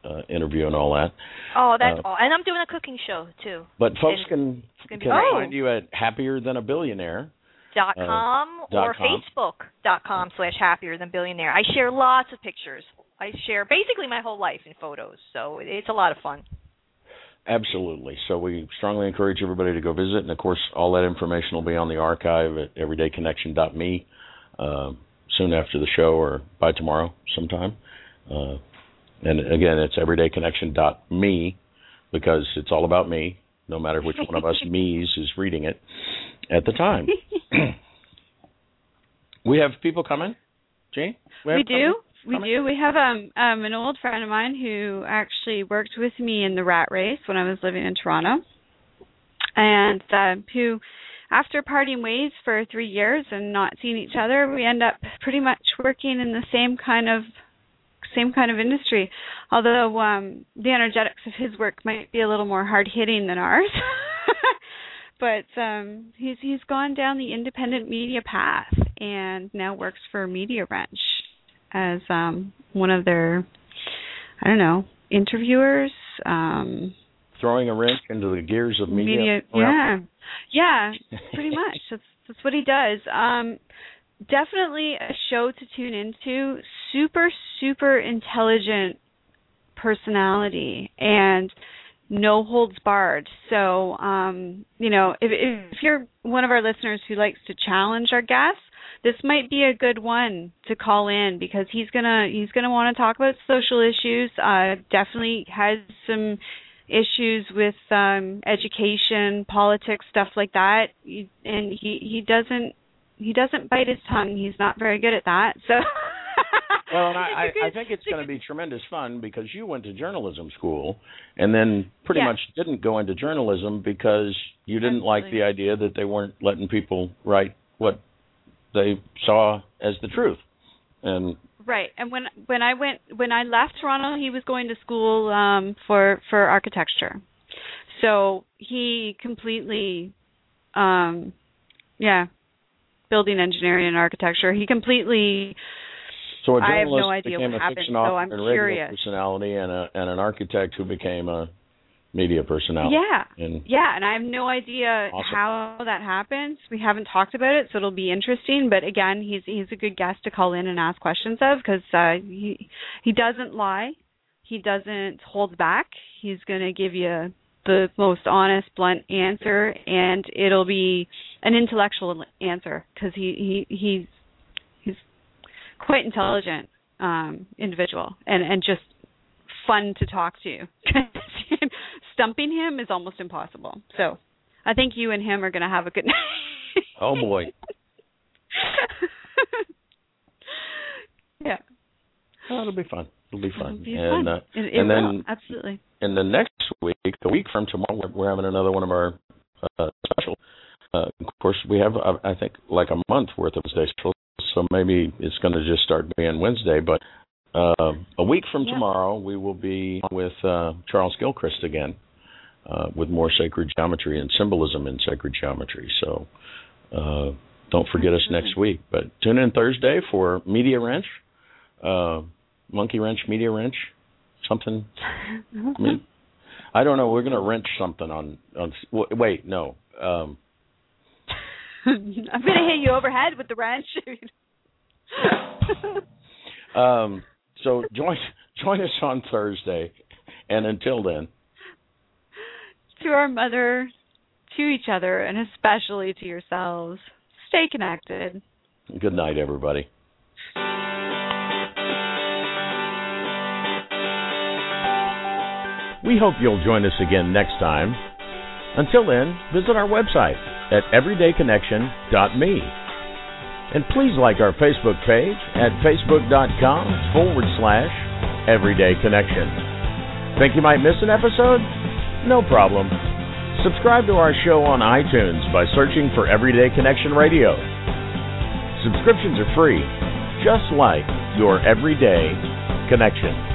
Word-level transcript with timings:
uh, 0.04 0.22
interview 0.30 0.68
and 0.68 0.76
all 0.76 0.94
that. 0.94 1.12
Oh, 1.56 1.78
that's 1.80 1.98
Uh, 2.00 2.02
all. 2.06 2.18
And 2.20 2.34
I'm 2.34 2.44
doing 2.44 2.62
a 2.62 2.66
cooking 2.68 2.98
show 3.08 3.28
too. 3.44 3.66
But 3.80 3.98
folks 4.00 4.20
And 4.32 4.64
can 4.90 5.00
can 5.00 5.10
find 5.10 5.54
you 5.54 5.68
at 5.70 5.88
Happier 5.94 6.40
Than 6.40 6.58
a 6.58 6.62
Billionaire. 6.62 7.32
dot 7.74 7.98
Uh, 7.98 8.06
com 8.06 8.48
dot 8.72 8.88
or 8.88 8.94
com. 8.94 9.08
Facebook 9.08 9.66
dot 9.84 10.04
com 10.04 10.30
slash 10.38 10.56
happier 10.58 10.98
than 10.98 11.10
billionaire. 11.10 11.52
I 11.52 11.64
share 11.74 11.90
lots 11.92 12.32
of 12.34 12.42
pictures. 12.42 12.86
I 13.20 13.32
share 13.48 13.66
basically 13.66 14.08
my 14.08 14.22
whole 14.22 14.40
life 14.40 14.62
in 14.66 14.74
photos, 14.80 15.18
so 15.34 15.60
it's 15.62 15.90
a 15.90 15.94
lot 15.94 16.12
of 16.12 16.18
fun. 16.22 16.44
Absolutely. 17.48 18.18
So 18.28 18.38
we 18.40 18.68
strongly 18.78 19.08
encourage 19.08 19.38
everybody 19.42 19.74
to 19.74 19.82
go 19.82 19.94
visit, 19.94 20.18
and 20.18 20.32
of 20.32 20.38
course, 20.38 20.60
all 20.76 20.94
that 20.94 21.06
information 21.06 21.50
will 21.54 21.62
be 21.62 21.76
on 21.76 21.88
the 21.88 21.98
archive 21.98 22.58
at 22.58 22.76
everydayconnection.me 22.76 24.08
uh, 24.58 24.92
soon 25.38 25.54
after 25.54 25.80
the 25.80 25.88
show 25.96 26.16
or 26.16 26.42
by 26.60 26.72
tomorrow 26.72 27.14
sometime. 27.36 27.78
Uh, 28.30 28.58
and 29.22 29.40
again, 29.40 29.78
it's 29.78 29.96
everydayconnection.me 29.98 31.58
because 32.12 32.48
it's 32.58 32.72
all 32.72 32.84
about 32.86 33.08
me, 33.08 33.40
no 33.68 33.80
matter 33.80 34.02
which 34.02 34.18
one 34.28 34.36
of 34.36 34.46
us 34.46 34.56
me's 34.68 35.08
is 35.18 35.30
reading 35.38 35.66
it 35.66 35.80
at 36.50 36.66
the 36.66 36.72
time. 36.72 37.08
we 39.46 39.60
have 39.60 39.72
people 39.82 40.04
coming, 40.04 40.36
Jane? 40.94 41.16
We 41.46 41.54
have 41.54 41.66
do. 41.66 41.74
coming? 41.74 41.94
We 42.26 42.38
do. 42.40 42.64
We 42.64 42.76
have 42.80 42.96
um 42.96 43.30
um 43.36 43.66
an 43.66 43.74
old 43.74 43.98
friend 44.02 44.24
of 44.24 44.30
mine 44.30 44.56
who 44.56 45.04
actually 45.08 45.64
worked 45.64 45.92
with 45.98 46.14
me 46.20 46.44
in 46.44 46.56
the 46.56 46.64
rat 46.64 46.88
race 46.90 47.20
when 47.28 47.38
I 47.38 47.48
was 47.48 47.60
living 47.62 47.86
in 47.86 47.94
Toronto, 48.02 48.44
and 49.56 50.02
uh, 50.12 50.42
who, 50.54 50.80
after 51.30 51.62
parting 51.62 52.02
ways 52.02 52.32
for 52.44 52.66
three 52.72 52.88
years 52.88 53.26
and 53.30 53.54
not 53.54 53.74
seeing 53.82 53.98
each 53.98 54.16
other, 54.20 54.52
we 54.52 54.66
end 54.66 54.82
up 54.82 54.96
pretty 55.22 55.40
much 55.40 55.62
working 55.84 56.20
in 56.20 56.32
the 56.32 56.44
same 56.52 56.78
kind 56.84 57.08
of 57.08 57.24
same 58.16 58.34
kind 58.34 58.50
of 58.50 58.60
industry. 58.60 59.12
Although 59.52 60.00
um 60.00 60.46
the 60.56 60.72
energetics 60.72 61.22
of 61.28 61.34
his 61.38 61.58
work 61.60 61.86
might 61.86 62.12
be 62.12 62.22
a 62.22 62.30
little 62.30 62.46
more 62.46 62.66
hard 62.66 62.90
hitting 62.94 63.28
than 63.28 63.38
ours. 63.38 63.70
but 65.20 65.62
um 65.62 66.14
he's 66.18 66.38
he's 66.42 66.62
gone 66.68 66.96
down 66.96 67.20
the 67.20 67.34
independent 67.34 67.88
media 67.88 68.22
path 68.26 68.74
and 69.00 69.52
now 69.54 69.76
works 69.76 70.00
for 70.12 70.26
Media 70.26 70.66
Wrench 70.72 71.00
as 71.76 72.00
um 72.10 72.54
one 72.74 72.90
of 72.90 73.06
their 73.06 73.46
I 74.42 74.48
don't 74.50 74.58
know, 74.58 74.86
interviewers, 75.12 75.92
um 76.26 76.96
Throwing 77.42 77.70
a 77.70 77.74
wrench 77.76 78.00
into 78.10 78.34
the 78.34 78.42
gears 78.42 78.80
of 78.82 78.90
media. 78.90 79.18
media 79.18 79.42
yeah. 79.54 79.98
Yeah, 80.52 80.92
pretty 81.34 81.50
much. 81.64 81.78
That's 81.92 82.02
that's 82.28 82.44
what 82.44 82.54
he 82.54 82.62
does. 82.64 83.00
Um 83.12 83.60
definitely 84.20 84.94
a 84.96 85.12
show 85.30 85.52
to 85.52 85.66
tune 85.76 85.94
into. 85.94 86.60
Super 86.94 87.30
super 87.60 88.00
intelligent 88.00 88.98
personality 89.76 90.92
and 90.98 91.52
no 92.10 92.44
holds 92.44 92.76
barred. 92.84 93.28
So, 93.50 93.98
um, 93.98 94.66
you 94.78 94.90
know, 94.90 95.16
if 95.22 95.32
if 95.74 95.78
you're 95.82 96.08
one 96.22 96.44
of 96.44 96.52
our 96.52 96.62
listeners 96.62 97.02
who 97.08 97.16
likes 97.16 97.40
to 97.48 97.56
challenge 97.66 98.10
our 98.12 98.22
guests, 98.22 98.62
this 99.06 99.16
might 99.24 99.52
be 99.52 99.64
a 99.64 99.74
good 99.74 100.00
one 100.00 100.52
to 100.68 100.76
call 100.76 101.08
in 101.10 101.38
because 101.40 101.68
he's 101.72 101.90
gonna 101.92 102.28
he's 102.30 102.52
gonna 102.52 102.72
want 102.72 102.94
to 102.94 103.00
talk 103.00 103.16
about 103.18 103.36
social 103.46 103.80
issues. 103.80 104.32
Uh, 104.42 104.76
definitely 104.92 105.46
has 105.48 105.78
some 106.08 106.40
issues 106.88 107.46
with 107.56 107.76
um, 107.92 108.42
education, 108.48 109.46
politics, 109.46 110.06
stuff 110.10 110.30
like 110.36 110.52
that. 110.54 110.88
And 111.06 111.72
he 111.80 112.00
he 112.02 112.24
doesn't 112.28 112.74
he 113.18 113.32
doesn't 113.32 113.70
bite 113.70 113.88
his 113.88 114.00
tongue. 114.10 114.36
He's 114.36 114.58
not 114.58 114.80
very 114.80 114.98
good 115.00 115.14
at 115.14 115.24
that. 115.26 115.54
So. 115.68 115.76
Well, 116.94 117.10
and 117.10 117.18
I, 117.18 117.52
I, 117.64 117.68
I 117.68 117.72
think 117.72 117.90
it's 117.90 118.04
going 118.06 118.22
to 118.22 118.28
be 118.28 118.38
tremendous 118.38 118.82
fun 118.92 119.20
because 119.20 119.46
you 119.54 119.66
went 119.66 119.86
to 119.86 119.94
journalism 119.94 120.52
school 120.56 120.98
and 121.36 121.54
then 121.54 121.92
pretty 122.06 122.20
Yeah. 122.20 122.28
much 122.28 122.40
didn't 122.56 122.82
go 122.82 123.00
into 123.00 123.16
journalism 123.16 123.82
because 123.82 124.38
you 124.66 124.80
didn't 124.80 125.02
like 125.02 125.24
the 125.32 125.42
idea 125.42 125.76
that 125.76 125.94
they 125.96 126.06
weren't 126.06 126.36
letting 126.42 126.68
people 126.68 127.10
write 127.24 127.56
what 127.80 128.00
they 128.76 129.02
saw 129.26 129.62
as 129.82 129.96
the 130.04 130.08
truth. 130.10 130.38
And 131.02 131.36
Right. 131.66 131.90
And 131.98 132.12
when 132.12 132.26
when 132.46 132.62
I 132.62 132.76
went 132.76 133.02
when 133.16 133.32
I 133.32 133.42
left 133.42 133.74
Toronto, 133.82 134.22
he 134.22 134.30
was 134.30 134.44
going 134.46 134.68
to 134.68 134.76
school 134.84 135.32
um 135.32 135.76
for 135.88 136.22
for 136.30 136.40
architecture. 136.40 137.20
So 138.02 138.44
he 138.60 139.18
completely 139.20 140.14
um 140.76 141.34
yeah, 141.98 142.28
building 143.10 143.40
engineering 143.40 143.88
and 143.88 143.98
architecture. 143.98 144.54
He 144.54 144.68
completely 144.68 145.56
so 146.46 146.58
a 146.58 146.62
I 146.62 146.78
have 146.78 146.88
journalist 146.88 147.02
no 147.08 147.10
idea 147.10 147.38
became 147.38 147.52
what 147.54 147.62
a 147.62 147.64
happened, 147.64 147.78
fiction 147.78 147.94
so 147.96 148.00
author 148.00 148.16
I'm 148.18 148.32
and 148.32 148.46
radio 148.46 148.54
curious. 148.54 148.90
personality 148.92 149.56
and 149.56 149.72
a 149.72 149.90
and 149.96 150.10
an 150.10 150.20
architect 150.20 150.76
who 150.78 150.86
became 150.86 151.30
a 151.30 151.50
media 152.16 152.44
personality. 152.44 152.96
Yeah. 152.96 153.46
And 153.46 153.62
Yeah, 153.66 153.96
and 153.96 154.04
I 154.06 154.14
have 154.14 154.22
no 154.22 154.48
idea 154.48 155.10
Awesome. 155.14 155.36
how 155.36 155.78
that 155.84 156.02
happens. 156.02 156.58
We 156.72 156.80
haven't 156.80 157.08
talked 157.12 157.36
about 157.36 157.54
it, 157.54 157.68
so 157.72 157.78
it'll 157.78 157.92
be 157.92 158.12
interesting. 158.12 158.70
But 158.70 158.84
again, 158.84 159.22
he's 159.22 159.44
he's 159.46 159.68
a 159.72 159.76
good 159.76 159.98
guest 159.98 160.24
to 160.24 160.32
call 160.32 160.54
in 160.54 160.66
and 160.68 160.80
ask 160.80 161.00
questions 161.00 161.38
of 161.42 161.58
because 161.60 161.82
uh, 161.94 162.14
he 162.26 162.70
he 163.04 163.12
doesn't 163.12 163.54
lie, 163.54 163.92
he 164.44 164.58
doesn't 164.60 165.20
hold 165.28 165.58
back. 165.58 165.88
He's 166.22 166.40
going 166.48 166.62
to 166.62 166.72
give 166.74 166.96
you 166.96 167.34
the 167.66 167.90
most 167.98 168.22
honest, 168.26 168.70
blunt 168.76 169.02
answer, 169.10 169.76
and 169.86 170.24
it'll 170.34 170.66
be 170.66 171.08
an 171.44 171.54
intellectual 171.54 172.24
answer 172.40 172.86
because 172.94 173.12
he 173.14 173.66
he 173.70 173.76
he's 173.76 174.08
he's 174.82 174.96
quite 175.80 176.06
intelligent 176.06 176.70
um 177.02 177.46
individual 177.58 178.16
and 178.26 178.42
and 178.42 178.64
just 178.66 178.82
fun 179.68 179.94
to 180.00 180.06
talk 180.06 180.36
to. 180.44 180.60
Stumping 182.16 182.52
him 182.52 182.80
is 182.80 182.88
almost 182.90 183.20
impossible. 183.20 183.82
So 183.98 184.18
I 184.66 184.74
think 184.74 184.94
you 184.96 185.12
and 185.12 185.22
him 185.22 185.44
are 185.44 185.52
going 185.52 185.62
to 185.64 185.70
have 185.70 185.86
a 185.86 185.92
good 185.92 186.06
night. 186.08 186.84
oh 187.00 187.16
boy. 187.16 187.44
yeah. 191.44 191.58
Oh, 192.50 192.62
it'll 192.62 192.74
be 192.76 192.84
fun. 192.90 193.08
It'll 193.32 193.42
be 193.42 193.52
fun. 193.58 193.74
It'll 193.74 193.86
be 193.86 193.96
and 193.96 194.26
fun. 194.26 194.28
Uh, 194.28 194.40
it, 194.56 194.74
it 194.74 194.80
and 194.80 194.88
will, 194.90 194.96
then 194.96 195.26
absolutely. 195.28 195.80
And 196.02 196.16
the 196.16 196.24
next 196.24 196.52
week, 196.82 196.98
the 197.22 197.30
week 197.30 197.48
from 197.52 197.66
tomorrow, 197.70 198.00
we're, 198.02 198.12
we're 198.12 198.30
having 198.30 198.46
another 198.46 198.72
one 198.72 198.84
of 198.84 198.92
our 198.92 199.20
uh, 199.80 199.90
special. 200.12 200.38
Uh, 200.94 201.08
of 201.20 201.34
course, 201.42 201.58
we 201.70 201.80
have 201.80 201.96
uh, 201.96 202.14
I 202.24 202.36
think 202.36 202.54
like 202.70 202.90
a 202.92 203.02
month 203.12 203.30
worth 203.38 203.56
of 203.58 203.64
specials, 203.68 204.14
so 204.54 204.66
maybe 204.72 205.14
it's 205.20 205.38
going 205.40 205.54
to 205.54 205.66
just 205.70 205.84
start 205.84 206.06
being 206.16 206.40
Wednesday. 206.40 206.80
But 206.80 207.02
uh, 207.54 207.94
a 208.18 208.24
week 208.24 208.44
from 208.52 208.64
Yeah. 208.64 208.74
tomorrow, 208.76 209.18
we 209.18 209.36
will 209.36 209.54
be 209.54 210.02
with 210.12 210.34
uh, 210.44 210.74
Charles 210.90 211.16
Gilchrist 211.20 211.64
again 211.64 211.96
uh, 212.66 212.88
with 212.96 213.10
more 213.10 213.32
sacred 213.38 213.72
geometry 213.76 214.20
and 214.20 214.32
symbolism 214.38 214.88
in 214.88 214.98
sacred 215.08 215.36
geometry. 215.40 215.92
So 216.02 216.28
uh, 216.92 217.32
don't 217.72 217.88
forget 217.92 218.14
us 218.14 218.22
next 218.30 218.58
week. 218.58 218.82
But 218.92 219.04
tune 219.22 219.38
in 219.38 219.52
Thursday 219.52 220.00
for 220.12 220.42
Media 220.46 220.80
Wrench, 220.80 221.06
uh, 221.84 222.22
Monkey 222.72 223.00
Wrench, 223.00 223.20
Media 223.28 223.52
Wrench, 223.52 223.76
something. 224.48 224.86
I 225.54 225.82
mean, 225.82 226.04
I 226.74 226.84
don't 226.84 226.98
know. 226.98 227.10
We're 227.10 227.24
going 227.24 227.34
to 227.34 227.42
wrench 227.42 227.68
something 227.80 228.10
on 228.10 228.38
on. 228.58 228.74
Wait, 228.92 229.46
no. 229.46 229.76
Um, 230.02 230.38
I'm 231.86 232.02
going 232.02 232.24
to 232.24 232.32
hit 232.32 232.84
you 232.84 232.92
overhead 232.92 233.38
with 233.38 233.48
the 233.48 233.56
wrench. 233.56 233.86
um, 236.76 237.24
so 237.64 237.84
join 237.94 238.18
join 238.64 238.82
us 238.82 238.90
on 239.02 239.22
Thursday, 239.32 239.92
and 240.50 240.66
until 240.66 241.04
then, 241.04 241.28
to 243.06 243.12
our 243.12 243.28
mother, 243.28 243.90
to 244.58 244.62
each 244.64 244.90
other, 244.92 245.22
and 245.22 245.38
especially 245.38 246.14
to 246.16 246.26
yourselves, 246.26 247.00
stay 247.48 247.68
connected. 247.72 248.42
good 249.00 249.14
night, 249.14 249.38
everybody. 249.38 249.88
We 256.06 256.18
hope 256.22 256.36
you'll 256.42 256.64
join 256.64 256.86
us 256.86 256.94
again 257.02 257.34
next 257.34 257.58
time. 257.60 257.94
Until 258.78 259.06
then, 259.06 259.38
visit 259.54 259.76
our 259.76 259.88
website 259.88 260.38
at 260.72 260.84
everydayconnection.me. 260.94 262.62
And 263.74 263.84
please 263.94 264.18
like 264.18 264.38
our 264.40 264.54
Facebook 264.54 264.98
page 265.06 265.38
at 265.56 265.72
facebook.com 265.82 267.14
forward 267.14 267.46
slash 267.58 267.90
everydayconnection. 268.50 270.40
Think 270.40 270.56
you 270.56 270.62
might 270.62 270.78
miss 270.78 270.96
an 271.02 271.10
episode? 271.10 271.85
No 272.26 272.42
problem. 272.42 272.90
Subscribe 273.62 274.08
to 274.08 274.14
our 274.14 274.34
show 274.44 274.66
on 274.66 274.82
iTunes 274.82 275.46
by 275.54 275.66
searching 275.78 276.10
for 276.18 276.26
Everyday 276.26 276.74
Connection 276.74 277.14
Radio. 277.14 277.54
Subscriptions 278.82 279.38
are 279.38 279.54
free, 279.54 279.78
just 280.42 280.74
like 280.74 281.06
your 281.38 281.62
everyday 281.62 282.34
connection. 282.90 283.55